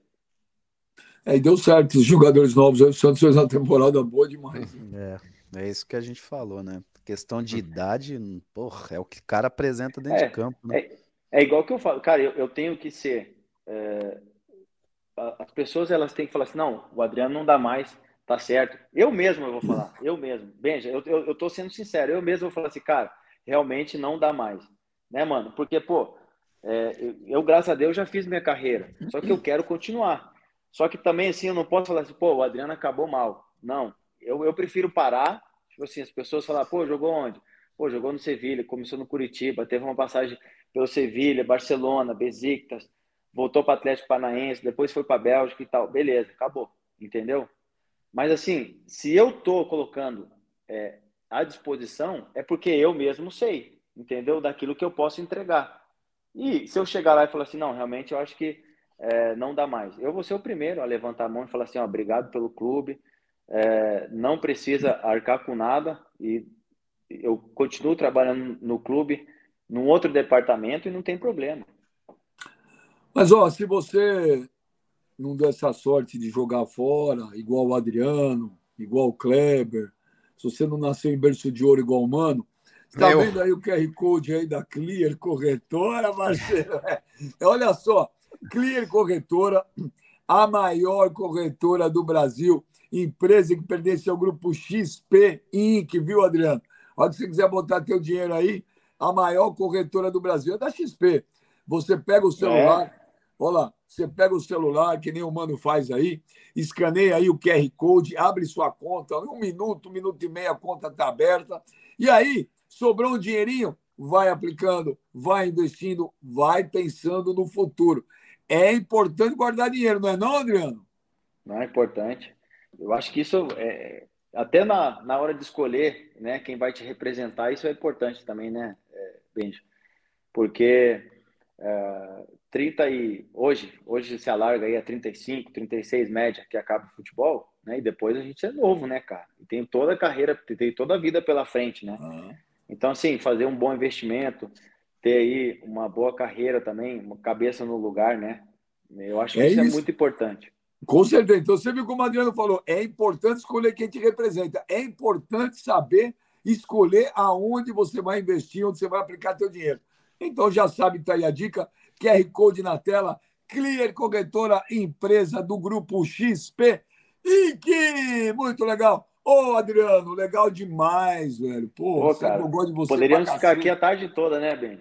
[1.27, 1.99] É, e deu certo.
[1.99, 4.75] Os jogadores novos, o Santos fez uma temporada boa demais.
[5.57, 6.83] É, é isso que a gente falou, né?
[7.05, 8.19] Questão de idade,
[8.55, 10.79] porra, é o que o cara apresenta dentro é, de campo, né?
[10.79, 10.97] É,
[11.31, 13.37] é, igual que eu falo, cara, eu, eu tenho que ser.
[13.67, 14.21] É,
[15.39, 17.97] as pessoas elas têm que falar assim, não, o Adriano não dá mais
[18.27, 18.79] Tá certo.
[18.93, 20.51] Eu mesmo eu vou falar, eu mesmo.
[20.57, 23.13] Benja, eu, eu, eu tô sendo sincero, eu mesmo vou falar assim, cara,
[23.47, 24.63] realmente não dá mais.
[25.11, 25.53] Né, mano?
[25.53, 26.17] Porque, pô,
[26.63, 28.95] é, eu, graças a Deus, já fiz minha carreira.
[29.11, 30.33] Só que eu quero continuar.
[30.73, 33.45] Só que também, assim, eu não posso falar assim, pô, o Adriano acabou mal.
[33.63, 33.95] Não.
[34.21, 37.41] Eu, eu prefiro parar, tipo assim, as pessoas falar, pô, jogou onde?
[37.77, 40.39] Pô, jogou no Sevilha, começou no Curitiba, teve uma passagem
[40.73, 42.91] pelo Sevilha, Barcelona, Besiktas,
[43.33, 45.89] voltou para Atlético Paranaense, depois foi para Bélgica e tal.
[45.89, 46.71] Beleza, acabou,
[47.01, 47.49] entendeu?
[48.15, 50.29] Mas assim, se eu tô colocando
[50.69, 54.41] é, à disposição, é porque eu mesmo sei, entendeu?
[54.41, 55.85] Daquilo que eu posso entregar.
[56.33, 58.63] E se eu chegar lá e falar assim, não, realmente eu acho que
[59.01, 59.99] é, não dá mais.
[59.99, 62.49] Eu vou ser o primeiro a levantar a mão e falar assim, ó, obrigado pelo
[62.49, 63.01] clube,
[63.49, 66.47] é, não precisa arcar com nada e
[67.11, 69.27] eu continuo trabalhando no clube,
[69.69, 71.67] num outro departamento e não tem problema.
[73.13, 74.49] Mas, ó, se você
[75.19, 79.93] não der essa sorte de jogar fora, igual o Adriano, igual o Kleber,
[80.37, 82.47] se você não nasceu em berço de ouro igual o Mano,
[82.89, 86.81] Está vendo aí o QR Code aí da Clear Corretora, Marcelo?
[87.41, 88.11] É, olha só,
[88.51, 89.65] Clear Corretora,
[90.27, 96.63] a maior corretora do Brasil, empresa que pertence ao grupo XP Inc., viu, Adriano?
[96.97, 98.65] Olha, se você quiser botar teu dinheiro aí,
[98.99, 101.25] a maior corretora do Brasil é da XP.
[101.67, 103.04] Você pega o celular, é.
[103.45, 106.23] Olha lá, você pega o celular, que nem o mano faz aí,
[106.57, 110.57] escaneia aí o QR Code, abre sua conta, um minuto, um minuto e meio a
[110.57, 111.63] conta está aberta,
[111.99, 118.05] e aí sobrou um dinheirinho, vai aplicando, vai investindo, vai pensando no futuro.
[118.49, 120.85] É importante guardar dinheiro, não é não, Adriano?
[121.45, 122.35] Não é importante.
[122.79, 126.83] Eu acho que isso é, até na, na hora de escolher né, quem vai te
[126.83, 129.63] representar, isso é importante também, né, é, Benjo?
[130.33, 131.01] Porque
[131.59, 136.95] é, 30 e hoje, hoje se alarga aí a 35, 36 média que acaba o
[136.95, 137.79] futebol, né?
[137.79, 139.27] E depois a gente é novo, né, cara?
[139.41, 141.99] E tem toda a carreira, tem toda a vida pela frente, né?
[142.01, 142.33] Uhum.
[142.69, 144.49] Então, assim, fazer um bom investimento,
[145.03, 148.45] ter aí uma boa carreira também, uma cabeça no lugar, né?
[148.97, 150.53] Eu acho que é isso, é isso, é muito importante.
[150.87, 151.41] Com certeza.
[151.41, 154.65] Então, você viu como o Adriano falou, é importante escolher quem te representa.
[154.69, 156.15] É importante saber
[156.45, 159.81] escolher aonde você vai investir, onde você vai aplicar seu dinheiro.
[160.21, 161.69] Então, já sabe, tá aí a dica.
[162.01, 163.19] QR Code na tela.
[163.49, 166.81] Clear Corretora, empresa do Grupo XP.
[167.25, 169.09] E que muito legal.
[169.25, 171.69] Ô, Adriano, legal demais, velho.
[171.69, 172.89] Pô, Pô cara, eu gosto de você.
[172.93, 174.79] Poderíamos ficar aqui a tarde toda, né, Ben?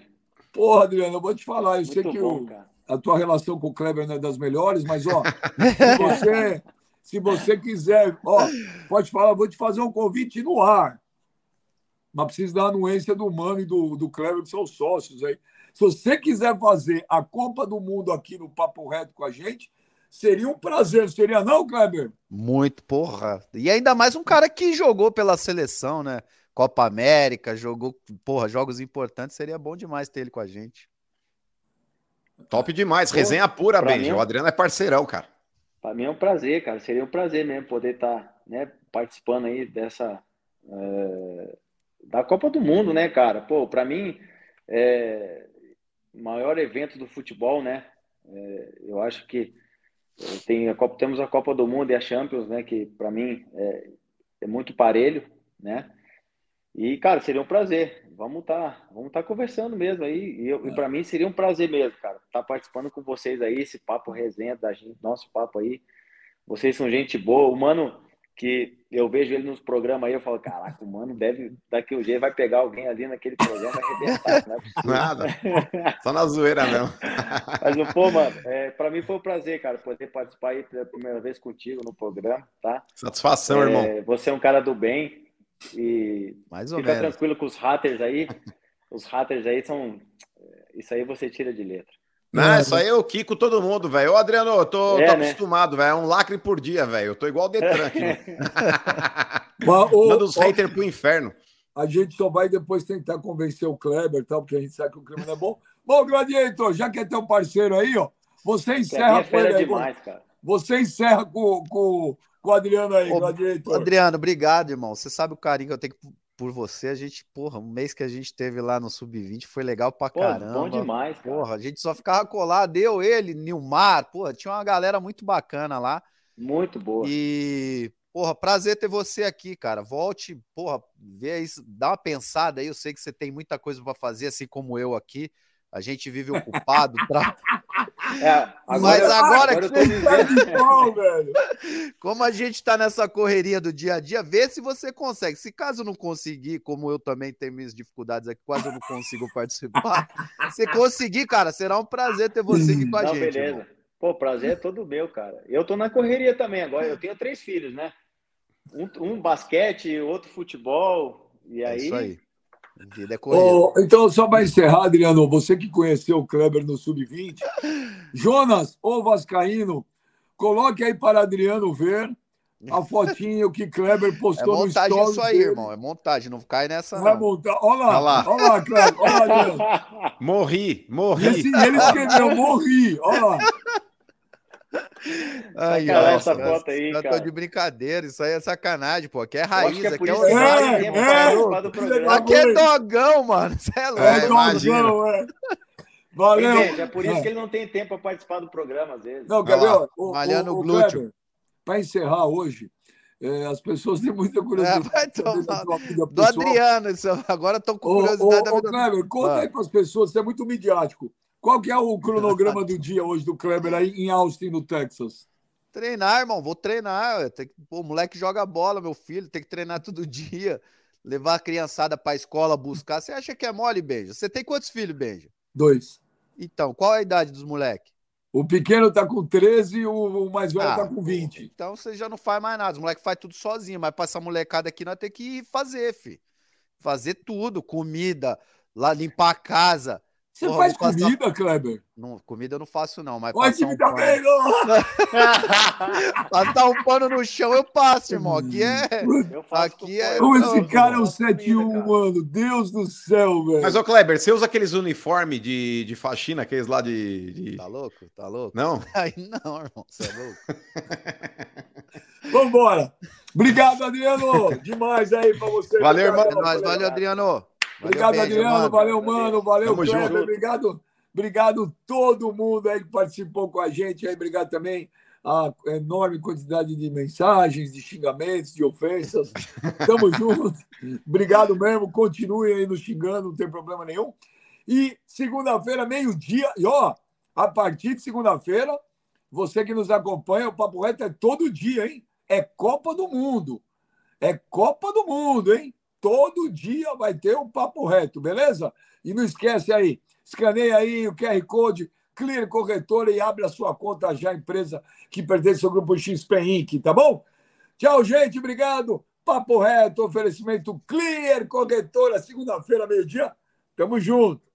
[0.52, 1.78] Pô, Adriano, eu vou te falar.
[1.78, 4.38] Eu Muito sei que bom, o, a tua relação com o Kleber não é das
[4.38, 6.64] melhores, mas, ó, se você,
[7.02, 8.46] se você quiser, ó,
[8.90, 11.02] pode falar, vou te fazer um convite no ar.
[12.14, 15.40] Mas precisa da anuência do Mano e do, do Kleber, que são sócios aí.
[15.74, 19.72] Se você quiser fazer a Copa do Mundo aqui no Papo Reto com a gente,
[20.14, 22.12] Seria um prazer, seria não, Kleber?
[22.30, 23.44] Muito, porra.
[23.52, 26.22] E ainda mais um cara que jogou pela seleção, né?
[26.54, 30.88] Copa América, jogou, porra, jogos importantes, seria bom demais ter ele com a gente.
[32.48, 34.12] Top demais, Pô, resenha pura, Benji.
[34.12, 34.14] É...
[34.14, 35.28] O Adriano é parceirão, cara.
[35.82, 36.80] Para mim é um prazer, cara.
[36.80, 40.22] Seria um prazer mesmo poder estar tá, né, participando aí dessa.
[40.70, 41.58] É...
[42.04, 43.42] da Copa do Mundo, né, cara?
[43.42, 44.20] Pô, para mim,
[44.68, 45.48] é...
[46.14, 47.86] maior evento do futebol, né?
[48.26, 48.74] É...
[48.82, 49.54] eu acho que
[50.46, 52.64] tem a Copa, temos a Copa do Mundo e a Champions, né?
[52.64, 53.90] Que para mim é,
[54.42, 55.24] é, muito parelho,
[55.60, 55.92] né?
[56.76, 58.04] E cara, seria um prazer.
[58.16, 60.42] Vamos estar, tá, vamos estar tá conversando mesmo aí.
[60.42, 60.56] E, é.
[60.56, 63.80] e para mim seria um prazer mesmo, cara, estar tá participando com vocês aí, esse
[63.80, 65.82] papo resenha da gente, nosso papo aí.
[66.46, 67.50] Vocês são gente boa.
[67.50, 68.00] O mano
[68.36, 72.04] que eu vejo ele nos programas aí, eu falo, caraca, o mano deve, daqui o
[72.04, 75.26] jeito vai pegar alguém ali naquele programa e arrebentar, não é Nada,
[76.02, 76.90] só na zoeira mesmo.
[77.62, 81.20] Mas, pô, mano, é, pra mim foi um prazer, cara, poder participar aí pela primeira
[81.22, 82.84] vez contigo no programa, tá?
[82.96, 84.04] Satisfação, é, irmão.
[84.06, 85.28] Você é um cara do bem
[85.76, 87.10] e Mais ou fica menos.
[87.10, 88.28] tranquilo com os haters aí,
[88.90, 90.00] os haters aí são,
[90.74, 91.94] isso aí você tira de letra.
[92.34, 94.14] Não, isso aí eu quico todo mundo, velho.
[94.14, 95.26] Ô, Adriano, eu tô, é, tô né?
[95.26, 95.90] acostumado, velho.
[95.90, 97.10] É um lacre por dia, velho.
[97.10, 98.00] Eu tô igual o Detran aqui.
[99.64, 101.32] Manda os haters pro inferno.
[101.76, 104.98] A gente só vai depois tentar convencer o Kleber, tal, porque a gente sabe que
[104.98, 105.60] o Kleber não é bom.
[105.86, 108.10] Bom, Gladiator, já que é teu parceiro aí, ó,
[108.44, 109.66] você encerra com ele aí.
[109.66, 110.22] Demais, cara.
[110.42, 113.76] Você encerra com, com, com o Adriano aí, Ô, Gladiator.
[113.76, 114.96] Adriano, obrigado, irmão.
[114.96, 115.96] Você sabe o carinho que eu tenho
[116.36, 116.88] por você.
[116.88, 120.10] A gente, porra, um mês que a gente teve lá no Sub-20 foi legal pra
[120.10, 120.54] Pô, caramba.
[120.54, 121.36] Bom demais, cara.
[121.36, 125.80] Porra, a gente só ficava colado, eu, ele, Nilmar, porra, tinha uma galera muito bacana
[125.80, 126.02] lá.
[126.38, 127.06] Muito boa.
[127.08, 129.82] E, porra, prazer ter você aqui, cara.
[129.82, 132.68] Volte, porra, vê isso, dá uma pensada aí.
[132.68, 135.32] Eu sei que você tem muita coisa para fazer, assim como eu aqui.
[135.72, 136.94] A gente vive ocupado.
[137.08, 137.36] Tra...
[138.22, 138.30] É,
[138.68, 141.34] agora, Mas agora, agora que bom, velho.
[142.00, 145.38] Como a gente está nessa correria do dia a dia, vê se você consegue.
[145.38, 149.28] Se caso não conseguir, como eu também tenho minhas dificuldades aqui, quase eu não consigo
[149.34, 150.08] participar.
[150.54, 153.34] se conseguir, cara, será um prazer ter você aqui com a não, gente.
[153.34, 153.60] Beleza.
[153.60, 153.66] Irmão.
[154.04, 155.42] Pô, prazer é todo meu, cara.
[155.48, 156.86] Eu tô na correria também agora.
[156.86, 157.94] Eu tenho três filhos, né?
[158.74, 161.32] Um, um basquete, outro futebol.
[161.46, 162.20] E aí, é isso aí.
[162.96, 167.40] Vida é oh, então, só para encerrar, Adriano, você que conheceu o Kleber no Sub-20,
[168.14, 169.86] Jonas, ou Vascaíno,
[170.36, 172.12] coloque aí para Adriano ver
[172.72, 175.12] a fotinho que Kleber postou é montagem no story.
[175.12, 175.50] isso aí, dele.
[175.50, 175.72] irmão.
[175.72, 177.00] É montagem, não cai nessa.
[177.00, 177.08] Não.
[177.08, 177.50] É monta...
[177.62, 181.28] Olha lá, olha lá, olha lá, Kleber, olha lá, Morri, morri.
[181.28, 183.38] Esse, ele escreveu, morri, olha lá.
[185.56, 187.08] Ai, essa foto aí, cara.
[187.08, 189.22] Eu tô de brincadeira, isso aí é sacanagem, pô.
[189.22, 193.56] Aqui é raiz, é aqui é, é, é, Aqui é dogão, mano.
[193.58, 194.04] Você é louco.
[194.04, 195.26] É, dogão, é.
[196.16, 196.60] Valeu.
[196.60, 199.28] é por isso que ele não tem tempo para participar do programa, às vezes.
[199.28, 201.12] Não, Gabriel, malhando o, glúteo
[201.66, 202.70] para encerrar hoje,
[203.22, 204.88] é, as pessoas têm muita curiosidade.
[204.88, 205.64] É, vai tomar.
[206.12, 208.50] Do Adriano, isso, agora estou com curiosidade.
[208.50, 209.40] Ô, ô, ô Kleber, conta ah.
[209.42, 211.12] aí para as pessoas, você é muito midiático.
[211.44, 215.28] Qual que é o cronograma do dia hoje do Kleber aí em Austin, no Texas?
[215.74, 217.30] Treinar, irmão, vou treinar.
[217.32, 220.62] Tem que, pô, o moleque joga bola, meu filho, tem que treinar todo dia.
[221.04, 223.02] Levar a criançada para a escola buscar.
[223.02, 224.14] Você acha que é mole, Benja?
[224.14, 225.28] Você tem quantos filhos, Benja?
[225.54, 226.00] Dois.
[226.40, 227.92] Então, qual é a idade dos moleques?
[228.32, 231.52] O pequeno tá com 13 e o mais velho ah, tá com 20.
[231.54, 232.72] Então você já não faz mais nada.
[232.72, 236.22] Os moleques faz tudo sozinho, mas para essa molecada aqui nós temos que fazer, fi.
[236.80, 238.40] Fazer tudo, comida,
[238.74, 240.02] lá limpar a casa.
[240.34, 241.34] Você Porra, faz comida, passar...
[241.34, 241.84] Kleber?
[241.96, 243.20] Não, comida eu não faço, não.
[243.20, 244.52] Mas Pode me um também, não!
[246.28, 248.38] passar um pano no chão eu passo, irmão.
[248.38, 248.90] Aqui é.
[249.52, 250.18] Aqui é.
[250.18, 252.24] Como esse cara é um 7-1, mano.
[252.24, 253.62] Deus do céu, velho.
[253.62, 257.56] Mas, ô, Kleber, você usa aqueles uniformes de, de faxina, aqueles lá de, de.
[257.56, 257.96] Tá louco?
[258.16, 258.58] Tá louco?
[258.58, 258.82] Não?
[258.96, 259.86] Aí não, irmão.
[259.88, 260.40] Você é louco.
[262.32, 262.92] Vambora.
[263.36, 264.56] Obrigado, Adriano.
[264.62, 265.80] Demais aí pra você.
[265.80, 266.26] Valeu, irmão.
[266.26, 267.46] É valeu, Adriano.
[267.82, 268.54] Obrigado, beijo, Adriano.
[268.54, 268.70] Mano.
[268.70, 269.42] Valeu, mano.
[269.42, 270.22] Valeu, Kleber.
[270.22, 270.82] Obrigado.
[271.14, 274.08] Obrigado todo mundo aí que participou com a gente.
[274.08, 274.90] Aí, obrigado também
[275.24, 279.32] a enorme quantidade de mensagens, de xingamentos, de ofensas.
[279.88, 280.54] Tamo junto.
[281.08, 281.92] Obrigado mesmo.
[281.92, 284.14] Continue aí nos xingando, não tem problema nenhum.
[284.68, 286.52] E segunda-feira, meio-dia.
[286.58, 286.94] E ó,
[287.36, 288.78] a partir de segunda-feira,
[289.32, 292.06] você que nos acompanha, o Papo Reto é todo dia, hein?
[292.28, 293.62] É Copa do Mundo.
[294.20, 295.74] É Copa do Mundo, hein?
[296.04, 298.74] Todo dia vai ter um papo reto, beleza?
[299.06, 303.74] E não esquece aí, escaneia aí o QR Code, Clear Corretora e abre a sua
[303.74, 307.24] conta já, empresa que pertence ao grupo XP Inc., tá bom?
[307.78, 309.02] Tchau, gente, obrigado.
[309.24, 313.34] Papo reto, oferecimento Clear Corretora, segunda-feira, meio-dia.
[313.74, 314.53] Tamo junto.